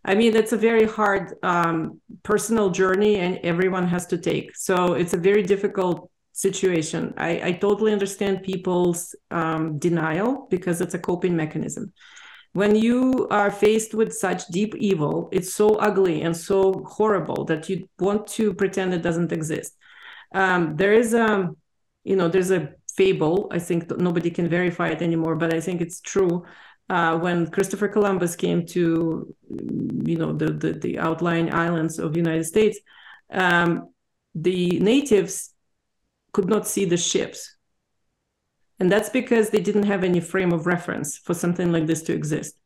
I 0.05 0.15
mean, 0.15 0.35
it's 0.35 0.53
a 0.53 0.57
very 0.57 0.85
hard 0.85 1.33
um, 1.43 2.01
personal 2.23 2.69
journey, 2.69 3.17
and 3.17 3.39
everyone 3.43 3.87
has 3.87 4.05
to 4.07 4.17
take. 4.17 4.55
So 4.55 4.93
it's 4.93 5.13
a 5.13 5.17
very 5.17 5.43
difficult 5.43 6.09
situation. 6.31 7.13
I, 7.17 7.41
I 7.43 7.51
totally 7.53 7.91
understand 7.91 8.43
people's 8.43 9.15
um, 9.31 9.79
denial 9.79 10.47
because 10.49 10.81
it's 10.81 10.93
a 10.93 10.99
coping 10.99 11.35
mechanism. 11.35 11.93
When 12.57 12.73
you 12.75 13.27
are 13.29 13.51
faced 13.51 13.93
with 13.93 14.11
such 14.11 14.47
deep 14.47 14.73
evil, 14.77 15.29
it's 15.31 15.53
so 15.53 15.75
ugly 15.75 16.23
and 16.23 16.35
so 16.35 16.83
horrible 16.87 17.45
that 17.45 17.69
you 17.69 17.87
want 17.99 18.25
to 18.37 18.51
pretend 18.51 18.95
it 18.95 19.03
doesn't 19.03 19.31
exist. 19.31 19.77
Um, 20.33 20.75
there 20.75 20.93
is 20.93 21.13
a, 21.13 21.51
you 22.03 22.15
know, 22.15 22.29
there's 22.29 22.49
a 22.49 22.69
fable. 22.95 23.47
I 23.51 23.59
think 23.59 23.95
nobody 23.99 24.31
can 24.31 24.49
verify 24.49 24.87
it 24.87 25.03
anymore, 25.03 25.35
but 25.35 25.53
I 25.53 25.59
think 25.59 25.81
it's 25.81 26.01
true. 26.01 26.45
Uh, 26.89 27.19
when 27.19 27.45
Christopher 27.51 27.89
Columbus 27.89 28.35
came 28.35 28.65
to, 28.67 29.35
you 30.11 30.17
know, 30.17 30.33
the 30.33 30.49
the, 30.51 30.71
the 30.73 30.97
outlying 30.97 31.53
islands 31.53 31.99
of 31.99 32.13
the 32.13 32.19
United 32.25 32.45
States, 32.45 32.79
um, 33.29 33.93
the 34.33 34.79
natives 34.79 35.53
could 36.33 36.49
not 36.49 36.67
see 36.67 36.85
the 36.85 36.97
ships, 36.97 37.56
and 38.79 38.91
that's 38.91 39.09
because 39.09 39.49
they 39.49 39.59
didn't 39.59 39.83
have 39.83 40.03
any 40.03 40.19
frame 40.19 40.51
of 40.51 40.67
reference 40.67 41.17
for 41.17 41.33
something 41.33 41.71
like 41.71 41.87
this 41.87 42.03
to 42.03 42.13
exist. 42.13 42.59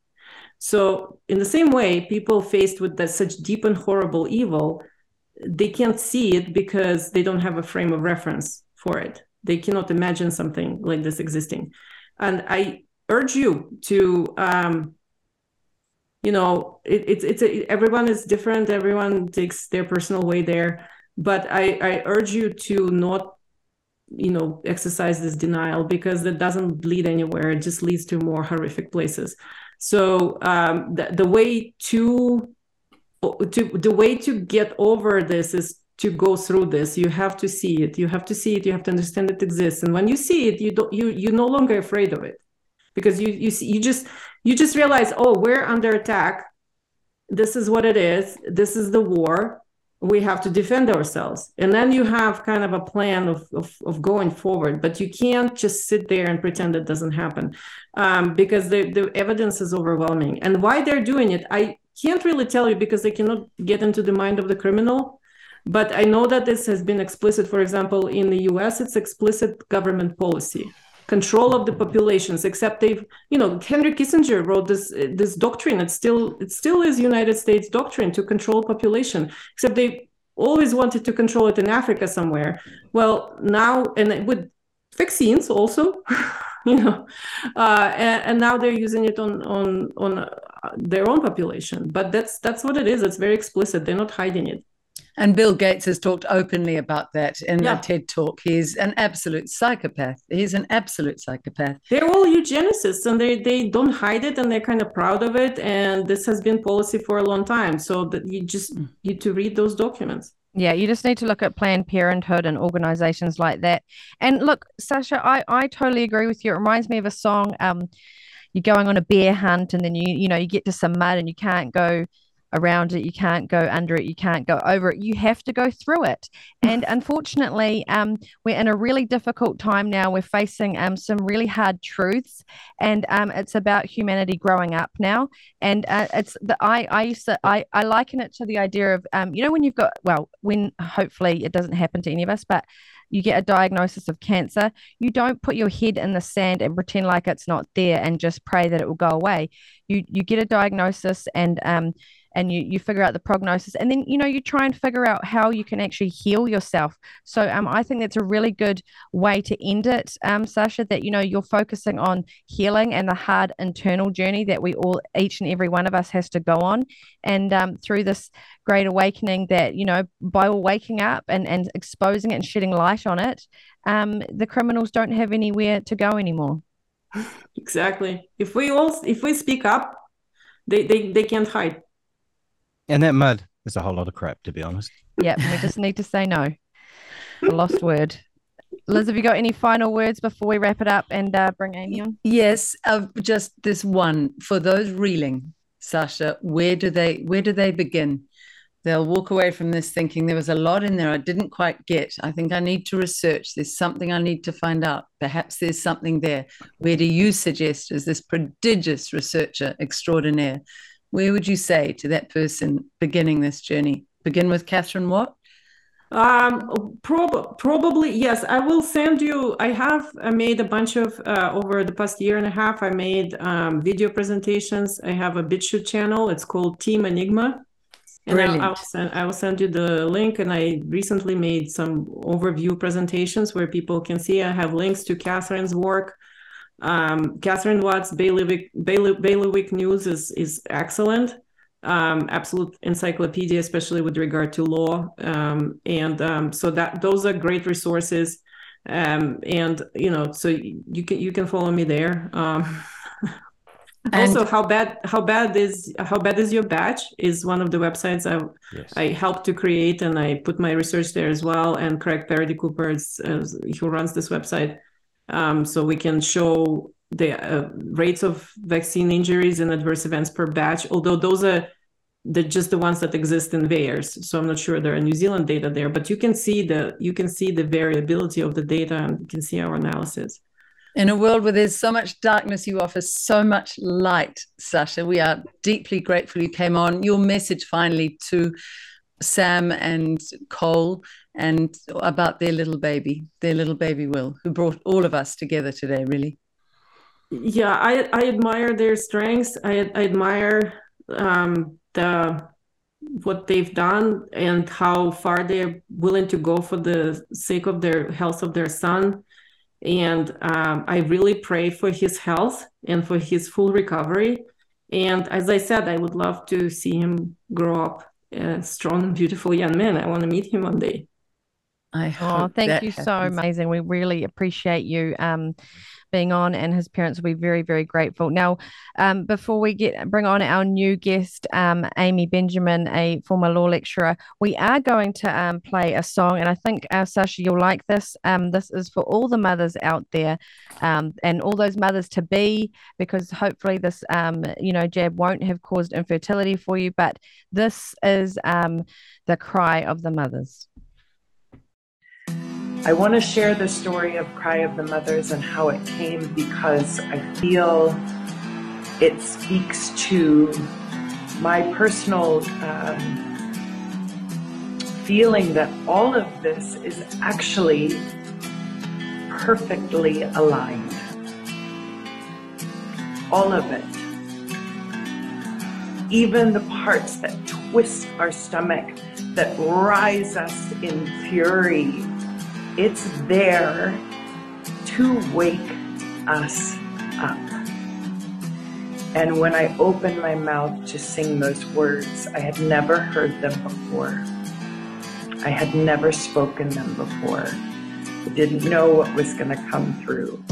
So, 0.58 1.18
in 1.28 1.38
the 1.38 1.44
same 1.44 1.70
way, 1.70 2.02
people 2.02 2.40
faced 2.40 2.80
with 2.80 2.96
that 2.98 3.10
such 3.10 3.36
deep 3.36 3.64
and 3.64 3.76
horrible 3.76 4.28
evil, 4.28 4.82
they 5.44 5.68
can't 5.68 5.98
see 5.98 6.36
it 6.36 6.52
because 6.52 7.10
they 7.10 7.22
don't 7.22 7.40
have 7.40 7.58
a 7.58 7.62
frame 7.62 7.92
of 7.92 8.02
reference 8.02 8.62
for 8.76 8.98
it. 8.98 9.22
They 9.42 9.56
cannot 9.56 9.90
imagine 9.90 10.30
something 10.30 10.80
like 10.82 11.02
this 11.02 11.18
existing. 11.18 11.72
And 12.18 12.44
i 12.48 12.84
urge 13.08 13.34
you 13.34 13.76
to 13.82 14.26
um, 14.38 14.94
you 16.22 16.32
know 16.32 16.80
it, 16.84 17.04
it's 17.08 17.24
it's 17.24 17.42
a, 17.42 17.64
everyone 17.70 18.08
is 18.08 18.24
different. 18.24 18.70
Everyone 18.70 19.28
takes 19.28 19.68
their 19.68 19.84
personal 19.84 20.22
way 20.22 20.42
there. 20.42 20.88
But 21.16 21.50
i 21.50 21.64
i 21.90 22.02
urge 22.04 22.32
you 22.32 22.52
to 22.68 22.90
not 22.90 23.34
you 24.16 24.30
know 24.30 24.62
exercise 24.66 25.20
this 25.20 25.36
denial 25.36 25.84
because 25.84 26.24
it 26.24 26.38
doesn't 26.38 26.84
lead 26.84 27.06
anywhere. 27.06 27.50
It 27.50 27.60
just 27.60 27.82
leads 27.82 28.04
to 28.06 28.18
more 28.18 28.42
horrific 28.42 28.92
places. 28.92 29.36
So 29.78 30.38
um, 30.42 30.94
the, 30.94 31.08
the 31.12 31.26
way 31.26 31.74
to 31.90 32.54
to 33.22 33.64
the 33.78 33.94
way 33.94 34.16
to 34.16 34.40
get 34.40 34.74
over 34.78 35.22
this 35.22 35.54
is 35.54 35.78
to 35.98 36.10
go 36.10 36.36
through 36.36 36.66
this. 36.66 36.98
You 36.98 37.08
have 37.08 37.36
to 37.38 37.48
see 37.48 37.82
it. 37.82 37.98
You 37.98 38.08
have 38.08 38.24
to 38.26 38.34
see 38.34 38.56
it. 38.56 38.66
You 38.66 38.72
have 38.72 38.82
to 38.84 38.90
understand 38.90 39.30
it 39.30 39.42
exists. 39.42 39.82
And 39.82 39.92
when 39.92 40.08
you 40.08 40.16
see 40.16 40.48
it 40.48 40.60
you 40.60 40.72
don't 40.72 40.92
you 40.92 41.08
you're 41.08 41.32
no 41.32 41.46
longer 41.46 41.78
afraid 41.78 42.12
of 42.12 42.24
it 42.24 42.36
because 42.94 43.20
you 43.20 43.28
you 43.28 43.50
see, 43.50 43.66
you 43.66 43.80
just 43.80 44.06
you 44.44 44.54
just 44.56 44.76
realize 44.76 45.12
oh 45.16 45.38
we're 45.38 45.64
under 45.64 45.90
attack. 45.90 46.46
This 47.28 47.56
is 47.56 47.70
what 47.70 47.84
it 47.86 47.96
is. 47.96 48.36
This 48.46 48.76
is 48.76 48.90
the 48.90 49.00
war 49.00 49.61
we 50.02 50.20
have 50.20 50.40
to 50.42 50.50
defend 50.50 50.90
ourselves. 50.90 51.52
And 51.58 51.72
then 51.72 51.92
you 51.92 52.04
have 52.04 52.42
kind 52.42 52.64
of 52.64 52.72
a 52.72 52.80
plan 52.80 53.28
of, 53.28 53.48
of, 53.52 53.74
of 53.86 54.02
going 54.02 54.30
forward 54.30 54.82
but 54.82 55.00
you 55.00 55.08
can't 55.08 55.54
just 55.54 55.86
sit 55.86 56.08
there 56.08 56.28
and 56.28 56.40
pretend 56.40 56.74
it 56.74 56.86
doesn't 56.86 57.12
happen 57.12 57.56
um, 57.94 58.34
because 58.34 58.68
the, 58.68 58.90
the 58.90 59.10
evidence 59.16 59.60
is 59.60 59.72
overwhelming. 59.72 60.42
And 60.42 60.62
why 60.62 60.82
they're 60.82 61.04
doing 61.04 61.32
it 61.32 61.44
i 61.50 61.78
can't 62.00 62.24
really 62.24 62.46
tell 62.46 62.68
you 62.68 62.76
because 62.76 63.02
they 63.02 63.10
cannot 63.10 63.46
get 63.64 63.82
into 63.82 64.02
the 64.02 64.12
mind 64.12 64.38
of 64.38 64.48
the 64.48 64.56
criminal. 64.56 65.20
But 65.64 65.94
I 65.94 66.02
know 66.02 66.26
that 66.26 66.44
this 66.44 66.66
has 66.66 66.82
been 66.82 67.00
explicit. 67.00 67.46
For 67.46 67.60
example, 67.60 68.08
in 68.08 68.30
the 68.30 68.42
US, 68.52 68.80
it's 68.80 68.96
explicit 68.96 69.68
government 69.68 70.18
policy 70.18 70.72
control 71.06 71.54
of 71.54 71.66
the 71.66 71.72
populations 71.72 72.44
except 72.44 72.80
they've 72.80 73.04
you 73.30 73.38
know 73.38 73.58
henry 73.60 73.92
kissinger 73.94 74.44
wrote 74.46 74.68
this 74.68 74.90
this 74.90 75.34
doctrine. 75.34 75.80
It 75.80 75.90
still 75.90 76.36
it 76.40 76.50
still 76.52 76.82
is 76.82 76.98
united 76.98 77.36
states 77.36 77.68
doctrine 77.68 78.12
to 78.12 78.22
control 78.22 78.62
population 78.62 79.30
except 79.54 79.74
they 79.74 80.08
always 80.36 80.74
wanted 80.74 81.04
to 81.04 81.12
control 81.12 81.46
it 81.48 81.58
in 81.58 81.68
africa 81.68 82.06
somewhere. 82.08 82.60
Well 82.92 83.36
now 83.42 83.84
and 83.96 84.26
with 84.26 84.50
vaccines 84.96 85.50
also 85.50 86.02
you 86.66 86.76
know 86.76 87.06
uh, 87.56 87.92
and, 87.96 88.22
and, 88.24 88.38
now 88.38 88.56
they're 88.56 88.80
using 88.86 89.04
it 89.04 89.18
on 89.18 89.42
on 89.42 89.90
on 89.96 90.18
uh, 90.18 90.28
their 90.76 91.08
own 91.10 91.20
population. 91.20 91.88
But 91.88 92.12
that's 92.12 92.38
that's 92.38 92.62
what 92.64 92.76
it 92.76 92.86
is. 92.86 93.02
It's 93.02 93.16
very 93.16 93.34
explicit. 93.34 93.84
They're 93.84 93.96
not 94.04 94.12
hiding 94.12 94.46
it 94.46 94.64
and 95.18 95.36
Bill 95.36 95.54
Gates 95.54 95.84
has 95.84 95.98
talked 95.98 96.24
openly 96.28 96.76
about 96.76 97.12
that 97.12 97.42
in 97.42 97.62
yeah. 97.62 97.78
a 97.78 97.82
TED 97.82 98.08
talk. 98.08 98.40
He's 98.42 98.76
an 98.76 98.94
absolute 98.96 99.48
psychopath. 99.48 100.22
He's 100.30 100.54
an 100.54 100.66
absolute 100.70 101.20
psychopath. 101.20 101.78
They're 101.90 102.08
all 102.08 102.24
eugenicists 102.24 103.04
and 103.04 103.20
they, 103.20 103.40
they 103.40 103.68
don't 103.68 103.92
hide 103.92 104.24
it 104.24 104.38
and 104.38 104.50
they're 104.50 104.60
kind 104.60 104.80
of 104.80 104.94
proud 104.94 105.22
of 105.22 105.36
it. 105.36 105.58
And 105.58 106.06
this 106.06 106.24
has 106.26 106.40
been 106.40 106.62
policy 106.62 106.98
for 106.98 107.18
a 107.18 107.22
long 107.22 107.44
time. 107.44 107.78
So 107.78 108.06
that 108.06 108.26
you 108.26 108.42
just 108.42 108.74
need 109.04 109.20
to 109.20 109.34
read 109.34 109.54
those 109.54 109.74
documents. 109.74 110.32
Yeah, 110.54 110.72
you 110.72 110.86
just 110.86 111.04
need 111.04 111.18
to 111.18 111.26
look 111.26 111.42
at 111.42 111.56
Planned 111.56 111.86
Parenthood 111.86 112.44
and 112.44 112.58
organizations 112.58 113.38
like 113.38 113.62
that. 113.62 113.82
And 114.20 114.42
look, 114.42 114.66
Sasha, 114.78 115.24
I, 115.26 115.42
I 115.48 115.66
totally 115.66 116.02
agree 116.02 116.26
with 116.26 116.44
you. 116.44 116.52
It 116.52 116.58
reminds 116.58 116.88
me 116.88 116.98
of 116.98 117.06
a 117.06 117.10
song. 117.10 117.54
Um, 117.58 117.88
you're 118.52 118.62
going 118.62 118.88
on 118.88 118.96
a 118.96 119.02
bear 119.02 119.32
hunt 119.32 119.72
and 119.72 119.82
then 119.82 119.94
you 119.94 120.14
you 120.14 120.28
know 120.28 120.36
you 120.36 120.46
get 120.46 120.66
to 120.66 120.72
some 120.72 120.92
mud 120.98 121.16
and 121.18 121.26
you 121.26 121.34
can't 121.34 121.72
go 121.72 122.06
around 122.52 122.92
it, 122.92 123.04
you 123.04 123.12
can't 123.12 123.48
go 123.48 123.68
under 123.70 123.94
it, 123.94 124.04
you 124.04 124.14
can't 124.14 124.46
go 124.46 124.60
over 124.64 124.90
it. 124.90 125.02
You 125.02 125.14
have 125.16 125.42
to 125.44 125.52
go 125.52 125.70
through 125.70 126.04
it. 126.04 126.28
And 126.64 126.84
unfortunately, 126.86 127.84
um, 127.88 128.18
we're 128.44 128.56
in 128.58 128.68
a 128.68 128.76
really 128.76 129.04
difficult 129.04 129.58
time 129.58 129.90
now. 129.90 130.12
We're 130.12 130.22
facing 130.22 130.78
um, 130.78 130.96
some 130.96 131.18
really 131.18 131.46
hard 131.46 131.82
truths, 131.82 132.44
and 132.80 133.04
um, 133.08 133.32
it's 133.32 133.56
about 133.56 133.84
humanity 133.84 134.36
growing 134.36 134.72
up 134.72 134.90
now. 135.00 135.28
And 135.60 135.84
uh, 135.88 136.06
it's 136.14 136.36
the 136.40 136.56
I 136.60 136.84
I 136.84 137.02
used 137.02 137.24
to 137.24 137.38
I 137.42 137.64
I 137.72 137.82
liken 137.82 138.20
it 138.20 138.32
to 138.34 138.46
the 138.46 138.58
idea 138.58 138.94
of 138.94 139.04
um, 139.12 139.34
you 139.34 139.42
know 139.42 139.50
when 139.50 139.64
you've 139.64 139.74
got 139.74 139.92
well 140.04 140.30
when 140.40 140.70
hopefully 140.80 141.44
it 141.44 141.50
doesn't 141.50 141.72
happen 141.72 142.00
to 142.02 142.12
any 142.12 142.22
of 142.22 142.28
us, 142.28 142.44
but 142.44 142.64
you 143.12 143.22
get 143.22 143.38
a 143.38 143.42
diagnosis 143.42 144.08
of 144.08 144.18
cancer, 144.18 144.72
you 144.98 145.10
don't 145.10 145.42
put 145.42 145.54
your 145.54 145.68
head 145.68 145.98
in 145.98 146.14
the 146.14 146.20
sand 146.20 146.62
and 146.62 146.74
pretend 146.74 147.06
like 147.06 147.28
it's 147.28 147.46
not 147.46 147.66
there 147.74 148.00
and 148.02 148.18
just 148.18 148.44
pray 148.44 148.68
that 148.68 148.80
it 148.80 148.88
will 148.88 148.94
go 148.94 149.10
away. 149.10 149.50
You 149.86 150.04
you 150.08 150.22
get 150.24 150.38
a 150.38 150.46
diagnosis 150.46 151.28
and 151.34 151.60
um 151.64 151.92
and 152.34 152.52
you 152.52 152.62
you 152.62 152.78
figure 152.78 153.02
out 153.02 153.12
the 153.12 153.18
prognosis 153.18 153.74
and 153.74 153.90
then 153.90 154.04
you 154.06 154.18
know 154.18 154.26
you 154.26 154.40
try 154.40 154.64
and 154.64 154.76
figure 154.76 155.06
out 155.06 155.24
how 155.24 155.50
you 155.50 155.64
can 155.64 155.80
actually 155.80 156.08
heal 156.08 156.48
yourself 156.48 156.98
so 157.24 157.48
um, 157.50 157.66
i 157.68 157.82
think 157.82 158.00
that's 158.00 158.16
a 158.16 158.24
really 158.24 158.50
good 158.50 158.82
way 159.12 159.40
to 159.40 159.56
end 159.64 159.86
it 159.86 160.16
um, 160.24 160.46
sasha 160.46 160.84
that 160.84 161.04
you 161.04 161.10
know 161.10 161.20
you're 161.20 161.42
focusing 161.42 161.98
on 161.98 162.24
healing 162.46 162.94
and 162.94 163.08
the 163.08 163.14
hard 163.14 163.52
internal 163.58 164.10
journey 164.10 164.44
that 164.44 164.62
we 164.62 164.74
all 164.74 165.00
each 165.18 165.40
and 165.40 165.50
every 165.50 165.68
one 165.68 165.86
of 165.86 165.94
us 165.94 166.10
has 166.10 166.28
to 166.28 166.40
go 166.40 166.54
on 166.54 166.84
and 167.24 167.52
um, 167.52 167.76
through 167.78 168.04
this 168.04 168.30
great 168.66 168.86
awakening 168.86 169.46
that 169.48 169.74
you 169.74 169.84
know 169.84 170.02
by 170.20 170.48
waking 170.48 171.00
up 171.00 171.24
and 171.28 171.46
and 171.46 171.70
exposing 171.74 172.30
it 172.30 172.36
and 172.36 172.44
shedding 172.44 172.70
light 172.70 173.06
on 173.06 173.18
it 173.18 173.46
um, 173.84 174.22
the 174.32 174.46
criminals 174.46 174.90
don't 174.90 175.12
have 175.12 175.32
anywhere 175.32 175.80
to 175.80 175.96
go 175.96 176.10
anymore 176.10 176.62
exactly. 177.56 178.30
If 178.38 178.54
we 178.54 178.70
all 178.70 179.00
if 179.04 179.22
we 179.22 179.34
speak 179.34 179.64
up, 179.64 179.94
they 180.66 180.86
they, 180.86 181.12
they 181.12 181.24
can't 181.24 181.48
hide. 181.48 181.82
And 182.88 183.02
that 183.02 183.12
mud 183.12 183.46
is 183.64 183.76
a 183.76 183.80
whole 183.80 183.94
lot 183.94 184.08
of 184.08 184.14
crap, 184.14 184.42
to 184.44 184.52
be 184.52 184.62
honest. 184.62 184.90
Yeah, 185.20 185.36
we 185.38 185.58
just 185.58 185.78
need 185.78 185.96
to 185.96 186.02
say 186.02 186.26
no. 186.26 186.48
The 187.40 187.54
lost 187.54 187.82
word. 187.82 188.16
Liz, 188.88 189.06
have 189.06 189.16
you 189.16 189.22
got 189.22 189.36
any 189.36 189.52
final 189.52 189.92
words 189.92 190.20
before 190.20 190.48
we 190.48 190.58
wrap 190.58 190.80
it 190.80 190.88
up 190.88 191.06
and 191.10 191.34
uh, 191.34 191.50
bring 191.56 191.74
Amy 191.74 192.00
on? 192.00 192.18
Yes, 192.24 192.74
uh, 192.84 193.06
just 193.20 193.52
this 193.62 193.84
one 193.84 194.30
for 194.40 194.58
those 194.58 194.90
reeling, 194.90 195.54
Sasha. 195.78 196.38
Where 196.40 196.74
do 196.74 196.90
they 196.90 197.22
where 197.26 197.42
do 197.42 197.52
they 197.52 197.70
begin? 197.70 198.24
They'll 198.84 199.06
walk 199.06 199.30
away 199.30 199.52
from 199.52 199.70
this 199.70 199.90
thinking 199.90 200.26
there 200.26 200.34
was 200.34 200.48
a 200.48 200.56
lot 200.56 200.82
in 200.82 200.96
there 200.96 201.10
I 201.10 201.18
didn't 201.18 201.50
quite 201.50 201.86
get. 201.86 202.14
I 202.20 202.32
think 202.32 202.52
I 202.52 202.58
need 202.58 202.86
to 202.86 202.96
research. 202.96 203.54
There's 203.54 203.76
something 203.76 204.12
I 204.12 204.18
need 204.18 204.42
to 204.44 204.52
find 204.52 204.84
out. 204.84 205.04
Perhaps 205.20 205.58
there's 205.58 205.80
something 205.80 206.18
there. 206.18 206.46
Where 206.78 206.96
do 206.96 207.04
you 207.04 207.30
suggest, 207.30 207.92
as 207.92 208.04
this 208.04 208.20
prodigious 208.20 209.12
researcher 209.12 209.76
extraordinaire, 209.80 210.62
where 211.12 211.32
would 211.32 211.46
you 211.46 211.56
say 211.56 211.92
to 211.92 212.08
that 212.08 212.30
person 212.30 212.90
beginning 212.98 213.40
this 213.40 213.60
journey? 213.60 214.06
Begin 214.24 214.48
with 214.48 214.66
Katherine 214.66 215.08
Watt? 215.08 215.36
Um, 216.10 216.98
prob- 217.02 217.58
probably 217.58 218.10
yes. 218.10 218.44
I 218.44 218.58
will 218.58 218.82
send 218.82 219.20
you. 219.20 219.54
I 219.60 219.68
have 219.68 220.10
I 220.20 220.30
made 220.30 220.58
a 220.60 220.64
bunch 220.64 220.96
of 220.96 221.20
uh, 221.26 221.52
over 221.54 221.84
the 221.84 221.92
past 221.92 222.20
year 222.20 222.38
and 222.38 222.46
a 222.46 222.50
half. 222.50 222.82
I 222.82 222.90
made 222.90 223.34
um, 223.40 223.80
video 223.82 224.08
presentations. 224.08 225.00
I 225.00 225.12
have 225.12 225.36
a 225.36 225.42
BitChute 225.42 225.86
channel. 225.86 226.30
It's 226.30 226.44
called 226.44 226.80
Team 226.80 227.04
Enigma, 227.04 227.62
and 228.26 228.40
I, 228.40 228.56
I, 228.56 228.68
will 228.68 228.76
send 228.76 229.10
I 229.12 229.24
will 229.24 229.32
send 229.32 229.60
you 229.60 229.68
the 229.68 230.06
link. 230.06 230.38
And 230.38 230.52
I 230.52 230.80
recently 230.84 231.34
made 231.34 231.70
some 231.70 232.06
overview 232.34 232.78
presentations 232.78 233.54
where 233.54 233.66
people 233.66 234.00
can 234.00 234.18
see. 234.18 234.42
I 234.42 234.50
have 234.50 234.72
links 234.74 235.04
to 235.04 235.14
Katherine's 235.14 235.74
work. 235.74 236.16
Um, 236.82 237.38
Katherine 237.40 237.80
Watt's 237.80 238.12
Bailiwick 238.12 238.70
Bailiwick 238.74 239.72
News 239.72 240.06
is 240.06 240.30
is 240.32 240.60
excellent 240.68 241.36
um, 241.82 242.26
absolute 242.30 242.76
encyclopedia, 242.82 243.58
especially 243.58 244.02
with 244.02 244.16
regard 244.16 244.52
to 244.54 244.64
law. 244.64 245.08
Um, 245.18 245.80
and 245.84 246.20
um, 246.22 246.52
so 246.52 246.70
that 246.70 247.02
those 247.02 247.26
are 247.26 247.32
great 247.32 247.66
resources. 247.66 248.38
Um, 248.88 249.38
and 249.44 249.82
you 249.94 250.10
know, 250.10 250.32
so 250.32 250.48
you 250.48 251.04
can 251.04 251.18
you 251.18 251.32
can 251.32 251.46
follow 251.46 251.70
me 251.70 251.84
there. 251.84 252.30
Um, 252.32 252.82
also, 254.12 254.44
how 254.44 254.64
bad 254.64 254.98
how 255.04 255.20
bad 255.20 255.56
is 255.56 255.94
how 255.98 256.18
bad 256.18 256.38
is 256.38 256.52
your 256.52 256.64
batch 256.64 257.02
is 257.18 257.46
one 257.46 257.62
of 257.62 257.70
the 257.70 257.78
websites 257.78 258.26
I 258.26 258.44
yes. 258.76 258.92
I 258.96 259.08
helped 259.08 259.44
to 259.46 259.54
create, 259.54 260.02
and 260.02 260.18
I 260.18 260.40
put 260.44 260.58
my 260.58 260.72
research 260.72 261.12
there 261.12 261.28
as 261.28 261.44
well. 261.44 261.76
And 261.76 262.00
Craig 262.00 262.26
Paardekooper 262.28 262.94
is 262.94 263.20
uh, 263.24 263.44
who 263.78 263.88
runs 263.88 264.12
this 264.12 264.28
website, 264.28 264.78
um, 265.28 265.64
so 265.64 265.84
we 265.84 265.96
can 265.96 266.20
show 266.20 266.92
the 267.10 267.32
uh, 267.32 267.68
rates 267.74 268.22
of 268.22 268.50
vaccine 268.56 269.12
injuries 269.12 269.60
and 269.60 269.70
adverse 269.70 270.06
events 270.06 270.30
per 270.30 270.46
batch, 270.46 270.90
although 270.90 271.16
those 271.16 271.44
are 271.44 271.68
the 272.24 272.42
just 272.42 272.70
the 272.70 272.78
ones 272.78 273.00
that 273.00 273.14
exist 273.14 273.52
in 273.52 273.68
VAERS. 273.68 274.24
So 274.24 274.38
I'm 274.38 274.46
not 274.46 274.58
sure 274.58 274.80
there 274.80 274.94
are 274.94 275.00
New 275.00 275.14
Zealand 275.14 275.46
data 275.46 275.68
there, 275.68 275.88
but 275.88 276.08
you 276.08 276.16
can 276.16 276.34
see 276.34 276.66
the 276.66 276.96
you 277.00 277.12
can 277.12 277.28
see 277.28 277.50
the 277.50 277.64
variability 277.64 278.40
of 278.40 278.54
the 278.54 278.62
data 278.62 278.96
and 278.96 279.20
you 279.20 279.26
can 279.26 279.42
see 279.42 279.60
our 279.60 279.74
analysis. 279.74 280.40
In 280.94 281.08
a 281.08 281.16
world 281.16 281.42
where 281.42 281.52
there's 281.52 281.76
so 281.76 281.90
much 281.90 282.20
darkness, 282.20 282.66
you 282.66 282.78
offer 282.78 283.00
so 283.00 283.42
much 283.42 283.78
light, 283.78 284.40
Sasha. 284.58 285.06
We 285.06 285.20
are 285.20 285.42
deeply 285.62 286.00
grateful 286.00 286.42
you 286.42 286.50
came 286.50 286.76
on. 286.76 287.02
Your 287.02 287.18
message 287.18 287.64
finally 287.64 288.18
to 288.28 288.54
Sam 289.22 289.72
and 289.72 290.20
Cole 290.50 291.02
and 291.34 291.74
about 291.88 292.40
their 292.40 292.52
little 292.52 292.78
baby, 292.78 293.24
their 293.40 293.54
little 293.54 293.74
baby 293.74 294.06
Will, 294.06 294.36
who 294.42 294.50
brought 294.50 294.80
all 294.84 295.04
of 295.04 295.14
us 295.14 295.34
together 295.36 295.72
today, 295.72 296.04
really. 296.04 296.38
Yeah 297.30 297.74
i 297.80 298.08
i 298.12 298.28
admire 298.28 298.74
their 298.76 298.96
strengths. 298.96 299.56
I, 299.64 299.90
I 299.94 300.04
admire 300.04 300.74
um, 301.08 301.78
the 301.94 302.46
what 303.00 303.46
they've 303.46 303.74
done 303.74 304.26
and 304.32 304.68
how 304.68 305.10
far 305.10 305.42
they're 305.42 305.82
willing 305.88 306.28
to 306.28 306.36
go 306.36 306.58
for 306.58 306.76
the 306.76 307.24
sake 307.32 307.66
of 307.66 307.80
their 307.80 308.12
health 308.12 308.42
of 308.42 308.52
their 308.52 308.68
son. 308.68 309.24
And 309.80 310.30
um, 310.42 310.84
i 310.86 310.98
really 310.98 311.34
pray 311.34 311.70
for 311.70 311.90
his 311.90 312.18
health 312.18 312.66
and 312.86 313.06
for 313.06 313.18
his 313.18 313.48
full 313.48 313.72
recovery. 313.72 314.44
And 314.92 315.26
as 315.28 315.48
i 315.48 315.56
said 315.56 315.88
i 315.88 315.96
would 315.96 316.14
love 316.14 316.44
to 316.46 316.68
see 316.68 316.98
him 316.98 317.36
grow 317.54 317.82
up 317.86 318.04
a 318.30 318.62
strong 318.62 319.14
beautiful 319.14 319.54
young 319.54 319.76
man. 319.76 319.96
I 319.96 320.06
want 320.06 320.20
to 320.20 320.26
meet 320.26 320.52
him 320.52 320.62
one 320.62 320.78
day 320.78 321.08
I 321.92 322.16
oh, 322.20 322.48
thank 322.48 322.82
you 322.82 322.90
happens. 322.90 323.04
so 323.04 323.12
amazing. 323.12 323.68
We 323.68 323.80
really 323.80 324.24
appreciate 324.24 324.86
you 324.86 325.14
um, 325.18 325.54
being 326.10 326.32
on, 326.32 326.54
and 326.54 326.72
his 326.72 326.88
parents 326.88 327.18
will 327.18 327.24
be 327.24 327.34
very, 327.34 327.62
very 327.62 327.84
grateful. 327.84 328.30
Now, 328.30 328.58
um, 328.98 329.24
before 329.24 329.60
we 329.60 329.74
get 329.74 330.08
bring 330.10 330.24
on 330.24 330.40
our 330.40 330.64
new 330.64 330.96
guest, 330.96 331.46
um, 331.52 331.86
Amy 331.98 332.26
Benjamin, 332.26 332.88
a 332.88 333.20
former 333.26 333.50
law 333.50 333.64
lecturer, 333.64 334.16
we 334.40 334.56
are 334.56 334.80
going 334.80 335.12
to 335.14 335.38
um, 335.38 335.60
play 335.60 335.92
a 335.92 336.02
song, 336.02 336.38
and 336.38 336.48
I 336.48 336.54
think 336.54 336.86
uh, 336.90 337.04
Sasha, 337.04 337.42
you'll 337.42 337.58
like 337.58 337.86
this. 337.88 338.16
Um, 338.24 338.50
this 338.50 338.70
is 338.70 338.88
for 338.88 339.02
all 339.02 339.28
the 339.28 339.38
mothers 339.38 339.76
out 339.82 340.06
there, 340.12 340.38
um, 340.80 341.12
and 341.22 341.42
all 341.42 341.56
those 341.56 341.76
mothers 341.76 342.08
to 342.10 342.22
be, 342.22 342.72
because 342.98 343.30
hopefully 343.30 343.76
this, 343.76 344.02
um, 344.08 344.44
you 344.58 344.72
know, 344.72 344.86
jab 344.86 345.16
won't 345.16 345.42
have 345.42 345.60
caused 345.60 345.92
infertility 345.92 346.56
for 346.56 346.78
you, 346.78 346.90
but 346.90 347.18
this 347.52 347.94
is 348.02 348.38
the 349.26 349.36
cry 349.38 349.82
of 349.82 350.02
the 350.02 350.10
mothers. 350.10 350.68
I 352.84 352.92
want 352.92 353.14
to 353.14 353.20
share 353.20 353.54
the 353.54 353.68
story 353.68 354.16
of 354.16 354.26
Cry 354.34 354.56
of 354.56 354.76
the 354.76 354.82
Mothers 354.82 355.30
and 355.30 355.40
how 355.40 355.68
it 355.68 355.86
came 355.86 356.34
because 356.34 356.98
I 356.98 357.20
feel 357.34 357.96
it 359.00 359.20
speaks 359.22 359.90
to 360.08 360.52
my 361.38 361.62
personal 361.74 362.44
um, 362.64 362.98
feeling 365.04 365.54
that 365.54 365.70
all 365.86 366.16
of 366.16 366.26
this 366.42 366.74
is 366.74 367.04
actually 367.22 367.90
perfectly 369.30 370.22
aligned. 370.22 370.92
All 373.30 373.52
of 373.52 373.64
it. 373.70 373.84
Even 376.10 376.52
the 376.52 376.66
parts 376.68 377.18
that 377.18 377.36
twist 377.46 378.08
our 378.18 378.32
stomach, 378.32 378.98
that 379.36 379.56
rise 379.56 380.36
us 380.36 380.72
in 380.82 381.06
fury 381.28 382.11
it's 382.78 383.10
there 383.22 383.98
to 384.86 385.34
wake 385.34 385.60
us 386.26 386.76
up. 387.18 387.38
And 389.14 389.38
when 389.38 389.54
I 389.54 389.76
opened 389.78 390.22
my 390.22 390.34
mouth 390.34 390.86
to 390.86 390.98
sing 390.98 391.38
those 391.38 391.66
words, 391.66 392.26
I 392.28 392.40
had 392.40 392.58
never 392.60 392.98
heard 392.98 393.40
them 393.42 393.62
before. 393.62 394.24
I 395.44 395.50
had 395.50 395.74
never 395.74 396.12
spoken 396.12 396.70
them 396.70 396.94
before. 396.94 397.46
I 397.46 398.28
didn't 398.34 398.64
know 398.64 398.94
what 398.94 399.14
was 399.14 399.34
going 399.34 399.50
to 399.50 399.68
come 399.70 399.92
through. 400.02 400.42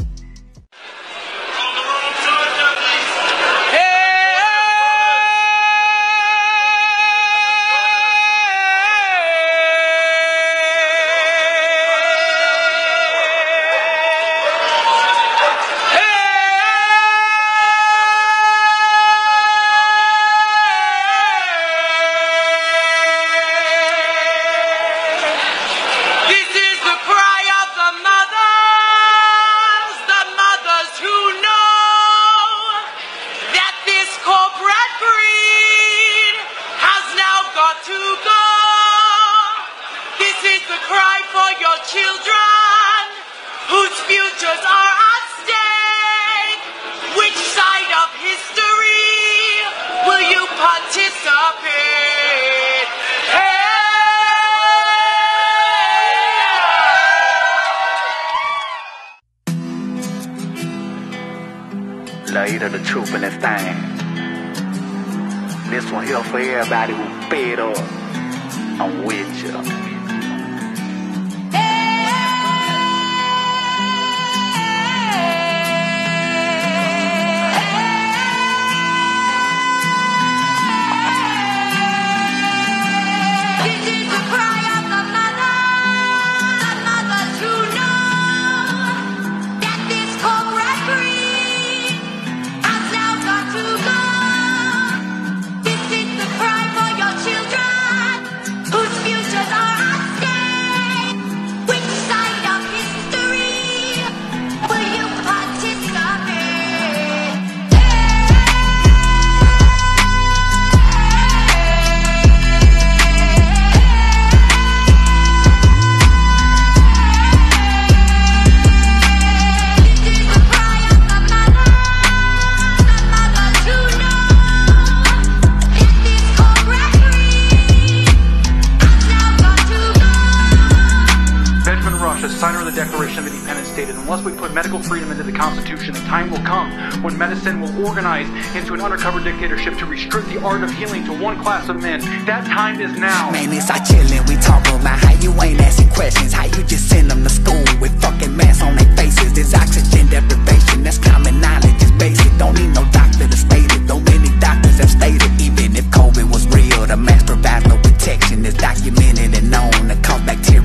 The 135.93 135.99
time 136.07 136.31
will 136.31 136.43
come 136.43 136.71
when 137.03 137.17
medicine 137.17 137.61
will 137.61 137.85
organize 137.85 138.27
into 138.55 138.73
an 138.73 138.81
undercover 138.81 139.19
dictatorship 139.19 139.77
to 139.77 139.85
restrict 139.85 140.27
the 140.29 140.41
art 140.43 140.63
of 140.63 140.71
healing 140.71 141.03
to 141.05 141.13
one 141.13 141.39
class 141.41 141.69
of 141.69 141.81
men. 141.81 141.99
That 142.25 142.45
time 142.47 142.79
is 142.79 142.97
now. 142.97 143.31
Man, 143.31 143.51
it's 143.51 143.69
our. 143.69 143.81
We 144.27 144.35
talk 144.37 144.65
about 144.67 144.99
how 144.99 145.13
you 145.19 145.31
ain't 145.41 145.59
asking 145.59 145.89
questions, 145.89 146.33
how 146.33 146.45
you 146.45 146.63
just 146.63 146.87
send 146.89 147.09
them 147.09 147.23
to 147.23 147.29
school 147.29 147.63
with 147.79 147.91
fucking 148.01 148.35
masks 148.35 148.63
on 148.63 148.75
their 148.75 148.95
faces. 148.95 149.33
There's 149.33 149.53
oxygen 149.53 150.07
deprivation, 150.07 150.83
that's 150.83 150.97
common 150.97 151.39
knowledge, 151.41 151.75
it's 151.81 151.91
basic. 151.91 152.31
Don't 152.37 152.57
need 152.57 152.73
no 152.73 152.85
doctor 152.91 153.27
to 153.27 153.37
state 153.37 153.71
it. 153.71 153.87
Though 153.87 153.99
many 153.99 154.29
doctors 154.39 154.79
have 154.79 154.89
stated, 154.89 155.31
even 155.41 155.75
if 155.75 155.85
COVID 155.91 156.31
was 156.31 156.47
real, 156.47 156.85
the 156.85 156.97
mask 156.97 157.27
provides 157.27 157.65
no 157.67 157.77
protection. 157.77 158.45
It's 158.45 158.57
documented 158.57 159.35
and 159.35 159.51
known 159.51 159.71
to 159.89 159.95
cause 160.01 160.21
bacterial 160.21 160.60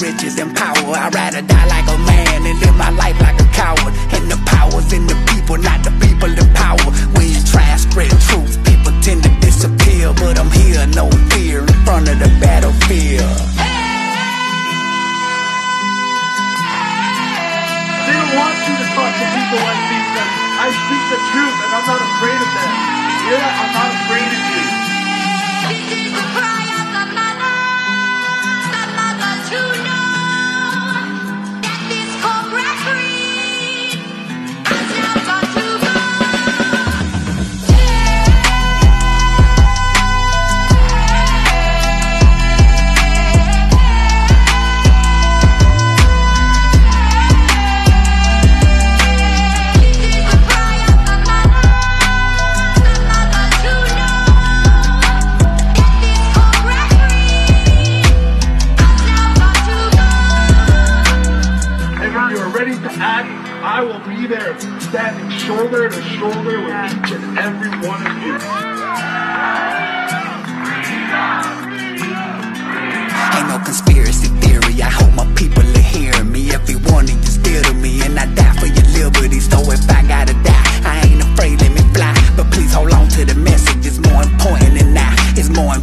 riches 0.00 0.38
and 0.38 0.54
power. 0.54 0.74
I'd 0.76 1.14
rather 1.14 1.42
die 1.42 1.66
like 1.66 1.86
a 1.88 1.98
man 1.98 2.46
and 2.46 2.60
live 2.60 2.76
my 2.76 2.90
life 2.90 3.23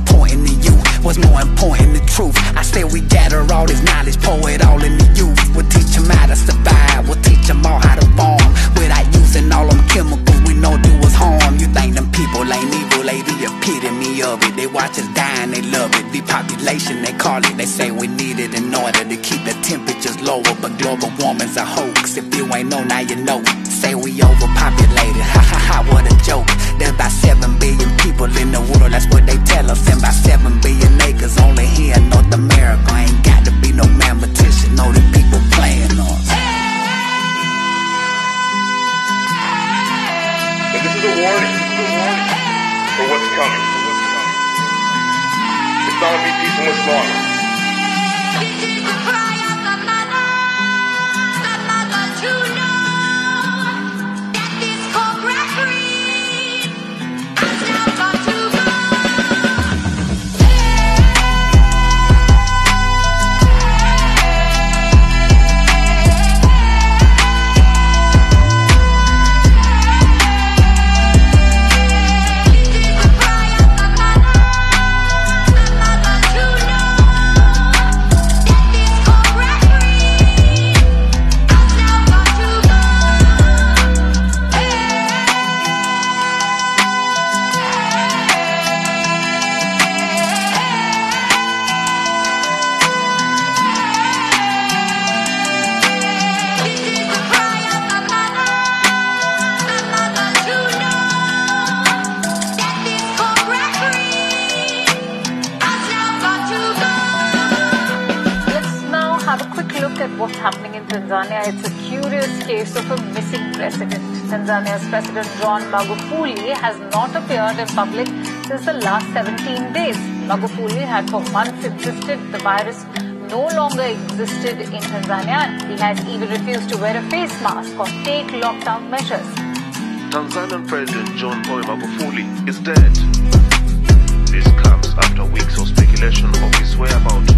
important 0.02 0.48
than 0.48 0.58
you. 0.66 0.76
What's 1.06 1.18
more 1.18 1.42
important? 1.42 1.94
The 1.94 2.04
truth. 2.06 2.36
I 2.58 2.64
said 2.64 2.92
we 2.92 3.02
gather 3.02 3.42
all 3.54 3.66
this 3.66 3.82
knowledge, 3.84 4.18
pour 4.22 4.50
it 4.50 4.62
all 4.66 4.82
in 4.84 4.98
the 4.98 5.08
youth. 5.14 5.40
We'll 5.56 5.70
teach 5.70 5.94
them 5.96 6.10
how 6.10 6.28
to 6.28 6.36
survive. 6.36 7.08
We'll 7.08 7.22
teach 7.22 7.46
them 7.48 7.66
all 7.66 7.80
how 7.80 7.96
to 7.96 8.06
farm 8.18 8.50
without 8.78 9.06
using 9.14 9.52
all 9.52 9.68
them 9.68 9.82
chemicals 9.88 10.42
we 10.48 10.54
know 10.54 10.78
do 10.78 10.92
us 11.06 11.14
harm. 11.14 11.58
You 11.58 11.68
think 11.68 11.96
them 11.96 12.10
people 12.12 12.42
ain't 12.42 12.74
evil? 12.74 13.04
They 13.06 13.22
the 13.22 13.36
epitome 13.50 14.24
of 14.24 14.42
it. 14.44 14.56
They 14.56 14.68
watch 14.68 14.98
us 14.98 15.08
die 15.14 15.44
and 15.44 15.54
they 15.54 15.62
love 15.62 15.92
it. 15.96 16.06
Depopulation, 16.12 17.02
they 17.04 17.14
call 17.14 17.40
it. 17.44 17.56
They 17.58 17.66
say 17.66 17.92
we 17.92 18.08
need 18.08 18.40
it 18.40 18.54
in 18.54 18.74
order 18.74 19.04
to 19.04 19.18
keep 19.18 19.44
the 19.44 19.56
temperatures 19.62 20.20
lower. 20.22 20.54
But 20.62 20.78
global 20.80 21.12
warming's 21.20 21.58
a 21.58 21.66
hoax. 21.66 22.18
If 22.18 22.34
you 22.36 22.46
ain't 22.56 22.70
know, 22.70 22.84
now 22.84 23.00
you 23.00 23.18
know. 23.18 23.44
Say 23.82 23.96
we 23.96 24.12
overpopulated. 24.22 25.26
Ha 25.34 25.42
ha 25.42 25.60
ha, 25.68 25.78
what 25.90 26.06
a 26.06 26.14
joke. 26.22 26.46
There's 26.78 26.94
about 26.94 27.10
7 27.10 27.58
billion 27.58 27.90
people 27.98 28.30
in 28.38 28.52
the 28.52 28.62
world. 28.62 28.94
That's 28.94 29.10
what 29.10 29.26
they 29.26 29.38
tell 29.42 29.66
us. 29.72 29.82
And 29.90 29.98
about 29.98 30.14
7 30.14 30.62
billion 30.62 31.02
acres 31.02 31.38
only 31.42 31.66
here 31.66 31.98
in 31.98 32.10
North 32.10 32.32
America. 32.34 32.90
Ain't 32.94 33.26
got 33.26 33.42
to 33.46 33.52
be 33.58 33.74
no 33.74 33.86
mathematician. 33.98 34.76
Know 34.78 34.92
the 34.94 35.02
people 35.10 35.42
playing 35.58 35.98
us. 35.98 36.26
And 40.78 40.82
this 40.86 40.94
is 40.94 41.06
a 41.10 41.14
warning 41.18 41.58
for 42.94 43.06
what's 43.10 43.30
coming. 43.34 43.66
It's 45.90 45.98
not 45.98 46.06
gonna 46.06 46.22
be 46.22 46.32
peace 46.38 46.58
and 46.62 46.66
much 46.70 46.82
longer. 46.86 47.18
This 48.46 48.58
is 48.62 48.82
the 48.86 48.96
cry 49.10 49.36
of 49.50 49.58
the 49.66 49.76
mother, 49.90 50.28
the 51.46 51.56
mother 51.66 52.06
to 52.22 52.30
know 52.56 52.71
Tanzania's 114.72 114.90
President 114.90 115.28
John 115.42 115.62
Magufuli 115.64 116.54
has 116.54 116.80
not 116.94 117.14
appeared 117.14 117.60
in 117.60 117.68
public 117.76 118.08
since 118.48 118.64
the 118.66 118.74
last 118.74 119.06
17 119.12 119.74
days. 119.74 119.98
Magufuli 120.30 120.80
had 120.80 121.10
for 121.10 121.20
months 121.32 121.66
insisted 121.66 122.20
the 122.32 122.38
virus 122.38 122.86
no 123.30 123.48
longer 123.48 123.84
existed 123.84 124.62
in 124.62 124.82
Tanzania. 124.82 125.60
He 125.68 125.76
has 125.78 126.00
even 126.08 126.30
refused 126.30 126.70
to 126.70 126.78
wear 126.78 126.96
a 126.96 127.02
face 127.10 127.36
mask 127.42 127.78
or 127.78 127.86
take 128.06 128.28
lockdown 128.28 128.90
measures. 128.90 129.28
Tanzanian 130.10 130.66
President 130.66 131.18
John 131.18 131.44
Pombe 131.44 131.66
Magufuli 131.66 132.26
is 132.48 132.58
dead. 132.60 132.94
This 134.32 134.48
comes 134.64 134.88
after 135.04 135.26
weeks 135.26 135.60
of 135.60 135.68
speculation 135.68 136.30
of 136.30 136.56
his 136.56 136.78
whereabouts. 136.78 137.34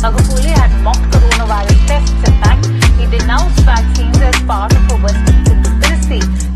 Magufuli 0.00 0.52
had 0.56 0.72
mocked 0.82 1.12
coronavirus 1.12 1.86
tests. 1.86 2.28
In 2.28 2.34
fact, 2.40 2.64
he 2.96 3.04
denounced 3.18 3.60
vaccines 3.64 4.16
as 4.16 4.40
part 4.44 4.72
of 4.72 4.92
a 4.92 4.96
Western 5.04 5.57
conspiracy. 6.08 6.47